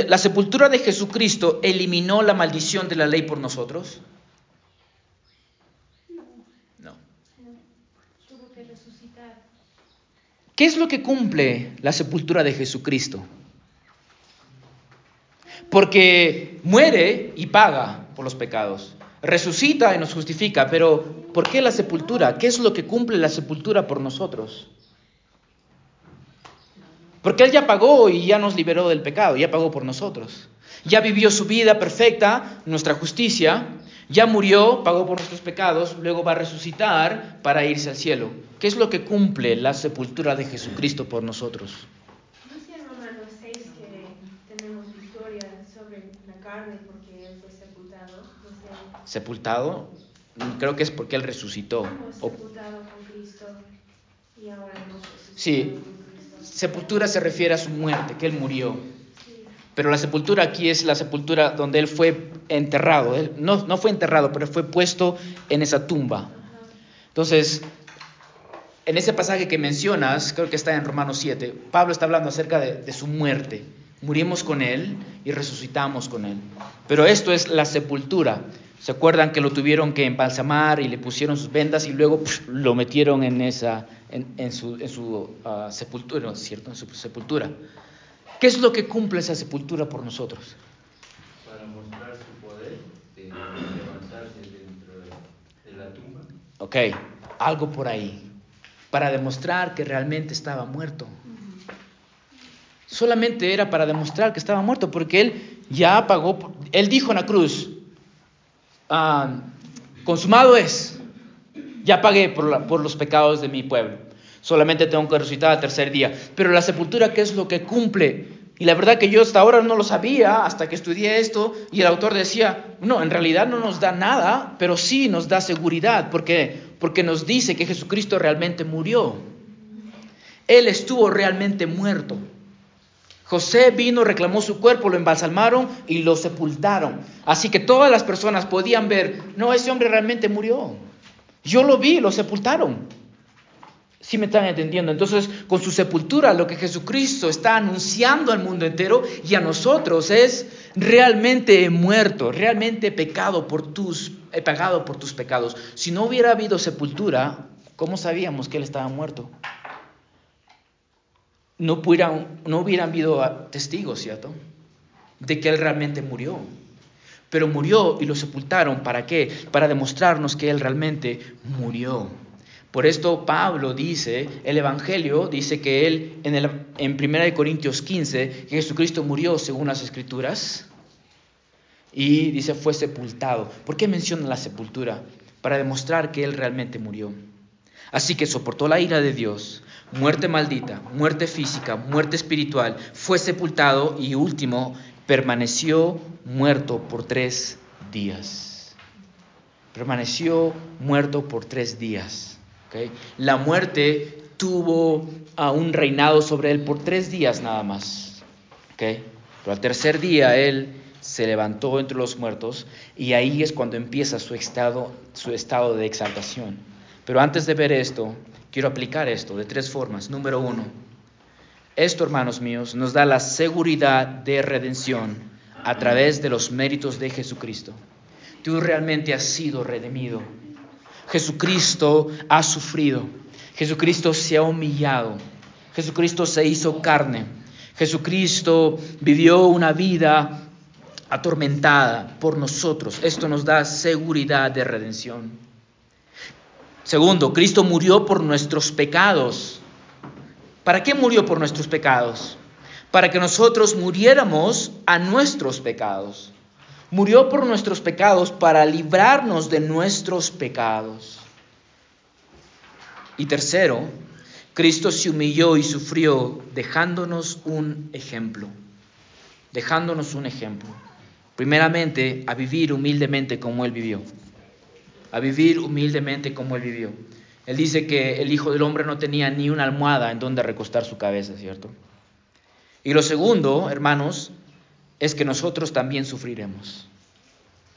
¿La 0.08 0.18
sepultura 0.18 0.68
de 0.68 0.78
Jesucristo 0.78 1.60
eliminó 1.62 2.22
la 2.22 2.34
maldición 2.34 2.88
de 2.88 2.96
la 2.96 3.06
ley 3.06 3.22
por 3.22 3.38
nosotros? 3.38 4.00
No. 6.78 6.94
Tuvo 8.28 8.52
que 8.54 8.64
resucitar. 8.64 9.42
¿Qué 10.54 10.64
es 10.64 10.76
lo 10.76 10.88
que 10.88 11.02
cumple 11.02 11.72
la 11.82 11.92
sepultura 11.92 12.44
de 12.44 12.54
Jesucristo? 12.54 13.24
Porque 15.68 16.60
muere 16.62 17.32
y 17.36 17.46
paga 17.46 18.06
por 18.14 18.24
los 18.24 18.34
pecados. 18.34 18.94
Resucita 19.22 19.94
y 19.94 19.98
nos 19.98 20.14
justifica. 20.14 20.68
Pero 20.68 21.24
¿por 21.32 21.48
qué 21.48 21.62
la 21.62 21.72
sepultura? 21.72 22.38
¿Qué 22.38 22.46
es 22.46 22.58
lo 22.58 22.72
que 22.72 22.84
cumple 22.84 23.18
la 23.18 23.28
sepultura 23.28 23.86
por 23.86 24.00
nosotros? 24.00 24.68
Porque 27.22 27.42
Él 27.42 27.50
ya 27.50 27.66
pagó 27.66 28.08
y 28.08 28.24
ya 28.24 28.38
nos 28.38 28.54
liberó 28.54 28.88
del 28.88 29.02
pecado, 29.02 29.36
ya 29.36 29.50
pagó 29.50 29.70
por 29.72 29.84
nosotros. 29.84 30.48
Ya 30.84 31.00
vivió 31.00 31.30
su 31.32 31.46
vida 31.46 31.80
perfecta, 31.80 32.62
nuestra 32.66 32.94
justicia, 32.94 33.66
ya 34.08 34.26
murió, 34.26 34.84
pagó 34.84 35.04
por 35.04 35.18
nuestros 35.18 35.40
pecados, 35.40 35.96
luego 36.00 36.22
va 36.22 36.32
a 36.32 36.36
resucitar 36.36 37.40
para 37.42 37.64
irse 37.64 37.90
al 37.90 37.96
cielo. 37.96 38.30
¿Qué 38.60 38.68
es 38.68 38.76
lo 38.76 38.88
que 38.88 39.02
cumple 39.02 39.56
la 39.56 39.74
sepultura 39.74 40.36
de 40.36 40.44
Jesucristo 40.44 41.08
por 41.08 41.24
nosotros? 41.24 41.88
Romanos 42.88 43.32
6 43.42 43.52
que 43.56 44.54
tenemos 44.56 44.86
victoria 45.00 45.64
sobre 45.74 46.04
la 46.28 46.34
carne 46.40 46.74
sepultado. 46.74 46.95
¿Sepultado? 49.06 49.88
Creo 50.58 50.76
que 50.76 50.82
es 50.82 50.90
porque 50.90 51.16
Él 51.16 51.22
resucitó. 51.22 51.88
sepultado 52.12 52.78
con 52.80 53.04
Cristo 53.10 53.46
y 54.38 54.50
ahora. 54.50 54.74
Sí, 55.34 55.78
sepultura 56.42 57.08
se 57.08 57.20
refiere 57.20 57.54
a 57.54 57.58
su 57.58 57.70
muerte, 57.70 58.16
que 58.18 58.26
Él 58.26 58.34
murió. 58.34 58.76
Pero 59.76 59.90
la 59.90 59.98
sepultura 59.98 60.42
aquí 60.42 60.70
es 60.70 60.84
la 60.84 60.94
sepultura 60.94 61.50
donde 61.50 61.78
él 61.78 61.86
fue 61.86 62.30
enterrado. 62.48 63.14
Él 63.14 63.32
no, 63.36 63.66
no 63.66 63.76
fue 63.76 63.90
enterrado, 63.90 64.32
pero 64.32 64.46
fue 64.46 64.64
puesto 64.64 65.18
en 65.50 65.60
esa 65.60 65.86
tumba. 65.86 66.30
Entonces, 67.08 67.60
en 68.86 68.96
ese 68.96 69.12
pasaje 69.12 69.48
que 69.48 69.58
mencionas, 69.58 70.32
creo 70.32 70.48
que 70.48 70.56
está 70.56 70.74
en 70.74 70.84
Romanos 70.86 71.18
7, 71.18 71.54
Pablo 71.70 71.92
está 71.92 72.06
hablando 72.06 72.30
acerca 72.30 72.58
de, 72.58 72.76
de, 72.76 72.92
su 72.94 73.06
muerte. 73.06 73.64
Murimos 74.00 74.44
con 74.44 74.62
él 74.62 74.96
y 75.26 75.32
resucitamos 75.32 76.08
con 76.08 76.24
él. 76.24 76.38
Pero 76.88 77.04
esto 77.04 77.30
es 77.30 77.48
la 77.48 77.66
sepultura. 77.66 78.40
¿Se 78.86 78.92
acuerdan 78.92 79.32
que 79.32 79.40
lo 79.40 79.50
tuvieron 79.50 79.92
que 79.94 80.04
embalsamar 80.04 80.78
y 80.78 80.86
le 80.86 80.96
pusieron 80.96 81.36
sus 81.36 81.50
vendas 81.50 81.88
y 81.88 81.92
luego 81.92 82.22
lo 82.46 82.76
metieron 82.76 83.24
en, 83.24 83.40
esa, 83.40 83.84
en, 84.10 84.32
en 84.36 84.52
su, 84.52 84.76
en 84.76 84.88
su 84.88 85.02
uh, 85.44 85.72
sepultura, 85.72 86.32
¿cierto? 86.36 86.70
En 86.70 86.76
su 86.76 86.86
sepultura. 86.94 87.50
¿Qué 88.40 88.46
es 88.46 88.60
lo 88.60 88.70
que 88.70 88.86
cumple 88.86 89.18
esa 89.18 89.34
sepultura 89.34 89.88
por 89.88 90.04
nosotros? 90.04 90.54
Para 91.44 91.66
mostrar 91.66 92.14
su 92.14 92.46
poder 92.46 92.78
de 93.16 93.24
levantarse 93.24 94.40
dentro 94.42 95.00
de, 95.00 95.72
de 95.72 95.76
la 95.76 95.92
tumba. 95.92 96.20
Ok, 96.58 96.76
algo 97.40 97.72
por 97.72 97.88
ahí. 97.88 98.30
Para 98.92 99.10
demostrar 99.10 99.74
que 99.74 99.82
realmente 99.82 100.32
estaba 100.32 100.64
muerto. 100.64 101.08
Solamente 102.86 103.52
era 103.52 103.68
para 103.68 103.84
demostrar 103.84 104.32
que 104.32 104.38
estaba 104.38 104.62
muerto, 104.62 104.92
porque 104.92 105.20
él 105.22 105.60
ya 105.70 106.06
pagó, 106.06 106.54
él 106.70 106.88
dijo 106.88 107.10
en 107.10 107.16
la 107.16 107.26
cruz, 107.26 107.70
ah, 108.90 109.40
consumado 110.04 110.56
es, 110.56 110.98
ya 111.84 112.00
pagué 112.00 112.28
por, 112.28 112.66
por 112.66 112.80
los 112.80 112.96
pecados 112.96 113.40
de 113.40 113.48
mi 113.48 113.62
pueblo 113.62 114.06
solamente 114.46 114.86
tengo 114.86 115.08
que 115.08 115.18
resucitar 115.18 115.50
al 115.50 115.60
tercer 115.60 115.90
día. 115.90 116.14
Pero 116.36 116.52
la 116.52 116.62
sepultura, 116.62 117.12
¿qué 117.12 117.20
es 117.20 117.34
lo 117.34 117.48
que 117.48 117.62
cumple? 117.62 118.28
Y 118.60 118.64
la 118.64 118.74
verdad 118.74 118.96
que 118.96 119.10
yo 119.10 119.22
hasta 119.22 119.40
ahora 119.40 119.60
no 119.60 119.74
lo 119.74 119.82
sabía, 119.82 120.44
hasta 120.44 120.68
que 120.68 120.76
estudié 120.76 121.18
esto, 121.18 121.52
y 121.72 121.80
el 121.80 121.88
autor 121.88 122.14
decía, 122.14 122.64
no, 122.80 123.02
en 123.02 123.10
realidad 123.10 123.48
no 123.48 123.58
nos 123.58 123.80
da 123.80 123.90
nada, 123.90 124.54
pero 124.60 124.76
sí 124.76 125.08
nos 125.08 125.26
da 125.26 125.40
seguridad, 125.40 126.10
porque, 126.10 126.60
porque 126.78 127.02
nos 127.02 127.26
dice 127.26 127.56
que 127.56 127.66
Jesucristo 127.66 128.20
realmente 128.20 128.62
murió. 128.62 129.16
Él 130.46 130.68
estuvo 130.68 131.10
realmente 131.10 131.66
muerto. 131.66 132.16
José 133.26 133.72
vino, 133.72 134.04
reclamó 134.04 134.40
su 134.40 134.60
cuerpo, 134.60 134.88
lo 134.88 134.96
embalsamaron 134.96 135.68
y 135.88 136.04
lo 136.04 136.14
sepultaron. 136.14 137.00
Así 137.24 137.48
que 137.48 137.58
todas 137.58 137.90
las 137.90 138.04
personas 138.04 138.46
podían 138.46 138.88
ver, 138.88 139.20
no, 139.36 139.52
ese 139.52 139.72
hombre 139.72 139.88
realmente 139.88 140.28
murió. 140.28 140.76
Yo 141.42 141.64
lo 141.64 141.78
vi, 141.78 141.98
lo 141.98 142.12
sepultaron. 142.12 142.86
¿Sí 144.00 144.16
me 144.16 144.26
están 144.26 144.44
entendiendo? 144.44 144.92
Entonces, 144.92 145.28
con 145.48 145.60
su 145.60 145.72
sepultura, 145.72 146.34
lo 146.34 146.46
que 146.46 146.54
Jesucristo 146.54 147.28
está 147.28 147.56
anunciando 147.56 148.30
al 148.30 148.44
mundo 148.44 148.64
entero 148.64 149.02
y 149.28 149.34
a 149.34 149.40
nosotros 149.40 150.12
es 150.12 150.46
realmente 150.76 151.68
muerto, 151.68 152.30
realmente 152.30 152.92
pecado 152.92 153.48
por 153.48 153.74
tus, 153.74 154.12
he 154.32 154.42
pagado 154.42 154.84
por 154.84 154.98
tus 154.98 155.12
pecados. 155.12 155.56
Si 155.74 155.90
no 155.90 156.04
hubiera 156.04 156.30
habido 156.30 156.60
sepultura, 156.60 157.48
¿cómo 157.74 157.96
sabíamos 157.96 158.48
que 158.48 158.58
él 158.58 158.62
estaba 158.62 158.86
muerto? 158.86 159.28
No, 161.58 161.74
hubieran, 161.74 162.40
no 162.46 162.60
hubieran 162.60 162.90
habido 162.90 163.24
testigos, 163.50 164.00
¿cierto? 164.00 164.34
De 165.20 165.40
que 165.40 165.48
él 165.48 165.58
realmente 165.58 166.02
murió. 166.02 166.38
Pero 167.30 167.48
murió 167.48 167.98
y 168.00 168.06
lo 168.06 168.14
sepultaron. 168.14 168.82
¿Para 168.82 169.06
qué? 169.06 169.30
Para 169.50 169.68
demostrarnos 169.68 170.36
que 170.36 170.50
él 170.50 170.60
realmente 170.60 171.20
murió. 171.58 172.08
Por 172.70 172.84
esto 172.84 173.24
Pablo 173.24 173.72
dice, 173.72 174.28
el 174.44 174.58
Evangelio 174.58 175.28
dice 175.28 175.62
que 175.62 175.86
él 175.86 176.18
en, 176.24 176.34
el, 176.34 176.50
en 176.76 177.02
1 177.02 177.34
Corintios 177.34 177.80
15, 177.80 178.46
que 178.48 178.56
Jesucristo 178.56 179.02
murió 179.02 179.38
según 179.38 179.68
las 179.68 179.82
Escrituras 179.82 180.66
y 181.90 182.30
dice 182.32 182.54
fue 182.54 182.74
sepultado. 182.74 183.50
¿Por 183.64 183.78
qué 183.78 183.88
menciona 183.88 184.28
la 184.28 184.36
sepultura? 184.36 185.02
Para 185.40 185.56
demostrar 185.56 186.12
que 186.12 186.22
él 186.22 186.34
realmente 186.34 186.78
murió. 186.78 187.14
Así 187.92 188.14
que 188.14 188.26
soportó 188.26 188.68
la 188.68 188.78
ira 188.78 189.00
de 189.00 189.14
Dios, 189.14 189.62
muerte 189.92 190.28
maldita, 190.28 190.80
muerte 190.94 191.26
física, 191.26 191.76
muerte 191.76 192.16
espiritual, 192.16 192.76
fue 192.92 193.18
sepultado 193.18 193.96
y 193.98 194.14
último, 194.14 194.74
permaneció 195.06 196.00
muerto 196.24 196.80
por 196.88 197.04
tres 197.04 197.58
días. 197.92 198.74
Permaneció 199.72 200.52
muerto 200.80 201.28
por 201.28 201.44
tres 201.44 201.78
días. 201.78 202.38
La 203.16 203.36
muerte 203.36 204.22
tuvo 204.36 205.08
a 205.36 205.50
un 205.50 205.72
reinado 205.72 206.20
sobre 206.20 206.50
él 206.50 206.60
por 206.62 206.78
tres 206.78 207.10
días 207.10 207.40
nada 207.40 207.62
más. 207.62 208.22
Pero 208.76 209.02
al 209.46 209.60
tercer 209.60 210.00
día 210.00 210.36
él 210.36 210.74
se 211.00 211.26
levantó 211.26 211.78
entre 211.78 211.96
los 211.96 212.18
muertos 212.18 212.66
y 212.96 213.12
ahí 213.12 213.42
es 213.42 213.52
cuando 213.52 213.76
empieza 213.76 214.18
su 214.18 214.34
estado, 214.34 214.92
su 215.12 215.32
estado 215.32 215.76
de 215.76 215.86
exaltación. 215.86 216.58
Pero 217.04 217.20
antes 217.20 217.46
de 217.46 217.54
ver 217.54 217.72
esto, 217.72 218.14
quiero 218.56 218.70
aplicar 218.70 219.06
esto 219.06 219.36
de 219.36 219.44
tres 219.44 219.68
formas. 219.68 220.08
Número 220.08 220.40
uno, 220.40 220.64
esto, 221.76 222.04
hermanos 222.04 222.40
míos, 222.40 222.74
nos 222.74 222.94
da 222.94 223.04
la 223.04 223.20
seguridad 223.20 224.06
de 224.06 224.40
redención 224.40 225.14
a 225.62 225.76
través 225.76 226.22
de 226.22 226.30
los 226.30 226.50
méritos 226.50 226.98
de 226.98 227.10
Jesucristo. 227.10 227.74
Tú 228.42 228.58
realmente 228.58 229.12
has 229.12 229.24
sido 229.24 229.62
redimido 229.62 230.22
Jesucristo 231.10 232.08
ha 232.30 232.42
sufrido, 232.42 233.06
Jesucristo 233.56 234.14
se 234.14 234.38
ha 234.38 234.42
humillado, 234.42 235.18
Jesucristo 235.74 236.24
se 236.24 236.46
hizo 236.46 236.80
carne, 236.80 237.26
Jesucristo 237.76 238.78
vivió 239.02 239.48
una 239.48 239.74
vida 239.74 240.48
atormentada 241.10 242.16
por 242.18 242.38
nosotros. 242.38 243.00
Esto 243.02 243.28
nos 243.28 243.44
da 243.44 243.66
seguridad 243.66 244.50
de 244.50 244.64
redención. 244.64 245.45
Segundo, 246.86 247.34
Cristo 247.34 247.64
murió 247.64 248.06
por 248.06 248.22
nuestros 248.22 248.72
pecados. 248.72 249.60
¿Para 250.64 250.82
qué 250.82 250.94
murió 250.94 251.26
por 251.26 251.38
nuestros 251.38 251.68
pecados? 251.68 252.38
para 252.96 253.10
que 253.10 253.18
nosotros 253.18 253.76
muriéramos 253.76 254.72
a 254.86 254.98
nuestros 254.98 255.60
pecados. 255.60 256.32
Murió 256.90 257.28
por 257.28 257.44
nuestros 257.44 257.82
pecados 257.82 258.30
para 258.30 258.64
librarnos 258.64 259.50
de 259.50 259.60
nuestros 259.60 260.30
pecados. 260.30 261.18
Y 263.18 263.26
tercero, 263.26 263.82
Cristo 264.54 264.90
se 264.90 265.10
humilló 265.10 265.58
y 265.58 265.62
sufrió 265.62 266.42
dejándonos 266.54 267.40
un 267.44 267.90
ejemplo. 267.92 268.48
Dejándonos 269.52 270.14
un 270.14 270.24
ejemplo. 270.24 270.70
Primeramente, 271.34 272.24
a 272.26 272.32
vivir 272.32 272.72
humildemente 272.72 273.38
como 273.38 273.66
Él 273.66 273.72
vivió. 273.72 274.00
A 275.16 275.18
vivir 275.18 275.60
humildemente 275.60 276.34
como 276.34 276.56
Él 276.56 276.62
vivió. 276.62 276.92
Él 277.46 277.56
dice 277.56 277.86
que 277.86 278.20
el 278.20 278.30
Hijo 278.30 278.52
del 278.52 278.60
Hombre 278.60 278.84
no 278.84 278.98
tenía 278.98 279.30
ni 279.30 279.48
una 279.48 279.64
almohada 279.64 280.12
en 280.12 280.18
donde 280.18 280.42
recostar 280.42 280.84
su 280.84 280.98
cabeza, 280.98 281.32
¿cierto? 281.38 281.70
Y 282.84 282.92
lo 282.92 283.00
segundo, 283.00 283.70
hermanos, 283.70 284.30
es 285.00 285.14
que 285.14 285.24
nosotros 285.24 285.72
también 285.72 286.04
sufriremos. 286.04 286.86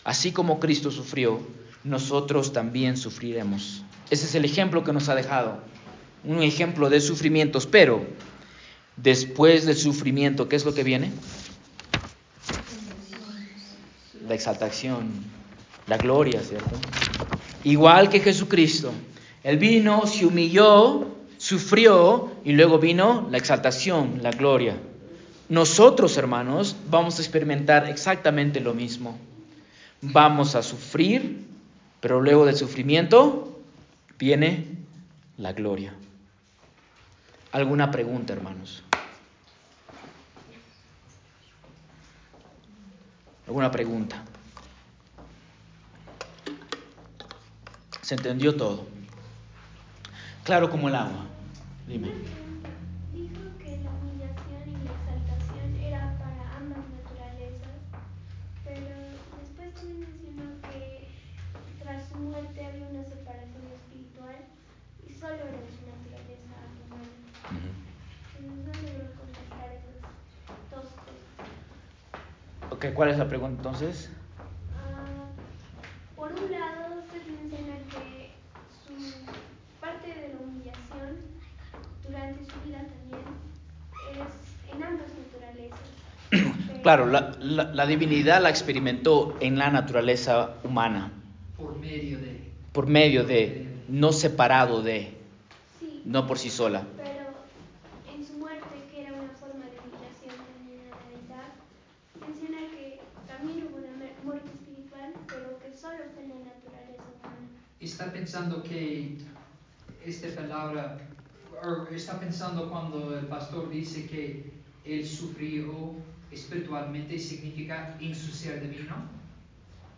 Así 0.04 0.34
como 0.34 0.60
Cristo 0.60 0.92
sufrió, 0.92 1.40
nosotros 1.86 2.52
también 2.52 2.98
sufriremos. 2.98 3.84
Ese 4.10 4.26
es 4.26 4.36
el 4.36 4.44
ejemplo 4.44 4.84
que 4.84 4.92
nos 4.92 5.08
ha 5.08 5.16
dejado. 5.16 5.62
Un 6.26 6.44
ejemplo 6.44 6.90
de 6.90 7.00
sufrimientos, 7.00 7.68
pero 7.68 8.06
después 8.98 9.66
del 9.66 9.78
sufrimiento, 9.78 10.50
¿qué 10.50 10.58
es 10.58 10.66
lo 10.66 10.74
que 10.74 10.84
viene? 10.84 11.14
La 14.28 14.36
exaltación, 14.36 15.39
la 15.90 15.98
gloria, 15.98 16.42
¿cierto? 16.42 16.76
Igual 17.64 18.10
que 18.10 18.20
Jesucristo. 18.20 18.94
Él 19.44 19.58
vino, 19.58 20.06
se 20.06 20.26
humilló, 20.26 21.08
sufrió 21.38 22.32
y 22.46 22.54
luego 22.54 22.78
vino 22.78 23.28
la 23.32 23.38
exaltación, 23.38 24.20
la 24.22 24.32
gloria. 24.32 24.78
Nosotros, 25.50 26.16
hermanos, 26.18 26.76
vamos 26.90 27.18
a 27.18 27.22
experimentar 27.22 27.90
exactamente 27.90 28.60
lo 28.60 28.74
mismo. 28.74 29.18
Vamos 30.02 30.56
a 30.56 30.62
sufrir, 30.62 31.46
pero 32.00 32.22
luego 32.22 32.46
del 32.46 32.56
sufrimiento 32.56 33.60
viene 34.20 34.66
la 35.38 35.54
gloria. 35.54 35.94
¿Alguna 37.52 37.90
pregunta, 37.90 38.34
hermanos? 38.34 38.84
¿Alguna 43.48 43.72
pregunta? 43.72 44.24
¿Se 48.10 48.16
entendió 48.16 48.56
todo? 48.58 48.88
Claro 50.44 50.68
como 50.72 50.88
el 50.90 50.96
agua. 50.96 51.28
Dime. 51.88 52.08
Dijo 53.14 53.36
que 53.60 53.78
la 53.84 53.92
humillación 53.92 54.66
y 54.66 54.74
la 54.84 54.94
exaltación 54.98 55.76
era 55.80 56.18
para 56.18 56.58
ambas 56.58 56.80
naturalezas, 56.90 57.78
pero 58.66 58.96
después 59.38 59.76
también 59.76 60.00
mencionó 60.00 60.60
que 60.72 61.08
tras 61.84 62.10
su 62.10 62.18
muerte 62.18 62.66
había 62.66 62.88
una 62.88 63.04
separación 63.04 63.62
espiritual 63.78 64.38
y 65.08 65.14
solo 65.14 65.36
era 65.36 65.62
su 65.70 65.86
naturaleza 65.86 66.58
humana. 66.90 67.14
Entonces 68.40 68.66
no 68.66 68.90
logró 68.90 69.06
contestar 69.22 69.70
esas 69.70 70.02
dos 70.72 70.90
cosas. 70.98 72.72
Ok, 72.72 72.86
¿cuál 72.96 73.10
es 73.10 73.20
la 73.20 73.28
pregunta 73.28 73.56
entonces? 73.58 74.10
Ah, 74.74 75.30
por 76.16 76.32
un 76.34 76.52
lado, 76.52 77.00
usted 77.06 77.22
menciona 77.28 77.76
que 77.90 78.32
su 78.86 78.94
parte 79.80 80.08
de 80.08 80.34
la 80.34 80.40
humillación 80.42 81.16
durante 82.06 82.44
su 82.44 82.60
vida 82.68 82.80
también 82.84 83.26
es 84.12 84.76
en 84.76 84.84
ambas 84.84 85.08
naturalezas. 85.16 85.80
Pero- 86.30 86.69
Claro, 86.82 87.08
la, 87.08 87.36
la- 87.40 87.72
la 87.74 87.86
divinidad 87.86 88.42
la 88.42 88.50
experimentó 88.50 89.36
en 89.42 89.58
la 89.58 89.70
naturaleza 89.70 90.56
humana, 90.64 91.12
por 91.58 91.78
medio 91.78 92.18
de... 92.20 92.52
por 92.72 92.88
medio 92.88 93.24
de, 93.26 93.68
no 93.90 94.12
separado 94.14 94.82
de, 94.82 95.18
Sí, 95.80 95.88
no 96.06 96.26
por 96.26 96.38
sí 96.40 96.50
sola. 96.50 96.84
pero 97.04 98.16
en 98.16 98.26
su 98.26 98.34
muerte, 98.38 98.66
que 98.92 99.02
era 99.04 99.14
una 99.14 99.30
forma 99.40 99.66
de 99.66 99.76
humillación 99.84 100.36
también 100.48 100.88
a 100.88 100.96
la 100.96 101.06
deidad, 101.12 101.50
menciona 102.26 102.58
que 102.72 103.02
también 103.28 103.68
hubo 103.68 103.78
una 103.78 103.94
mer- 103.98 104.16
muerte 104.24 104.50
espiritual, 104.54 105.12
pero 105.28 105.60
que 105.60 105.74
solo 105.78 106.04
fue 106.14 106.24
en 106.24 106.30
la 106.30 106.36
naturaleza 106.46 107.04
humana. 107.20 107.48
Está 107.82 108.12
pensando 108.14 108.64
que 108.64 109.18
esta 110.06 110.28
palabra, 110.42 110.98
o 111.62 111.94
está 111.94 112.18
pensando 112.20 112.70
cuando 112.70 113.18
el 113.20 113.26
pastor 113.26 113.70
dice 113.70 114.06
que 114.08 114.54
él 114.86 115.06
sufrió 115.06 115.94
espiritualmente 116.32 117.18
significa 117.20 117.96
en 118.00 118.16
su 118.16 118.32
ser 118.32 118.62
divino, 118.62 118.96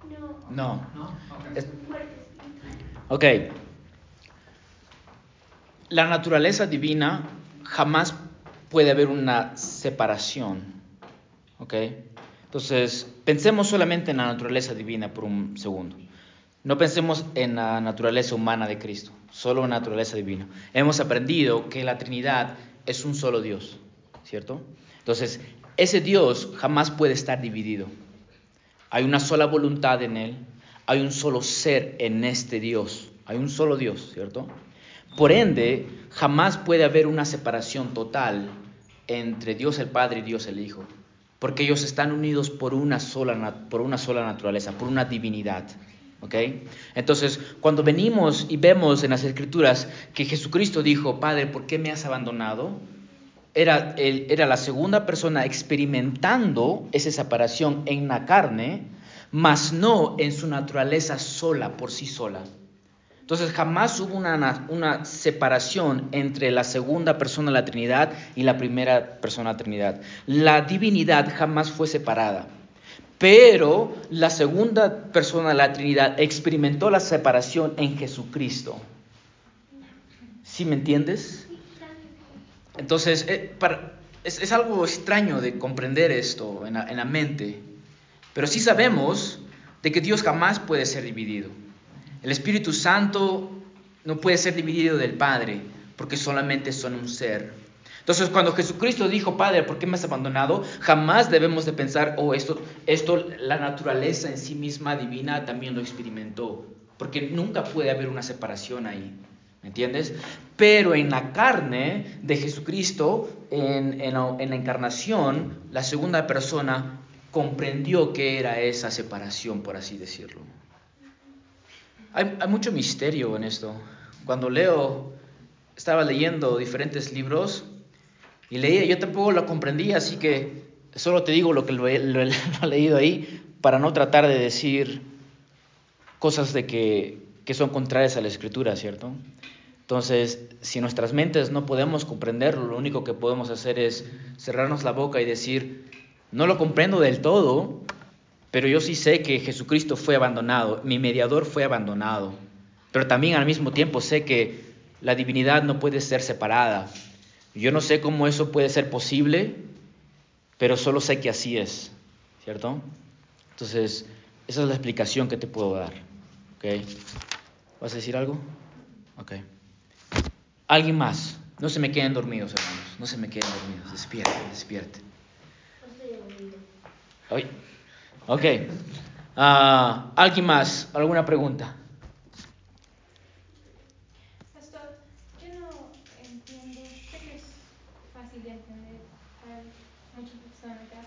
No, 0.10 0.36
No. 0.50 0.88
¿no? 0.96 1.04
Ok. 1.36 1.46
en 1.52 1.58
Es- 1.58 1.66
su 1.66 1.74
muerte 1.90 2.26
espiritual. 2.38 2.76
Ok. 3.10 3.26
La 5.90 6.08
naturaleza 6.08 6.66
divina 6.68 7.24
jamás 7.64 8.14
puede 8.70 8.92
haber 8.92 9.08
una 9.08 9.56
separación. 9.58 10.74
¿Ok? 11.60 11.74
Entonces, 12.46 13.08
pensemos 13.26 13.68
solamente 13.68 14.12
en 14.12 14.18
la 14.18 14.26
naturaleza 14.26 14.74
divina 14.74 15.14
por 15.14 15.24
un 15.26 15.58
segundo. 15.58 15.96
No 16.64 16.78
pensemos 16.78 17.26
en 17.36 17.56
la 17.56 17.80
naturaleza 17.82 18.36
humana 18.36 18.68
de 18.68 18.78
Cristo, 18.78 19.12
solo 19.32 19.64
en 19.64 19.70
la 19.72 19.80
naturaleza 19.80 20.16
divina. 20.16 20.48
Hemos 20.74 21.00
aprendido 21.00 21.70
que 21.70 21.84
la 21.84 21.98
Trinidad 21.98 22.56
es 22.86 23.04
un 23.06 23.16
solo 23.16 23.42
Dios, 23.42 23.80
¿cierto? 24.24 24.62
Entonces, 25.00 25.40
ese 25.82 26.00
Dios 26.00 26.50
jamás 26.58 26.92
puede 26.92 27.14
estar 27.14 27.42
dividido. 27.42 27.88
Hay 28.92 29.04
una 29.04 29.20
sola 29.20 29.48
voluntad 29.48 30.04
en 30.04 30.16
Él, 30.16 30.38
hay 30.86 31.02
un 31.02 31.12
solo 31.12 31.42
ser 31.42 31.96
en 31.98 32.24
este 32.24 32.60
Dios, 32.60 33.10
hay 33.26 33.38
un 33.38 33.50
solo 33.50 33.78
Dios, 33.78 34.12
¿cierto? 34.14 34.48
Por 35.18 35.32
ende, 35.32 35.88
jamás 36.12 36.58
puede 36.58 36.84
haber 36.84 37.08
una 37.08 37.26
separación 37.26 37.96
total 37.96 38.50
entre 39.08 39.56
Dios 39.56 39.80
el 39.80 39.90
Padre 39.90 40.20
y 40.20 40.24
Dios 40.24 40.46
el 40.46 40.60
Hijo, 40.60 40.86
porque 41.40 41.64
ellos 41.64 41.84
están 41.84 42.12
unidos 42.12 42.52
por 42.52 42.76
una 42.76 43.00
sola, 43.00 43.68
por 43.70 43.82
una 43.82 43.98
sola 43.98 44.24
naturaleza, 44.24 44.74
por 44.74 44.88
una 44.88 45.06
divinidad. 45.06 45.66
¿ok? 46.20 46.36
Entonces, 46.94 47.40
cuando 47.60 47.82
venimos 47.82 48.46
y 48.50 48.58
vemos 48.58 49.04
en 49.04 49.10
las 49.10 49.24
Escrituras 49.24 49.88
que 50.14 50.26
Jesucristo 50.26 50.84
dijo, 50.84 51.20
Padre, 51.20 51.48
¿por 51.48 51.66
qué 51.66 51.80
me 51.80 51.90
has 51.90 52.06
abandonado? 52.06 52.80
Era, 53.54 53.96
era 53.98 54.46
la 54.46 54.56
segunda 54.58 55.06
persona 55.06 55.46
experimentando 55.46 56.88
esa 56.94 57.12
separación 57.12 57.84
en 57.86 58.08
la 58.08 58.26
carne, 58.26 58.84
mas 59.32 59.74
no 59.74 60.16
en 60.20 60.32
su 60.32 60.48
naturaleza 60.48 61.20
sola, 61.20 61.76
por 61.76 61.92
sí 61.92 62.06
sola. 62.06 62.40
Entonces 63.20 63.52
jamás 63.52 64.00
hubo 64.00 64.16
una, 64.16 64.38
na- 64.38 64.66
una 64.70 65.06
separación 65.06 66.08
entre 66.12 66.52
la 66.52 66.64
segunda 66.64 67.18
persona 67.18 67.52
de 67.52 67.54
la 67.54 67.66
Trinidad 67.66 68.12
y 68.36 68.44
la 68.44 68.58
primera 68.58 69.20
persona 69.22 69.50
de 69.50 69.54
la 69.54 69.58
Trinidad. 69.64 70.02
La 70.28 70.62
divinidad 70.62 71.34
jamás 71.38 71.72
fue 71.72 71.88
separada. 71.88 72.48
Pero 73.18 73.96
la 74.10 74.30
segunda 74.30 75.04
persona 75.12 75.50
de 75.50 75.56
la 75.56 75.74
Trinidad 75.74 76.20
experimentó 76.20 76.90
la 76.90 77.00
separación 77.00 77.74
en 77.78 77.98
Jesucristo. 77.98 78.78
¿Sí 80.44 80.66
me 80.66 80.76
entiendes? 80.76 81.48
Entonces, 82.78 83.26
eh, 83.28 83.56
es, 84.24 84.52
algo 84.52 84.86
extraño 84.86 85.42
de 85.42 85.58
comprender 85.58 86.12
esto 86.12 86.66
en 86.66 86.76
la, 86.76 86.90
en 86.90 86.98
la 86.98 87.06
mente, 87.06 87.60
pero 88.34 88.48
sí 88.48 88.60
sabemos 88.60 89.40
de 89.84 89.92
que 89.92 90.02
Dios 90.02 90.24
jamás 90.24 90.60
puede 90.60 90.86
ser 90.86 91.04
dividido. 91.04 91.50
El 92.24 92.32
Espíritu 92.32 92.72
Santo 92.72 93.52
no 94.06 94.18
puede 94.18 94.38
ser 94.38 94.56
dividido 94.56 94.98
del 94.98 95.14
Padre, 95.14 95.62
porque 95.96 96.18
solamente 96.18 96.72
son 96.72 96.96
un 96.96 97.10
ser. 97.10 97.54
Entonces, 98.00 98.30
cuando 98.30 98.54
Jesucristo 98.54 99.08
dijo, 99.08 99.38
Padre, 99.38 99.64
¿por 99.64 99.78
qué 99.78 99.86
me 99.86 99.96
has 99.96 100.04
abandonado? 100.04 100.64
Jamás 100.80 101.30
debemos 101.30 101.66
de 101.66 101.74
pensar, 101.74 102.16
oh, 102.18 102.34
esto, 102.34 102.60
esto, 102.88 103.28
la 103.40 103.58
naturaleza 103.58 104.30
en 104.30 104.38
sí 104.38 104.56
misma 104.56 104.96
divina 104.96 105.46
también 105.46 105.76
lo 105.76 105.82
experimentó, 105.82 106.66
porque 106.98 107.30
nunca 107.30 107.64
puede 107.64 107.92
haber 107.92 108.08
una 108.08 108.24
separación 108.24 108.88
ahí. 108.88 109.16
¿Me 109.62 109.70
entiendes? 109.70 110.14
Pero 110.62 110.94
en 110.94 111.10
la 111.10 111.34
carne 111.34 112.20
de 112.22 112.38
Jesucristo, 112.38 113.48
en, 113.50 113.98
la, 113.98 114.36
en 114.38 114.52
la 114.52 114.56
encarnación, 114.56 115.58
la 115.72 115.82
segunda 115.82 116.28
persona 116.28 117.00
comprendió 117.32 118.14
que 118.14 118.38
era 118.38 118.60
esa 118.60 118.92
separación, 118.92 119.64
por 119.64 119.76
así 119.76 119.98
decirlo. 119.98 120.42
Hay, 122.14 122.38
mucho 122.48 122.72
misterio 122.72 123.36
en 123.36 123.44
esto. 123.44 123.74
Cuando 124.24 124.52
leo, 124.52 125.14
estaba 125.76 126.04
leyendo 126.04 126.60
diferentes 126.60 127.12
libros 127.12 127.66
y 128.52 128.60
leía, 128.60 128.86
yo 128.86 129.00
tampoco 129.00 129.32
lo 129.32 129.48
comprendía, 129.48 129.98
así 129.98 130.18
que 130.18 130.62
solo 130.94 131.24
te 131.24 131.32
digo 131.32 131.54
lo 131.54 131.66
que 131.66 131.72
lo 131.72 131.88
lo 131.90 132.22
he- 132.22 132.68
leído 132.68 132.98
ahí 132.98 133.42
para 133.62 133.80
no 133.80 133.94
tratar 133.94 134.28
de 134.28 134.38
decir 134.38 135.02
cosas 136.20 136.54
de 136.54 136.68
que 136.68 137.54
son 137.56 137.70
contrarias 137.70 138.16
a 138.16 138.22
la 138.22 138.28
escritura, 138.28 138.76
¿cierto? 138.76 139.12
Entonces, 139.92 140.40
si 140.62 140.80
nuestras 140.80 141.12
mentes 141.12 141.52
no 141.52 141.66
podemos 141.66 142.06
comprenderlo, 142.06 142.66
lo 142.66 142.78
único 142.78 143.04
que 143.04 143.14
podemos 143.14 143.50
hacer 143.50 143.78
es 143.78 144.06
cerrarnos 144.38 144.86
la 144.86 144.94
boca 144.94 145.20
y 145.20 145.26
decir, 145.26 145.84
no 146.32 146.48
lo 146.48 146.58
comprendo 146.58 147.02
del 147.02 147.20
todo, 147.20 147.82
pero 148.52 148.70
yo 148.70 148.80
sí 148.80 148.96
sé 148.96 149.22
que 149.22 149.42
Jesucristo 149.42 149.98
fue 149.98 150.16
abandonado, 150.16 150.80
mi 150.86 150.98
mediador 150.98 151.44
fue 151.44 151.66
abandonado, 151.66 152.32
pero 152.94 153.08
también 153.08 153.36
al 153.36 153.46
mismo 153.46 153.74
tiempo 153.74 154.00
sé 154.00 154.24
que 154.24 154.64
la 155.02 155.14
divinidad 155.14 155.64
no 155.64 155.78
puede 155.78 156.00
ser 156.00 156.22
separada. 156.22 156.90
Yo 157.54 157.74
no 157.74 157.82
sé 157.82 158.00
cómo 158.00 158.28
eso 158.28 158.50
puede 158.50 158.70
ser 158.70 158.90
posible, 158.90 159.58
pero 160.58 160.78
solo 160.78 161.02
sé 161.02 161.20
que 161.20 161.30
así 161.30 161.58
es, 161.58 161.92
¿cierto? 162.46 162.80
Entonces, 163.56 164.06
esa 164.48 164.62
es 164.62 164.68
la 164.70 164.76
explicación 164.76 165.28
que 165.28 165.36
te 165.36 165.48
puedo 165.48 165.74
dar. 165.74 165.92
¿ok? 166.60 166.82
¿Vas 167.82 167.92
a 167.92 167.96
decir 167.98 168.16
algo? 168.16 168.40
Ok. 169.18 169.34
¿Alguien 170.72 170.98
más? 170.98 171.36
No 171.60 171.68
se 171.68 171.82
me 171.82 171.92
queden 171.92 172.14
dormidos, 172.14 172.54
hermanos. 172.54 172.96
No 172.98 173.06
se 173.06 173.18
me 173.18 173.30
queden 173.30 173.50
dormidos. 173.60 173.92
Despierten, 173.92 174.50
despierten. 174.50 175.02
Oye. 177.30 177.46
Ok. 178.26 178.46
Ah, 179.36 180.14
¿Alguien 180.16 180.46
más? 180.46 180.88
¿Alguna 180.94 181.26
pregunta? 181.26 181.76
Pastor, 184.54 184.96
yo 185.44 185.60
no 185.60 185.92
entiendo, 186.26 186.80
sé 187.12 187.18
que 187.20 187.36
es 187.36 187.44
fácil 188.14 188.42
de 188.42 188.52
entender 188.52 189.02
para 189.44 189.64
muchas 190.16 190.40
personas 190.40 190.88
acá, 190.88 191.02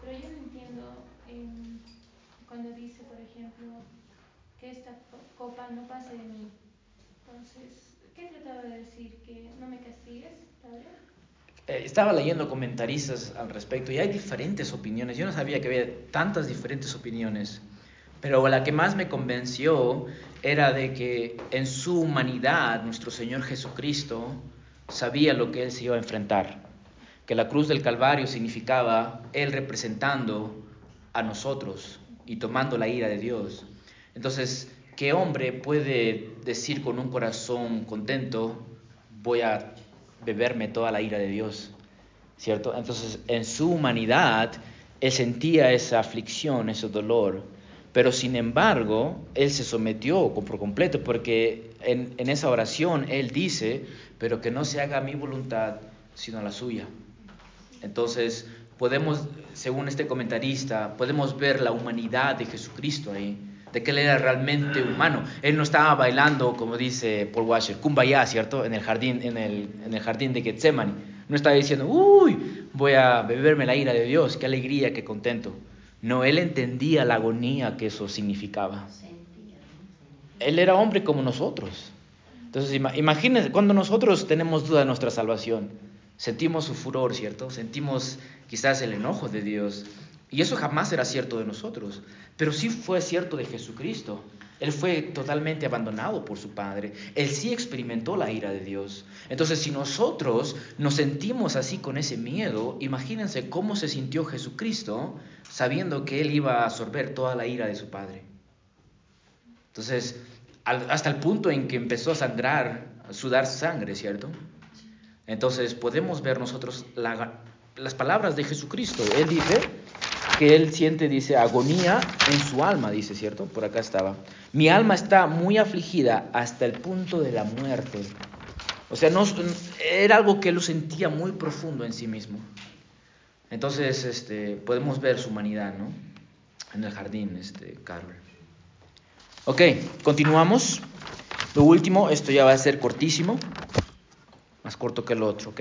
pero 0.00 0.12
yo 0.18 0.28
no 0.30 0.38
entiendo 0.38 1.04
cuando 2.48 2.70
dice, 2.72 3.02
por 3.02 3.20
ejemplo, 3.20 3.66
que 4.58 4.70
esta 4.70 4.92
co- 5.10 5.20
copa 5.36 5.68
no 5.70 5.86
pase 5.86 6.12
de 6.16 6.22
mí. 6.24 6.48
Entonces, 7.26 7.81
¿qué 8.22 8.38
trataba 8.38 8.62
de 8.62 8.78
decir? 8.78 9.18
¿Que 9.26 9.50
no 9.58 9.66
me 9.66 9.78
castigues, 9.80 10.32
Padre? 10.62 10.84
Eh, 11.66 11.82
estaba 11.84 12.12
leyendo 12.12 12.48
comentaristas 12.48 13.34
al 13.36 13.50
respecto 13.50 13.92
y 13.92 13.98
hay 13.98 14.08
diferentes 14.08 14.72
opiniones. 14.72 15.16
Yo 15.16 15.26
no 15.26 15.32
sabía 15.32 15.60
que 15.60 15.68
había 15.68 16.06
tantas 16.10 16.46
diferentes 16.46 16.94
opiniones, 16.94 17.60
pero 18.20 18.46
la 18.48 18.62
que 18.62 18.72
más 18.72 18.94
me 18.94 19.08
convenció 19.08 20.06
era 20.42 20.72
de 20.72 20.92
que 20.92 21.36
en 21.50 21.66
su 21.66 22.00
humanidad 22.00 22.84
nuestro 22.84 23.10
Señor 23.10 23.42
Jesucristo 23.42 24.34
sabía 24.88 25.34
lo 25.34 25.50
que 25.50 25.64
Él 25.64 25.72
se 25.72 25.84
iba 25.84 25.96
a 25.96 25.98
enfrentar, 25.98 26.62
que 27.26 27.34
la 27.34 27.48
cruz 27.48 27.68
del 27.68 27.82
Calvario 27.82 28.26
significaba 28.26 29.22
Él 29.32 29.52
representando 29.52 30.64
a 31.12 31.22
nosotros 31.22 31.98
y 32.26 32.36
tomando 32.36 32.78
la 32.78 32.88
ira 32.88 33.08
de 33.08 33.18
Dios. 33.18 33.66
Entonces, 34.14 34.70
¿qué 34.96 35.12
hombre 35.12 35.52
puede 35.52 36.30
decir 36.44 36.82
con 36.82 36.98
un 36.98 37.10
corazón 37.10 37.84
contento, 37.84 38.62
voy 39.22 39.40
a 39.40 39.74
beberme 40.24 40.68
toda 40.68 40.90
la 40.90 41.00
ira 41.00 41.18
de 41.18 41.28
Dios? 41.28 41.70
¿Cierto? 42.36 42.74
Entonces, 42.76 43.20
en 43.28 43.44
su 43.44 43.70
humanidad, 43.70 44.52
Él 45.00 45.12
sentía 45.12 45.72
esa 45.72 46.00
aflicción, 46.00 46.68
ese 46.68 46.88
dolor, 46.88 47.44
pero 47.92 48.10
sin 48.10 48.36
embargo, 48.36 49.20
Él 49.34 49.50
se 49.50 49.64
sometió 49.64 50.32
por 50.34 50.58
completo, 50.58 51.04
porque 51.04 51.72
en, 51.82 52.14
esa 52.18 52.48
oración 52.48 53.06
Él 53.08 53.30
dice, 53.30 53.84
pero 54.18 54.40
que 54.40 54.50
no 54.50 54.64
se 54.64 54.80
haga 54.80 55.00
mi 55.00 55.14
voluntad, 55.14 55.76
sino 56.14 56.42
la 56.42 56.52
suya. 56.52 56.86
Entonces, 57.82 58.48
podemos, 58.78 59.26
según 59.52 59.88
este 59.88 60.06
comentarista, 60.06 60.96
podemos 60.96 61.36
ver 61.38 61.60
la 61.60 61.72
humanidad 61.72 62.36
de 62.36 62.46
Jesucristo 62.46 63.12
ahí, 63.12 63.36
de 63.72 63.82
que 63.82 63.90
Él 63.90 63.98
era 63.98 64.18
realmente 64.18 64.82
humano. 64.82 65.24
Él 65.42 65.56
no 65.56 65.62
estaba 65.62 65.94
bailando, 65.94 66.54
como 66.56 66.76
dice 66.76 67.28
Paul 67.32 67.46
Washer, 67.46 67.76
kumbaya, 67.78 68.24
¿cierto? 68.26 68.64
En 68.64 68.74
el 68.74 68.80
jardín, 68.80 69.20
en 69.22 69.36
el, 69.36 69.68
en 69.86 69.94
el 69.94 70.00
jardín 70.00 70.32
de 70.32 70.42
Getsemaní. 70.42 70.92
No 71.28 71.36
estaba 71.36 71.54
diciendo, 71.54 71.86
uy, 71.86 72.36
voy 72.74 72.92
a 72.94 73.22
beberme 73.22 73.64
la 73.64 73.74
ira 73.74 73.92
de 73.92 74.04
Dios, 74.04 74.36
qué 74.36 74.46
alegría, 74.46 74.92
qué 74.92 75.04
contento. 75.04 75.54
No, 76.02 76.24
Él 76.24 76.38
entendía 76.38 77.04
la 77.04 77.14
agonía 77.14 77.76
que 77.76 77.86
eso 77.86 78.08
significaba. 78.08 78.88
Él 80.40 80.58
era 80.58 80.74
hombre 80.74 81.04
como 81.04 81.22
nosotros. 81.22 81.90
Entonces, 82.46 82.74
ima- 82.74 82.94
imagínense, 82.96 83.50
cuando 83.50 83.72
nosotros 83.72 84.26
tenemos 84.26 84.68
duda 84.68 84.80
de 84.80 84.86
nuestra 84.86 85.10
salvación, 85.10 85.70
sentimos 86.16 86.64
su 86.66 86.74
furor, 86.74 87.14
¿cierto? 87.14 87.48
Sentimos 87.50 88.18
quizás 88.48 88.82
el 88.82 88.92
enojo 88.92 89.28
de 89.28 89.40
Dios. 89.42 89.86
Y 90.32 90.40
eso 90.40 90.56
jamás 90.56 90.88
será 90.88 91.04
cierto 91.04 91.38
de 91.38 91.44
nosotros. 91.44 92.02
Pero 92.36 92.52
sí 92.52 92.70
fue 92.70 93.00
cierto 93.00 93.36
de 93.36 93.44
Jesucristo. 93.44 94.24
Él 94.60 94.72
fue 94.72 95.02
totalmente 95.02 95.66
abandonado 95.66 96.24
por 96.24 96.38
su 96.38 96.50
Padre. 96.50 96.94
Él 97.14 97.28
sí 97.28 97.52
experimentó 97.52 98.16
la 98.16 98.30
ira 98.30 98.50
de 98.50 98.60
Dios. 98.60 99.04
Entonces, 99.28 99.58
si 99.58 99.70
nosotros 99.70 100.56
nos 100.78 100.94
sentimos 100.94 101.56
así 101.56 101.78
con 101.78 101.98
ese 101.98 102.16
miedo, 102.16 102.78
imagínense 102.80 103.50
cómo 103.50 103.76
se 103.76 103.88
sintió 103.88 104.24
Jesucristo 104.24 105.18
sabiendo 105.50 106.04
que 106.04 106.20
Él 106.20 106.30
iba 106.30 106.60
a 106.62 106.64
absorber 106.64 107.12
toda 107.14 107.34
la 107.34 107.46
ira 107.46 107.66
de 107.66 107.74
su 107.74 107.90
Padre. 107.90 108.22
Entonces, 109.68 110.20
hasta 110.64 111.10
el 111.10 111.16
punto 111.16 111.50
en 111.50 111.66
que 111.68 111.76
empezó 111.76 112.12
a 112.12 112.14
sangrar, 112.14 112.86
a 113.08 113.12
sudar 113.12 113.46
sangre, 113.46 113.94
¿cierto? 113.96 114.30
Entonces 115.26 115.74
podemos 115.74 116.22
ver 116.22 116.38
nosotros 116.38 116.86
la- 116.94 117.40
las 117.76 117.94
palabras 117.94 118.36
de 118.36 118.44
Jesucristo. 118.44 119.02
Él 119.16 119.28
dice 119.28 119.60
que 120.42 120.56
él 120.56 120.74
siente, 120.74 121.08
dice, 121.08 121.36
agonía 121.36 122.00
en 122.28 122.40
su 122.40 122.64
alma, 122.64 122.90
dice, 122.90 123.14
¿cierto? 123.14 123.44
Por 123.44 123.64
acá 123.64 123.78
estaba. 123.78 124.16
Mi 124.52 124.68
alma 124.68 124.96
está 124.96 125.28
muy 125.28 125.56
afligida 125.56 126.28
hasta 126.32 126.64
el 126.64 126.72
punto 126.72 127.20
de 127.20 127.30
la 127.30 127.44
muerte. 127.44 128.00
O 128.90 128.96
sea, 128.96 129.08
no, 129.08 129.24
era 129.88 130.16
algo 130.16 130.40
que 130.40 130.48
él 130.48 130.56
lo 130.56 130.60
sentía 130.60 131.08
muy 131.08 131.30
profundo 131.30 131.84
en 131.84 131.92
sí 131.92 132.08
mismo. 132.08 132.40
Entonces, 133.52 134.02
este, 134.02 134.56
podemos 134.56 135.00
ver 135.00 135.20
su 135.20 135.28
humanidad, 135.28 135.74
¿no? 135.78 135.92
En 136.74 136.82
el 136.82 136.90
jardín, 136.90 137.36
este, 137.40 137.74
Carol. 137.84 138.16
Ok, 139.44 139.62
continuamos. 140.02 140.80
Lo 141.54 141.62
último, 141.62 142.10
esto 142.10 142.32
ya 142.32 142.44
va 142.44 142.50
a 142.50 142.58
ser 142.58 142.80
cortísimo, 142.80 143.38
más 144.64 144.76
corto 144.76 145.04
que 145.04 145.12
el 145.12 145.22
otro, 145.22 145.50
¿ok? 145.50 145.60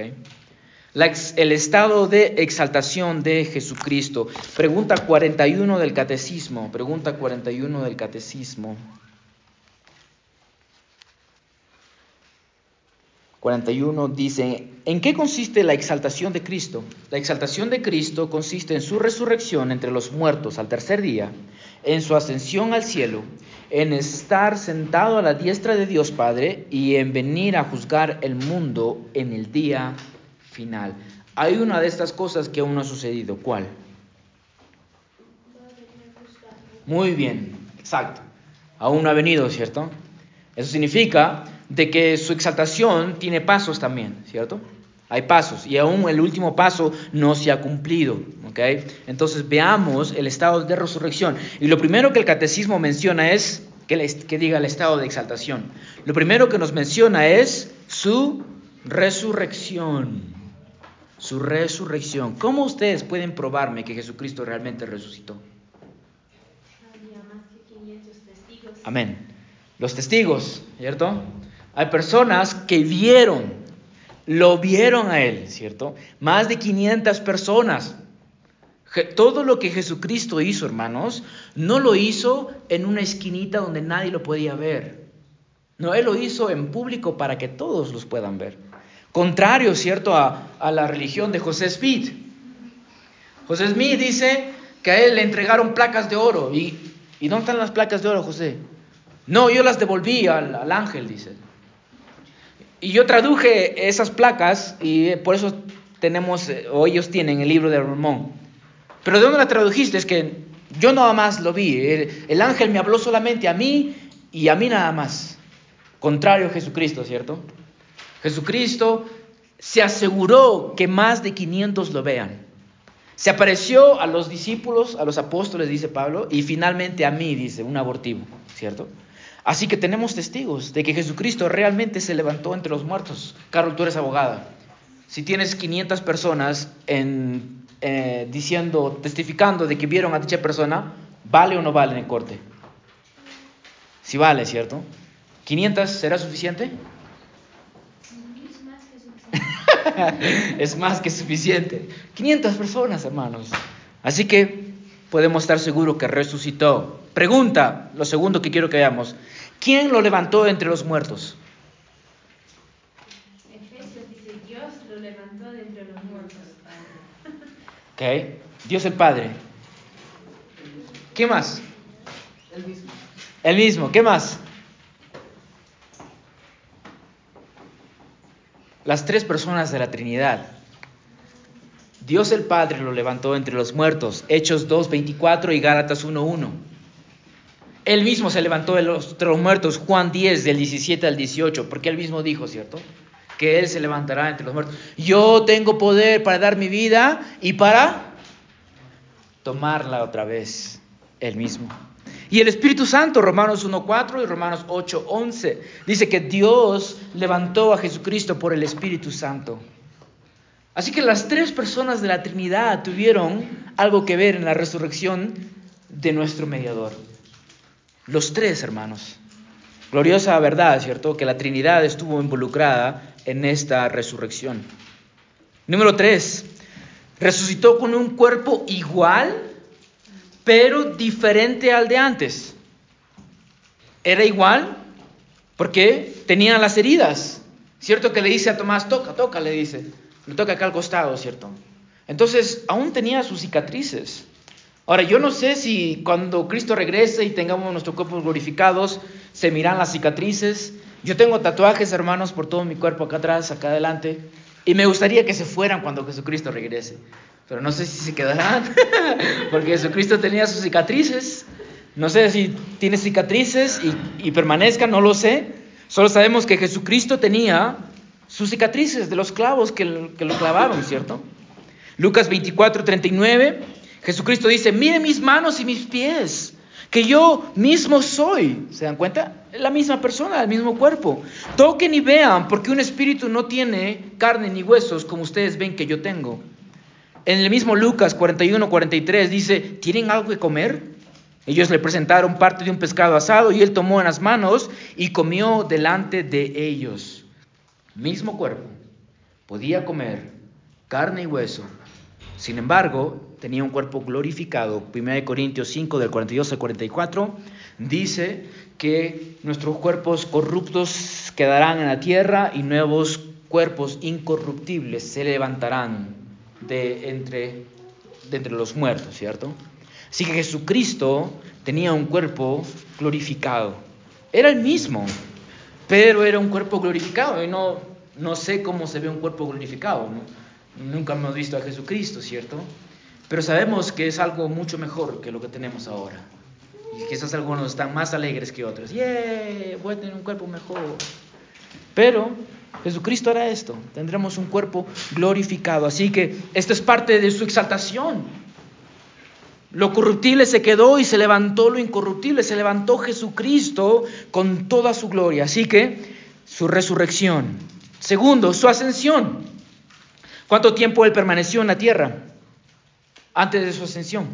El 0.93 1.53
estado 1.53 2.07
de 2.07 2.35
exaltación 2.39 3.23
de 3.23 3.45
Jesucristo. 3.45 4.27
Pregunta 4.57 4.95
41 4.97 5.79
del 5.79 5.93
catecismo. 5.93 6.69
Pregunta 6.69 7.13
41 7.13 7.83
del 7.83 7.95
catecismo. 7.95 8.75
41 13.39 14.09
dice, 14.09 14.67
¿en 14.83 14.99
qué 14.99 15.13
consiste 15.13 15.63
la 15.63 15.73
exaltación 15.73 16.33
de 16.33 16.43
Cristo? 16.43 16.83
La 17.09 17.17
exaltación 17.17 17.69
de 17.69 17.81
Cristo 17.81 18.29
consiste 18.29 18.75
en 18.75 18.81
su 18.81 18.99
resurrección 18.99 19.71
entre 19.71 19.91
los 19.91 20.11
muertos 20.11 20.59
al 20.59 20.67
tercer 20.67 21.01
día, 21.01 21.31
en 21.83 22.01
su 22.01 22.17
ascensión 22.17 22.73
al 22.73 22.83
cielo, 22.83 23.23
en 23.69 23.93
estar 23.93 24.57
sentado 24.57 25.17
a 25.17 25.21
la 25.21 25.35
diestra 25.35 25.77
de 25.77 25.87
Dios 25.87 26.11
Padre 26.11 26.67
y 26.69 26.97
en 26.97 27.13
venir 27.13 27.55
a 27.55 27.63
juzgar 27.63 28.19
el 28.21 28.35
mundo 28.35 29.01
en 29.13 29.31
el 29.33 29.51
día 29.51 29.95
final. 30.51 30.93
Hay 31.35 31.55
una 31.57 31.79
de 31.79 31.87
estas 31.87 32.13
cosas 32.13 32.49
que 32.49 32.59
aún 32.59 32.75
no 32.75 32.81
ha 32.81 32.83
sucedido. 32.83 33.37
¿Cuál? 33.37 33.67
Muy 36.85 37.11
bien, 37.11 37.55
exacto. 37.79 38.21
Aún 38.77 39.03
no 39.03 39.09
ha 39.09 39.13
venido, 39.13 39.49
¿cierto? 39.49 39.89
Eso 40.55 40.71
significa 40.71 41.45
de 41.69 41.89
que 41.89 42.17
su 42.17 42.33
exaltación 42.33 43.17
tiene 43.17 43.39
pasos 43.39 43.79
también, 43.79 44.23
¿cierto? 44.29 44.59
Hay 45.07 45.23
pasos 45.23 45.67
y 45.67 45.77
aún 45.77 46.09
el 46.09 46.19
último 46.19 46.55
paso 46.55 46.91
no 47.13 47.35
se 47.35 47.51
ha 47.51 47.61
cumplido, 47.61 48.19
¿ok? 48.49 48.59
Entonces 49.07 49.47
veamos 49.47 50.13
el 50.17 50.27
estado 50.27 50.63
de 50.63 50.75
resurrección. 50.75 51.35
Y 51.59 51.67
lo 51.67 51.77
primero 51.77 52.11
que 52.11 52.19
el 52.19 52.25
catecismo 52.25 52.79
menciona 52.79 53.31
es, 53.31 53.63
que, 53.87 54.37
diga 54.37 54.57
el 54.57 54.65
estado 54.65 54.97
de 54.97 55.05
exaltación. 55.05 55.65
Lo 56.05 56.13
primero 56.13 56.49
que 56.49 56.57
nos 56.57 56.73
menciona 56.73 57.27
es 57.27 57.71
su 57.87 58.43
resurrección. 58.85 60.40
Su 61.31 61.39
resurrección. 61.39 62.35
¿Cómo 62.35 62.65
ustedes 62.65 63.05
pueden 63.05 63.33
probarme 63.35 63.85
que 63.85 63.93
Jesucristo 63.93 64.43
realmente 64.43 64.85
resucitó? 64.85 65.37
Había 66.93 67.19
más 67.19 67.45
que 67.47 67.73
500 67.73 68.17
testigos. 68.17 68.71
Amén. 68.83 69.17
Los 69.79 69.95
testigos, 69.95 70.61
¿cierto? 70.77 71.23
Hay 71.73 71.85
personas 71.85 72.53
que 72.53 72.79
vieron, 72.79 73.53
lo 74.25 74.57
vieron 74.57 75.09
a 75.09 75.21
Él, 75.21 75.47
¿cierto? 75.47 75.95
Más 76.19 76.49
de 76.49 76.59
500 76.59 77.21
personas. 77.21 77.95
Todo 79.15 79.45
lo 79.45 79.57
que 79.57 79.69
Jesucristo 79.69 80.41
hizo, 80.41 80.65
hermanos, 80.65 81.23
no 81.55 81.79
lo 81.79 81.95
hizo 81.95 82.51
en 82.67 82.85
una 82.85 82.99
esquinita 82.99 83.59
donde 83.59 83.81
nadie 83.81 84.11
lo 84.11 84.21
podía 84.21 84.55
ver. 84.55 85.05
No, 85.77 85.93
Él 85.93 86.03
lo 86.03 86.15
hizo 86.17 86.49
en 86.49 86.71
público 86.71 87.15
para 87.15 87.37
que 87.37 87.47
todos 87.47 87.93
los 87.93 88.05
puedan 88.05 88.37
ver. 88.37 88.70
Contrario, 89.11 89.75
¿cierto?, 89.75 90.15
a, 90.15 90.47
la 90.71 90.87
religión 90.87 91.31
de 91.31 91.39
José 91.39 91.69
Smith. 91.69 92.13
José 93.47 93.67
Smith 93.67 93.99
dice 93.99 94.45
que 94.83 94.91
a 94.91 95.03
él 95.03 95.15
le 95.15 95.23
entregaron 95.23 95.73
placas 95.73 96.09
de 96.09 96.15
oro. 96.15 96.53
¿Y, 96.53 96.77
¿y 97.19 97.27
dónde 97.27 97.43
están 97.43 97.57
las 97.57 97.71
placas 97.71 98.03
de 98.03 98.09
oro, 98.09 98.23
José? 98.23 98.57
No, 99.27 99.49
yo 99.49 99.63
las 99.63 99.79
devolví 99.79 100.27
al, 100.27 100.55
al 100.55 100.71
ángel, 100.71 101.07
dice. 101.07 101.33
Y 102.79 102.91
yo 102.91 103.05
traduje 103.05 103.87
esas 103.87 104.11
placas 104.11 104.75
y 104.81 105.07
eh, 105.07 105.17
por 105.17 105.35
eso 105.35 105.55
tenemos, 105.99 106.49
eh, 106.49 106.67
o 106.71 106.87
ellos 106.87 107.09
tienen 107.09 107.41
el 107.41 107.49
libro 107.49 107.69
de 107.69 107.79
Mormón. 107.79 108.31
Pero 109.03 109.17
¿de 109.17 109.23
dónde 109.23 109.37
la 109.39 109.47
tradujiste? 109.47 109.97
Es 109.97 110.05
que 110.05 110.35
yo 110.79 110.93
nada 110.93 111.13
más 111.13 111.39
lo 111.39 111.53
vi. 111.53 111.79
El, 111.79 112.25
el 112.27 112.41
ángel 112.41 112.69
me 112.69 112.79
habló 112.79 112.97
solamente 112.97 113.47
a 113.47 113.53
mí 113.53 113.95
y 114.31 114.47
a 114.47 114.55
mí 114.55 114.69
nada 114.69 114.91
más. 114.91 115.37
Contrario 115.99 116.47
a 116.47 116.49
Jesucristo, 116.49 117.03
¿cierto? 117.03 117.43
Jesucristo 118.23 119.05
se 119.59 119.81
aseguró 119.81 120.73
que 120.75 120.87
más 120.87 121.23
de 121.23 121.33
500 121.33 121.91
lo 121.91 122.03
vean. 122.03 122.45
Se 123.15 123.29
apareció 123.29 124.01
a 124.01 124.07
los 124.07 124.29
discípulos, 124.29 124.95
a 124.95 125.05
los 125.05 125.17
apóstoles, 125.17 125.69
dice 125.69 125.87
Pablo, 125.87 126.27
y 126.31 126.41
finalmente 126.41 127.05
a 127.05 127.11
mí, 127.11 127.35
dice, 127.35 127.61
un 127.61 127.77
abortivo, 127.77 128.21
¿cierto? 128.55 128.87
Así 129.43 129.67
que 129.67 129.77
tenemos 129.77 130.15
testigos 130.15 130.73
de 130.73 130.83
que 130.83 130.93
Jesucristo 130.93 131.49
realmente 131.49 131.99
se 131.99 132.13
levantó 132.13 132.53
entre 132.53 132.71
los 132.71 132.83
muertos. 132.83 133.35
Carlos, 133.49 133.75
tú 133.75 133.83
eres 133.83 133.95
abogada. 133.95 134.49
Si 135.07 135.23
tienes 135.23 135.55
500 135.55 136.01
personas 136.01 136.71
en, 136.87 137.65
eh, 137.81 138.27
diciendo, 138.31 138.99
testificando 139.01 139.65
de 139.65 139.77
que 139.77 139.87
vieron 139.87 140.13
a 140.13 140.19
dicha 140.19 140.41
persona, 140.41 140.93
¿vale 141.25 141.57
o 141.57 141.61
no 141.61 141.73
vale 141.73 141.97
en 141.97 142.05
corte? 142.05 142.39
Si 144.03 144.17
vale, 144.17 144.45
¿cierto? 144.45 144.83
¿500 145.47 145.87
será 145.87 146.17
suficiente? 146.17 146.65
Es 146.65 148.63
más 148.63 148.83
que 148.85 148.99
suficiente. 148.99 149.70
es 150.57 150.77
más 150.77 151.01
que 151.01 151.09
suficiente. 151.09 151.87
500 152.13 152.55
personas, 152.55 153.05
hermanos. 153.05 153.49
Así 154.03 154.25
que 154.25 154.71
podemos 155.09 155.43
estar 155.43 155.59
seguros 155.59 155.97
que 155.97 156.07
resucitó. 156.07 156.99
Pregunta, 157.13 157.91
lo 157.95 158.05
segundo 158.05 158.41
que 158.41 158.51
quiero 158.51 158.69
que 158.69 158.77
veamos. 158.77 159.15
¿Quién 159.59 159.91
lo 159.91 160.01
levantó 160.01 160.47
entre 160.47 160.69
los 160.69 160.85
muertos? 160.85 161.35
Efesios 163.53 164.09
dice, 164.09 164.39
Dios 164.47 164.63
lo 164.89 164.97
levantó 164.97 165.51
de 165.51 165.61
entre 165.61 165.85
los 165.85 166.03
muertos. 166.05 166.37
¿Ok? 167.93 168.67
Dios 168.67 168.85
el 168.85 168.93
Padre. 168.93 169.29
¿Qué 171.13 171.27
más? 171.27 171.61
El 172.55 172.65
mismo. 172.65 172.91
El 173.43 173.55
mismo. 173.55 173.91
¿Qué 173.91 174.01
más? 174.01 174.39
Las 178.83 179.05
tres 179.05 179.25
personas 179.25 179.71
de 179.71 179.79
la 179.79 179.91
Trinidad. 179.91 180.47
Dios 182.05 182.31
el 182.31 182.43
Padre 182.43 182.79
lo 182.79 182.91
levantó 182.91 183.35
entre 183.35 183.53
los 183.53 183.73
muertos. 183.73 184.23
Hechos 184.27 184.67
2.24 184.67 185.55
y 185.55 185.59
Gálatas 185.59 186.05
1.1. 186.05 186.49
Él 187.85 188.03
mismo 188.03 188.29
se 188.29 188.41
levantó 188.41 188.75
de 188.75 188.81
los, 188.81 189.15
los 189.19 189.39
muertos. 189.39 189.77
Juan 189.77 190.11
10 190.11 190.43
del 190.43 190.57
17 190.57 191.05
al 191.05 191.15
18. 191.15 191.69
Porque 191.69 191.89
él 191.89 191.97
mismo 191.97 192.23
dijo, 192.23 192.47
¿cierto? 192.47 192.79
Que 193.37 193.59
él 193.59 193.67
se 193.67 193.79
levantará 193.79 194.29
entre 194.29 194.45
los 194.45 194.53
muertos. 194.53 194.75
Yo 194.97 195.45
tengo 195.45 195.77
poder 195.77 196.23
para 196.23 196.39
dar 196.39 196.57
mi 196.57 196.67
vida 196.67 197.21
y 197.39 197.53
para 197.53 198.13
tomarla 199.43 200.03
otra 200.03 200.25
vez. 200.25 200.81
Él 201.19 201.35
mismo. 201.35 201.69
Y 202.31 202.39
el 202.39 202.47
Espíritu 202.47 202.85
Santo, 202.85 203.21
Romanos 203.21 203.67
1.4 203.67 204.23
y 204.23 204.25
Romanos 204.25 204.65
8.11, 204.67 205.57
dice 205.85 206.07
que 206.07 206.21
Dios 206.21 206.97
levantó 207.13 207.73
a 207.73 207.77
Jesucristo 207.77 208.39
por 208.39 208.53
el 208.53 208.63
Espíritu 208.63 209.11
Santo. 209.11 209.59
Así 210.73 210.93
que 210.93 211.01
las 211.01 211.27
tres 211.27 211.51
personas 211.51 212.01
de 212.01 212.07
la 212.07 212.23
Trinidad 212.23 212.83
tuvieron 212.83 213.45
algo 213.75 214.05
que 214.05 214.15
ver 214.15 214.37
en 214.37 214.45
la 214.45 214.53
resurrección 214.53 215.33
de 215.89 216.13
nuestro 216.13 216.47
mediador. 216.47 216.93
Los 218.07 218.31
tres 218.31 218.63
hermanos. 218.63 219.17
Gloriosa 219.91 220.39
verdad, 220.39 220.81
¿cierto? 220.81 221.17
Que 221.17 221.25
la 221.25 221.37
Trinidad 221.37 221.83
estuvo 221.83 222.21
involucrada 222.21 223.13
en 223.25 223.43
esta 223.43 223.89
resurrección. 223.89 224.63
Número 225.67 225.97
tres, 225.97 226.45
resucitó 227.19 227.77
con 227.77 227.93
un 227.93 228.11
cuerpo 228.15 228.63
igual 228.69 229.50
pero 230.43 230.85
diferente 230.95 231.71
al 231.71 231.87
de 231.87 231.97
antes. 231.97 232.55
Era 234.03 234.25
igual 234.25 234.77
porque 235.57 236.23
tenían 236.25 236.61
las 236.61 236.77
heridas. 236.77 237.41
¿Cierto 237.79 238.13
que 238.13 238.21
le 238.21 238.29
dice 238.29 238.49
a 238.49 238.57
Tomás, 238.57 238.89
toca, 238.89 239.13
toca, 239.13 239.39
le 239.39 239.51
dice. 239.51 239.85
Le 240.27 240.35
toca 240.35 240.53
acá 240.53 240.65
al 240.65 240.71
costado, 240.71 241.15
¿cierto? 241.17 241.49
Entonces, 242.07 242.63
aún 242.67 242.93
tenía 242.93 243.23
sus 243.23 243.41
cicatrices. 243.41 244.25
Ahora, 244.85 245.03
yo 245.03 245.19
no 245.19 245.31
sé 245.31 245.55
si 245.55 246.01
cuando 246.03 246.47
Cristo 246.47 246.75
regrese 246.75 247.23
y 247.23 247.29
tengamos 247.29 247.71
nuestros 247.71 247.95
cuerpos 247.95 248.23
glorificados, 248.23 248.99
se 249.33 249.51
miran 249.51 249.77
las 249.77 249.91
cicatrices. 249.91 250.73
Yo 251.03 251.15
tengo 251.15 251.39
tatuajes, 251.39 251.91
hermanos, 251.91 252.33
por 252.33 252.47
todo 252.47 252.65
mi 252.65 252.75
cuerpo, 252.75 253.05
acá 253.05 253.17
atrás, 253.17 253.51
acá 253.51 253.69
adelante. 253.69 254.19
Y 254.65 254.75
me 254.75 254.85
gustaría 254.85 255.25
que 255.25 255.33
se 255.33 255.45
fueran 255.45 255.81
cuando 255.81 256.05
Jesucristo 256.05 256.51
regrese. 256.51 256.97
Pero 257.47 257.61
no 257.61 257.71
sé 257.71 257.85
si 257.85 257.97
se 257.97 258.15
quedarán, 258.15 258.63
porque 259.51 259.71
Jesucristo 259.71 260.19
tenía 260.19 260.47
sus 260.47 260.61
cicatrices. 260.61 261.45
No 261.95 262.09
sé 262.09 262.29
si 262.29 262.55
tiene 262.79 262.97
cicatrices 262.97 263.81
y, 263.83 264.27
y, 264.27 264.31
permanezcan, 264.31 264.89
no 264.89 265.01
lo 265.01 265.13
sé. 265.13 265.47
Solo 265.89 266.07
sabemos 266.07 266.45
que 266.45 266.57
Jesucristo 266.57 267.19
tenía 267.19 267.75
sus 268.27 268.49
cicatrices 268.49 269.09
de 269.09 269.17
los 269.17 269.33
clavos 269.33 269.73
que, 269.73 270.11
que 270.17 270.23
lo 270.23 270.37
clavaron, 270.37 270.83
¿cierto? 270.83 271.21
Lucas 271.97 272.29
24, 272.29 272.85
39, 272.85 273.59
Jesucristo 274.03 274.47
dice, 274.47 274.71
mire 274.71 274.99
mis 274.99 275.19
manos 275.19 275.59
y 275.59 275.65
mis 275.65 275.85
pies, 275.85 276.53
que 276.89 277.03
yo 277.03 277.51
mismo 277.55 278.01
soy. 278.01 278.67
¿Se 278.71 278.85
dan 278.85 278.95
cuenta? 278.95 279.33
La 279.53 279.69
misma 279.69 280.01
persona, 280.01 280.41
el 280.41 280.47
mismo 280.47 280.77
cuerpo. 280.77 281.21
Toquen 281.55 281.93
y 281.93 281.99
vean, 281.99 282.47
porque 282.47 282.71
un 282.71 282.79
espíritu 282.79 283.29
no 283.29 283.45
tiene 283.45 284.11
carne 284.17 284.49
ni 284.49 284.63
huesos 284.63 285.05
como 285.05 285.23
ustedes 285.23 285.57
ven 285.57 285.75
que 285.75 285.85
yo 285.85 286.01
tengo. 286.01 286.39
En 287.25 287.39
el 287.39 287.49
mismo 287.49 287.75
Lucas 287.75 288.15
41, 288.15 288.69
43 288.69 289.29
dice, 289.29 289.59
¿tienen 289.59 290.09
algo 290.09 290.29
que 290.29 290.39
comer? 290.39 290.83
Ellos 291.45 291.69
le 291.69 291.79
presentaron 291.79 292.37
parte 292.37 292.63
de 292.63 292.71
un 292.71 292.77
pescado 292.77 293.15
asado 293.15 293.51
y 293.51 293.61
él 293.61 293.73
tomó 293.73 293.99
en 293.99 294.05
las 294.05 294.21
manos 294.21 294.69
y 294.95 295.11
comió 295.11 295.63
delante 295.63 296.23
de 296.23 296.67
ellos. 296.67 297.25
Mismo 297.93 298.37
cuerpo, 298.37 298.63
podía 299.45 299.85
comer 299.85 300.31
carne 300.87 301.23
y 301.23 301.25
hueso. 301.25 301.63
Sin 302.37 302.57
embargo, 302.57 303.35
tenía 303.39 303.63
un 303.63 303.69
cuerpo 303.69 304.01
glorificado. 304.01 304.83
1 304.93 305.25
Corintios 305.25 305.67
5 305.69 305.99
del 305.99 306.09
42 306.09 306.51
al 306.51 306.57
44 306.57 307.35
dice 307.77 308.45
que 308.77 309.37
nuestros 309.43 309.77
cuerpos 309.77 310.25
corruptos 310.25 311.31
quedarán 311.35 311.79
en 311.79 311.87
la 311.87 311.99
tierra 311.99 312.51
y 312.53 312.63
nuevos 312.63 313.19
cuerpos 313.47 313.99
incorruptibles 314.01 315.11
se 315.11 315.23
levantarán 315.23 316.20
de 316.61 317.09
entre, 317.09 317.63
entre 318.31 318.51
los 318.51 318.75
muertos, 318.75 319.15
¿cierto? 319.15 319.53
Así 320.09 320.25
que 320.25 320.33
Jesucristo 320.33 321.31
tenía 321.63 321.93
un 321.93 322.05
cuerpo 322.05 322.63
glorificado. 322.99 323.75
Era 324.33 324.49
el 324.49 324.61
mismo, 324.61 325.05
pero 325.87 326.23
era 326.25 326.39
un 326.39 326.49
cuerpo 326.49 326.79
glorificado. 326.79 327.43
Y 327.43 327.47
no, 327.47 327.79
no 328.17 328.35
sé 328.35 328.61
cómo 328.61 328.87
se 328.87 328.99
ve 328.99 329.09
un 329.09 329.19
cuerpo 329.19 329.47
glorificado. 329.47 330.09
Nunca 330.77 331.13
hemos 331.13 331.33
visto 331.33 331.57
a 331.57 331.61
Jesucristo, 331.61 332.21
¿cierto? 332.21 332.57
Pero 333.27 333.41
sabemos 333.41 333.91
que 333.91 334.07
es 334.07 334.19
algo 334.19 334.49
mucho 334.49 334.77
mejor 334.77 335.21
que 335.21 335.31
lo 335.31 335.39
que 335.39 335.47
tenemos 335.47 335.87
ahora. 335.87 336.19
Y 336.97 337.07
quizás 337.09 337.33
algunos 337.33 337.67
están 337.67 337.93
más 337.93 338.13
alegres 338.13 338.51
que 338.51 338.65
otros. 338.65 338.91
¡Yeah! 338.91 339.77
Voy 339.81 339.93
a 339.93 339.99
tener 339.99 340.13
un 340.13 340.23
cuerpo 340.23 340.47
mejor. 340.47 340.81
Pero 341.95 342.31
Jesucristo 342.83 343.29
hará 343.29 343.49
esto. 343.49 343.75
Tendremos 343.93 344.37
un 344.37 344.45
cuerpo 344.45 344.87
glorificado. 345.11 345.85
Así 345.85 346.11
que 346.11 346.35
esto 346.53 346.73
es 346.73 346.81
parte 346.81 347.19
de 347.19 347.31
su 347.31 347.43
exaltación. 347.43 348.23
Lo 349.71 349.93
corruptible 349.93 350.45
se 350.45 350.61
quedó 350.61 350.99
y 350.99 351.05
se 351.05 351.17
levantó 351.17 351.69
lo 351.69 351.79
incorruptible. 351.79 352.43
Se 352.43 352.55
levantó 352.55 352.97
Jesucristo 352.97 354.03
con 354.31 354.67
toda 354.67 354.93
su 354.93 355.09
gloria. 355.09 355.45
Así 355.45 355.65
que 355.65 356.15
su 356.45 356.67
resurrección. 356.67 357.57
Segundo, 357.99 358.53
su 358.53 358.67
ascensión. 358.67 359.45
¿Cuánto 360.47 360.73
tiempo 360.73 361.05
él 361.05 361.13
permaneció 361.13 361.61
en 361.61 361.67
la 361.67 361.77
tierra 361.77 362.17
antes 363.33 363.63
de 363.63 363.71
su 363.71 363.83
ascensión? 363.83 364.27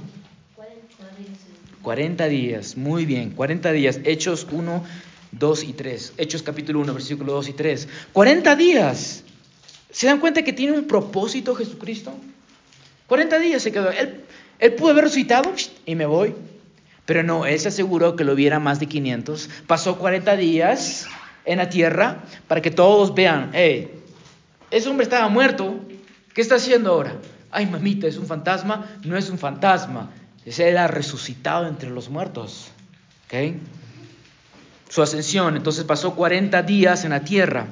40 1.87 2.27
días, 2.27 2.75
muy 2.75 3.05
bien, 3.05 3.29
40 3.31 3.71
días. 3.71 3.99
Hechos 4.03 4.45
1, 4.51 4.83
2 5.31 5.63
y 5.63 5.73
3. 5.73 6.13
Hechos 6.17 6.43
capítulo 6.43 6.79
1, 6.79 6.93
versículo 6.93 7.33
2 7.33 7.49
y 7.49 7.53
3. 7.53 7.87
40 8.13 8.55
días. 8.55 9.23
¿Se 9.91 10.07
dan 10.07 10.19
cuenta 10.19 10.43
que 10.43 10.53
tiene 10.53 10.77
un 10.77 10.85
propósito 10.85 11.55
Jesucristo? 11.55 12.13
40 13.07 13.39
días 13.39 13.61
se 13.61 13.71
quedó. 13.71 13.89
Él, 13.91 14.23
él 14.59 14.73
pudo 14.73 14.91
haber 14.91 15.05
resucitado 15.05 15.51
y 15.85 15.95
me 15.95 16.05
voy. 16.05 16.35
Pero 17.05 17.23
no, 17.23 17.45
él 17.45 17.57
se 17.59 17.69
aseguró 17.69 18.15
que 18.15 18.25
lo 18.25 18.35
viera 18.35 18.59
más 18.59 18.79
de 18.79 18.87
500. 18.87 19.49
Pasó 19.65 19.97
40 19.97 20.35
días 20.35 21.07
en 21.45 21.59
la 21.59 21.69
tierra 21.69 22.23
para 22.47 22.61
que 22.61 22.69
todos 22.69 23.15
vean, 23.15 23.51
hey, 23.53 23.91
ese 24.69 24.89
hombre 24.89 25.05
estaba 25.05 25.29
muerto. 25.29 25.79
¿Qué 26.33 26.41
está 26.41 26.55
haciendo 26.55 26.91
ahora? 26.91 27.15
Ay, 27.49 27.65
mamita, 27.65 28.07
¿es 28.07 28.17
un 28.17 28.27
fantasma? 28.27 28.85
No 29.03 29.17
es 29.17 29.29
un 29.29 29.39
fantasma. 29.39 30.11
Él 30.45 30.77
ha 30.77 30.87
resucitado 30.87 31.67
entre 31.67 31.89
los 31.89 32.09
muertos. 32.09 32.67
¿Ok? 33.25 33.55
Su 34.89 35.01
ascensión. 35.01 35.57
Entonces 35.57 35.83
pasó 35.83 36.15
40 36.15 36.63
días 36.63 37.03
en 37.03 37.11
la 37.11 37.23
tierra. 37.23 37.67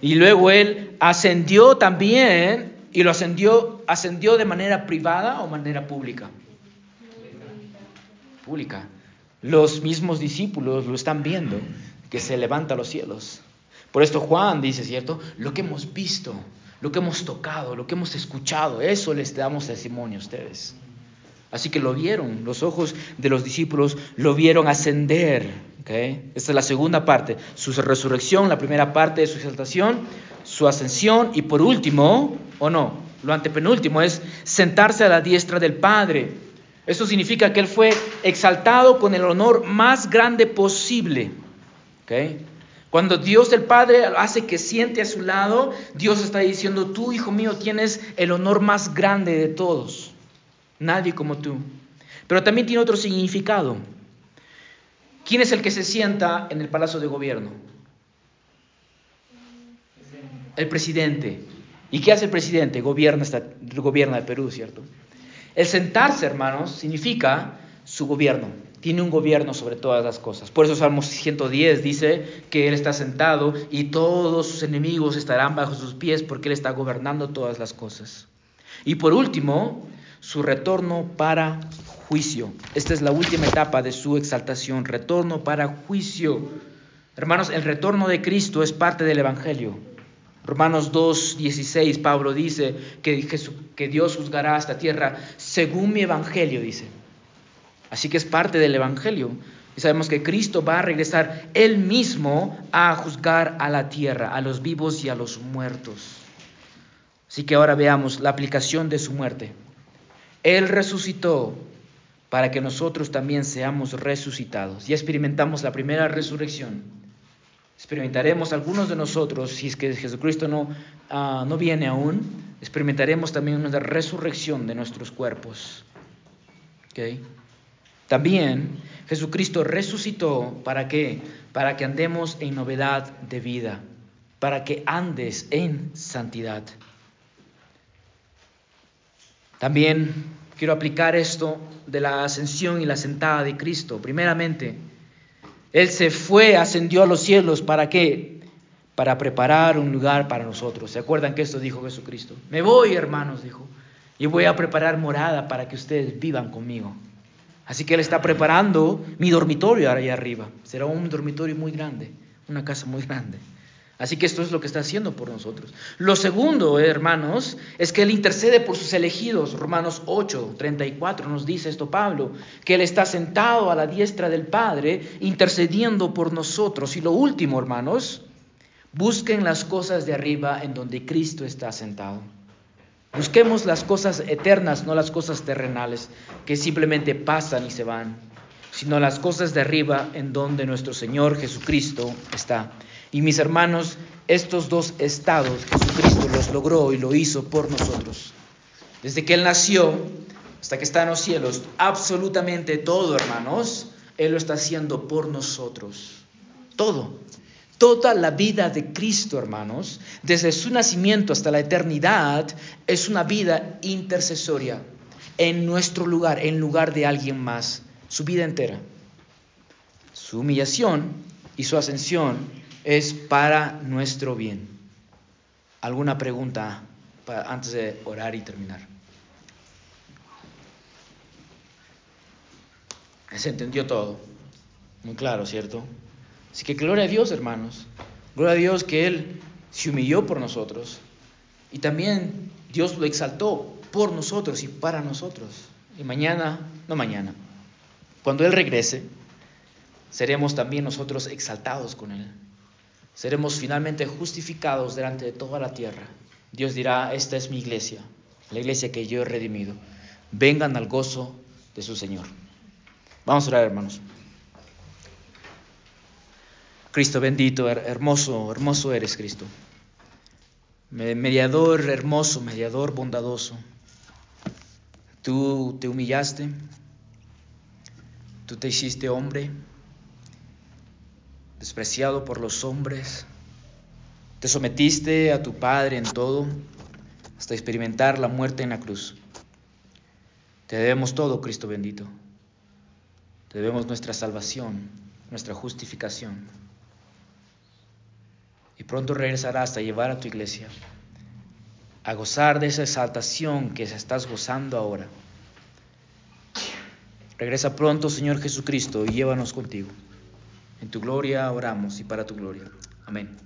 Y 0.00 0.14
luego 0.14 0.50
él 0.50 0.96
ascendió 0.98 1.76
también, 1.76 2.72
y 2.92 3.02
lo 3.02 3.10
ascendió, 3.10 3.82
ascendió 3.86 4.36
de 4.36 4.44
manera 4.44 4.86
privada 4.86 5.40
o 5.42 5.46
manera 5.46 5.86
pública. 5.86 6.30
Pública. 8.44 8.88
Los 9.42 9.82
mismos 9.82 10.18
discípulos 10.18 10.86
lo 10.86 10.94
están 10.94 11.22
viendo, 11.22 11.60
que 12.08 12.18
se 12.18 12.36
levanta 12.36 12.74
a 12.74 12.76
los 12.76 12.88
cielos. 12.88 13.40
Por 13.92 14.02
esto 14.02 14.20
Juan 14.20 14.60
dice, 14.60 14.84
¿cierto? 14.84 15.20
Lo 15.38 15.52
que 15.52 15.60
hemos 15.60 15.92
visto, 15.92 16.34
lo 16.80 16.90
que 16.90 16.98
hemos 16.98 17.24
tocado, 17.24 17.76
lo 17.76 17.86
que 17.86 17.94
hemos 17.94 18.14
escuchado, 18.14 18.80
eso 18.80 19.14
les 19.14 19.34
damos 19.34 19.66
testimonio 19.66 20.18
a 20.18 20.22
ustedes. 20.22 20.74
Así 21.50 21.68
que 21.68 21.80
lo 21.80 21.94
vieron, 21.94 22.44
los 22.44 22.62
ojos 22.62 22.94
de 23.18 23.28
los 23.28 23.44
discípulos 23.44 23.96
lo 24.16 24.34
vieron 24.34 24.68
ascender. 24.68 25.69
Esta 25.90 26.52
es 26.52 26.54
la 26.54 26.62
segunda 26.62 27.04
parte, 27.04 27.36
su 27.56 27.72
resurrección, 27.72 28.48
la 28.48 28.58
primera 28.58 28.92
parte 28.92 29.22
de 29.22 29.26
su 29.26 29.38
exaltación, 29.38 29.98
su 30.44 30.68
ascensión 30.68 31.32
y 31.34 31.42
por 31.42 31.60
último, 31.60 32.36
o 32.60 32.70
no, 32.70 32.92
lo 33.24 33.32
antepenúltimo 33.32 34.00
es 34.00 34.22
sentarse 34.44 35.02
a 35.02 35.08
la 35.08 35.20
diestra 35.20 35.58
del 35.58 35.74
Padre. 35.74 36.30
Eso 36.86 37.06
significa 37.06 37.52
que 37.52 37.58
Él 37.58 37.66
fue 37.66 37.90
exaltado 38.22 39.00
con 39.00 39.16
el 39.16 39.24
honor 39.24 39.66
más 39.66 40.08
grande 40.08 40.46
posible. 40.46 41.32
Cuando 42.90 43.18
Dios 43.18 43.52
el 43.52 43.62
Padre 43.62 44.06
hace 44.16 44.46
que 44.46 44.58
siente 44.58 45.02
a 45.02 45.04
su 45.04 45.22
lado, 45.22 45.72
Dios 45.94 46.22
está 46.22 46.38
diciendo, 46.38 46.86
tú, 46.86 47.12
hijo 47.12 47.32
mío, 47.32 47.56
tienes 47.56 48.00
el 48.16 48.30
honor 48.30 48.60
más 48.60 48.94
grande 48.94 49.36
de 49.36 49.48
todos. 49.48 50.12
Nadie 50.78 51.16
como 51.16 51.36
tú. 51.38 51.56
Pero 52.28 52.44
también 52.44 52.68
tiene 52.68 52.80
otro 52.80 52.96
significado. 52.96 53.76
¿Quién 55.30 55.42
es 55.42 55.52
el 55.52 55.62
que 55.62 55.70
se 55.70 55.84
sienta 55.84 56.48
en 56.50 56.60
el 56.60 56.68
Palacio 56.68 56.98
de 56.98 57.06
Gobierno? 57.06 57.52
El 60.56 60.68
presidente. 60.68 61.44
¿Y 61.92 62.00
qué 62.00 62.10
hace 62.10 62.24
el 62.24 62.32
presidente? 62.32 62.80
Gobierna, 62.80 64.18
el 64.18 64.24
Perú, 64.24 64.50
¿cierto? 64.50 64.82
El 65.54 65.66
sentarse, 65.66 66.26
hermanos, 66.26 66.72
significa 66.72 67.60
su 67.84 68.08
gobierno. 68.08 68.48
Tiene 68.80 69.02
un 69.02 69.10
gobierno 69.10 69.54
sobre 69.54 69.76
todas 69.76 70.04
las 70.04 70.18
cosas. 70.18 70.50
Por 70.50 70.64
eso 70.64 70.74
Salmos 70.74 71.06
110 71.06 71.84
dice 71.84 72.42
que 72.50 72.66
Él 72.66 72.74
está 72.74 72.92
sentado 72.92 73.54
y 73.70 73.84
todos 73.84 74.48
sus 74.48 74.64
enemigos 74.64 75.14
estarán 75.14 75.54
bajo 75.54 75.76
sus 75.76 75.94
pies 75.94 76.24
porque 76.24 76.48
Él 76.48 76.54
está 76.54 76.70
gobernando 76.70 77.28
todas 77.28 77.60
las 77.60 77.72
cosas. 77.72 78.26
Y 78.84 78.96
por 78.96 79.12
último, 79.12 79.88
su 80.18 80.42
retorno 80.42 81.08
para 81.16 81.60
juicio. 82.10 82.52
Esta 82.74 82.92
es 82.92 83.02
la 83.02 83.12
última 83.12 83.46
etapa 83.46 83.82
de 83.82 83.92
su 83.92 84.16
exaltación, 84.16 84.84
retorno 84.84 85.44
para 85.44 85.68
juicio. 85.68 86.40
Hermanos, 87.16 87.50
el 87.50 87.62
retorno 87.62 88.08
de 88.08 88.20
Cristo 88.20 88.64
es 88.64 88.72
parte 88.72 89.04
del 89.04 89.20
Evangelio. 89.20 89.78
Romanos 90.44 90.90
2.16, 90.90 92.02
Pablo 92.02 92.34
dice 92.34 92.74
que, 93.02 93.88
Dios 93.88 94.16
juzgará 94.16 94.58
esta 94.58 94.76
tierra 94.76 95.18
según 95.36 95.92
mi 95.92 96.00
Evangelio, 96.00 96.60
dice. 96.60 96.86
Así 97.90 98.08
que 98.08 98.16
es 98.16 98.24
parte 98.24 98.58
del 98.58 98.74
Evangelio. 98.74 99.30
Y 99.76 99.80
sabemos 99.80 100.08
que 100.08 100.24
Cristo 100.24 100.64
va 100.64 100.80
a 100.80 100.82
regresar 100.82 101.48
él 101.54 101.78
mismo 101.78 102.58
a 102.72 102.96
juzgar 102.96 103.56
a 103.60 103.68
la 103.68 103.88
tierra, 103.88 104.34
a 104.34 104.40
los 104.40 104.62
vivos 104.62 105.04
y 105.04 105.10
a 105.10 105.14
los 105.14 105.38
muertos. 105.38 106.16
Así 107.28 107.44
que 107.44 107.54
ahora 107.54 107.76
veamos 107.76 108.18
la 108.18 108.30
aplicación 108.30 108.88
de 108.88 108.98
su 108.98 109.12
muerte. 109.12 109.52
Él 110.42 110.66
resucitó 110.66 111.54
para 112.30 112.50
que 112.50 112.60
nosotros 112.60 113.10
también 113.10 113.44
seamos 113.44 113.92
resucitados. 113.92 114.86
Ya 114.86 114.94
experimentamos 114.94 115.62
la 115.62 115.72
primera 115.72 116.08
resurrección. 116.08 116.84
Experimentaremos 117.76 118.52
algunos 118.52 118.88
de 118.88 118.96
nosotros, 118.96 119.50
si 119.50 119.66
es 119.66 119.76
que 119.76 119.94
Jesucristo 119.94 120.46
no, 120.46 120.68
uh, 121.10 121.44
no 121.44 121.58
viene 121.58 121.88
aún, 121.88 122.20
experimentaremos 122.60 123.32
también 123.32 123.64
una 123.64 123.78
resurrección 123.80 124.66
de 124.66 124.74
nuestros 124.76 125.10
cuerpos. 125.10 125.84
¿Okay? 126.92 127.20
También 128.06 128.78
Jesucristo 129.08 129.64
resucitó 129.64 130.60
para 130.62 130.86
qué? 130.86 131.20
Para 131.52 131.76
que 131.76 131.84
andemos 131.84 132.36
en 132.40 132.54
novedad 132.54 133.10
de 133.22 133.40
vida, 133.40 133.80
para 134.38 134.62
que 134.62 134.84
andes 134.86 135.48
en 135.50 135.90
santidad. 135.94 136.62
También 139.58 140.14
quiero 140.60 140.74
aplicar 140.74 141.16
esto 141.16 141.56
de 141.86 142.02
la 142.02 142.22
ascensión 142.22 142.82
y 142.82 142.84
la 142.84 142.98
sentada 142.98 143.42
de 143.42 143.56
Cristo. 143.56 143.96
Primeramente, 143.96 144.74
Él 145.72 145.88
se 145.88 146.10
fue, 146.10 146.58
ascendió 146.58 147.02
a 147.02 147.06
los 147.06 147.22
cielos, 147.22 147.62
¿para 147.62 147.88
qué? 147.88 148.42
Para 148.94 149.16
preparar 149.16 149.78
un 149.78 149.90
lugar 149.90 150.28
para 150.28 150.44
nosotros. 150.44 150.90
¿Se 150.90 150.98
acuerdan 150.98 151.34
que 151.34 151.40
esto 151.40 151.60
dijo 151.60 151.82
Jesucristo? 151.82 152.34
Me 152.50 152.60
voy, 152.60 152.92
hermanos, 152.92 153.42
dijo, 153.42 153.66
y 154.18 154.26
voy 154.26 154.44
a 154.44 154.54
preparar 154.54 154.98
morada 154.98 155.48
para 155.48 155.66
que 155.66 155.76
ustedes 155.76 156.20
vivan 156.20 156.50
conmigo. 156.50 156.94
Así 157.64 157.86
que 157.86 157.94
Él 157.94 158.00
está 158.00 158.20
preparando 158.20 159.02
mi 159.16 159.30
dormitorio 159.30 159.90
allá 159.90 160.12
arriba. 160.12 160.50
Será 160.64 160.84
un 160.84 161.08
dormitorio 161.08 161.56
muy 161.56 161.72
grande, 161.72 162.10
una 162.48 162.66
casa 162.66 162.84
muy 162.84 163.00
grande. 163.00 163.38
Así 164.00 164.16
que 164.16 164.24
esto 164.24 164.40
es 164.40 164.50
lo 164.50 164.60
que 164.60 164.66
está 164.66 164.80
haciendo 164.80 165.12
por 165.12 165.28
nosotros. 165.28 165.74
Lo 165.98 166.16
segundo, 166.16 166.78
hermanos, 166.78 167.58
es 167.76 167.92
que 167.92 168.00
Él 168.00 168.10
intercede 168.10 168.58
por 168.58 168.78
sus 168.78 168.94
elegidos. 168.94 169.52
Romanos 169.52 170.00
8, 170.06 170.54
34 170.56 171.28
nos 171.28 171.44
dice 171.44 171.68
esto 171.68 171.90
Pablo, 171.90 172.32
que 172.64 172.76
Él 172.76 172.80
está 172.80 173.04
sentado 173.04 173.70
a 173.70 173.74
la 173.74 173.86
diestra 173.86 174.30
del 174.30 174.46
Padre, 174.46 175.06
intercediendo 175.20 176.14
por 176.14 176.32
nosotros. 176.32 176.96
Y 176.96 177.02
lo 177.02 177.10
último, 177.10 177.58
hermanos, 177.58 178.22
busquen 178.94 179.44
las 179.44 179.66
cosas 179.66 180.06
de 180.06 180.14
arriba 180.14 180.62
en 180.62 180.72
donde 180.72 181.04
Cristo 181.04 181.44
está 181.44 181.70
sentado. 181.70 182.22
Busquemos 183.12 183.66
las 183.66 183.84
cosas 183.84 184.20
eternas, 184.26 184.86
no 184.86 184.94
las 184.94 185.10
cosas 185.10 185.42
terrenales, 185.42 186.08
que 186.46 186.56
simplemente 186.56 187.14
pasan 187.14 187.66
y 187.66 187.70
se 187.70 187.84
van, 187.84 188.16
sino 188.70 188.98
las 188.98 189.18
cosas 189.18 189.52
de 189.52 189.60
arriba 189.60 190.08
en 190.14 190.32
donde 190.32 190.64
nuestro 190.64 190.94
Señor 190.94 191.36
Jesucristo 191.38 192.14
está. 192.32 192.72
Y 193.12 193.22
mis 193.22 193.38
hermanos, 193.38 193.96
estos 194.28 194.68
dos 194.68 194.94
estados 194.98 195.64
Jesucristo 195.64 196.28
los 196.28 196.52
logró 196.52 196.92
y 196.92 196.98
lo 196.98 197.14
hizo 197.14 197.44
por 197.44 197.70
nosotros. 197.70 198.32
Desde 199.02 199.24
que 199.24 199.34
Él 199.34 199.44
nació 199.44 199.94
hasta 200.60 200.78
que 200.78 200.84
está 200.84 201.02
en 201.02 201.08
los 201.08 201.20
cielos, 201.20 201.62
absolutamente 201.78 202.78
todo, 202.78 203.16
hermanos, 203.16 203.88
Él 204.18 204.32
lo 204.32 204.38
está 204.38 204.54
haciendo 204.54 205.08
por 205.08 205.26
nosotros. 205.28 206.24
Todo. 206.76 207.18
Toda 207.78 208.14
la 208.14 208.30
vida 208.30 208.68
de 208.68 208.92
Cristo, 208.92 209.38
hermanos, 209.38 210.00
desde 210.22 210.52
su 210.52 210.70
nacimiento 210.70 211.32
hasta 211.32 211.50
la 211.50 211.60
eternidad, 211.60 212.46
es 212.86 213.08
una 213.08 213.24
vida 213.24 213.78
intercesoria 213.80 214.82
en 215.38 215.64
nuestro 215.64 216.06
lugar, 216.06 216.38
en 216.38 216.60
lugar 216.60 216.92
de 216.92 217.06
alguien 217.06 217.38
más, 217.38 217.82
su 218.08 218.24
vida 218.24 218.44
entera. 218.44 218.78
Su 220.12 220.40
humillación 220.40 221.14
y 221.56 221.64
su 221.64 221.78
ascensión 221.78 222.59
es 222.84 223.12
para 223.12 223.80
nuestro 223.82 224.34
bien. 224.34 224.68
¿Alguna 225.80 226.18
pregunta 226.18 226.82
antes 227.46 227.72
de 227.72 228.00
orar 228.04 228.34
y 228.34 228.40
terminar? 228.40 228.86
Se 233.36 233.48
entendió 233.48 233.86
todo. 233.86 234.18
Muy 235.04 235.14
claro, 235.14 235.46
¿cierto? 235.46 235.84
Así 236.52 236.64
que 236.64 236.74
gloria 236.74 237.04
a 237.04 237.08
Dios, 237.08 237.30
hermanos. 237.30 237.86
Gloria 238.34 238.52
a 238.52 238.56
Dios 238.56 238.84
que 238.84 239.06
Él 239.06 239.40
se 239.70 239.90
humilló 239.90 240.26
por 240.26 240.40
nosotros. 240.40 240.98
Y 241.72 241.78
también 241.78 242.50
Dios 242.72 242.98
lo 242.98 243.06
exaltó 243.06 243.78
por 243.92 244.12
nosotros 244.12 244.62
y 244.62 244.68
para 244.68 245.00
nosotros. 245.00 245.48
Y 245.98 246.04
mañana, 246.04 246.60
no 246.88 246.96
mañana, 246.96 247.34
cuando 248.22 248.44
Él 248.44 248.52
regrese, 248.52 249.04
seremos 250.10 250.54
también 250.54 250.84
nosotros 250.84 251.26
exaltados 251.28 251.94
con 251.94 252.12
Él. 252.12 252.30
Seremos 253.20 253.60
finalmente 253.60 254.06
justificados 254.06 254.96
delante 254.96 255.26
de 255.26 255.32
toda 255.32 255.60
la 255.60 255.74
tierra. 255.74 256.08
Dios 256.52 256.72
dirá, 256.72 257.12
esta 257.12 257.36
es 257.36 257.50
mi 257.50 257.58
iglesia, 257.58 258.00
la 258.50 258.60
iglesia 258.60 258.90
que 258.90 259.06
yo 259.06 259.20
he 259.20 259.24
redimido. 259.26 259.74
Vengan 260.32 260.74
al 260.74 260.88
gozo 260.88 261.34
de 261.74 261.82
su 261.82 261.96
Señor. 261.96 262.24
Vamos 263.26 263.44
a 263.44 263.48
orar, 263.48 263.64
hermanos. 263.64 264.00
Cristo 266.92 267.20
bendito, 267.20 267.68
hermoso, 267.68 268.50
hermoso 268.50 268.94
eres 268.94 269.18
Cristo. 269.18 269.44
Mediador 270.90 271.90
hermoso, 271.90 272.40
mediador 272.40 272.94
bondadoso. 272.94 273.54
Tú 275.20 275.76
te 275.78 275.88
humillaste, 275.88 276.48
tú 278.46 278.56
te 278.56 278.68
hiciste 278.68 279.10
hombre, 279.10 279.50
despreciado 281.60 282.24
por 282.24 282.40
los 282.40 282.64
hombres. 282.64 283.26
Te 284.40 284.48
sometiste 284.48 285.32
a 285.32 285.42
tu 285.42 285.54
Padre 285.54 285.98
en 285.98 286.04
todo 286.04 286.46
hasta 287.38 287.54
experimentar 287.54 288.18
la 288.18 288.28
muerte 288.28 288.62
en 288.64 288.70
la 288.70 288.80
cruz. 288.80 289.16
Te 290.66 290.76
debemos 290.76 291.14
todo, 291.14 291.40
Cristo 291.40 291.68
bendito. 291.68 292.06
Te 293.48 293.58
debemos 293.58 293.86
nuestra 293.86 294.14
salvación, 294.14 294.88
nuestra 295.30 295.54
justificación. 295.54 296.48
Y 298.78 298.84
pronto 298.84 299.12
regresarás 299.14 299.76
a 299.76 299.82
llevar 299.82 300.10
a 300.10 300.18
tu 300.18 300.26
iglesia 300.26 300.68
a 302.02 302.14
gozar 302.14 302.60
de 302.60 302.66
esa 302.66 302.82
exaltación 302.82 303.74
que 303.74 303.82
estás 303.82 304.26
gozando 304.26 304.78
ahora. 304.78 305.06
Regresa 307.36 307.76
pronto, 307.76 308.08
Señor 308.08 308.40
Jesucristo, 308.40 309.04
y 309.04 309.10
llévanos 309.10 309.52
contigo. 309.52 309.88
En 310.80 310.90
tu 310.90 311.00
gloria 311.00 311.50
oramos 311.52 312.00
y 312.00 312.04
para 312.04 312.24
tu 312.24 312.34
gloria. 312.34 312.64
Amén. 313.06 313.36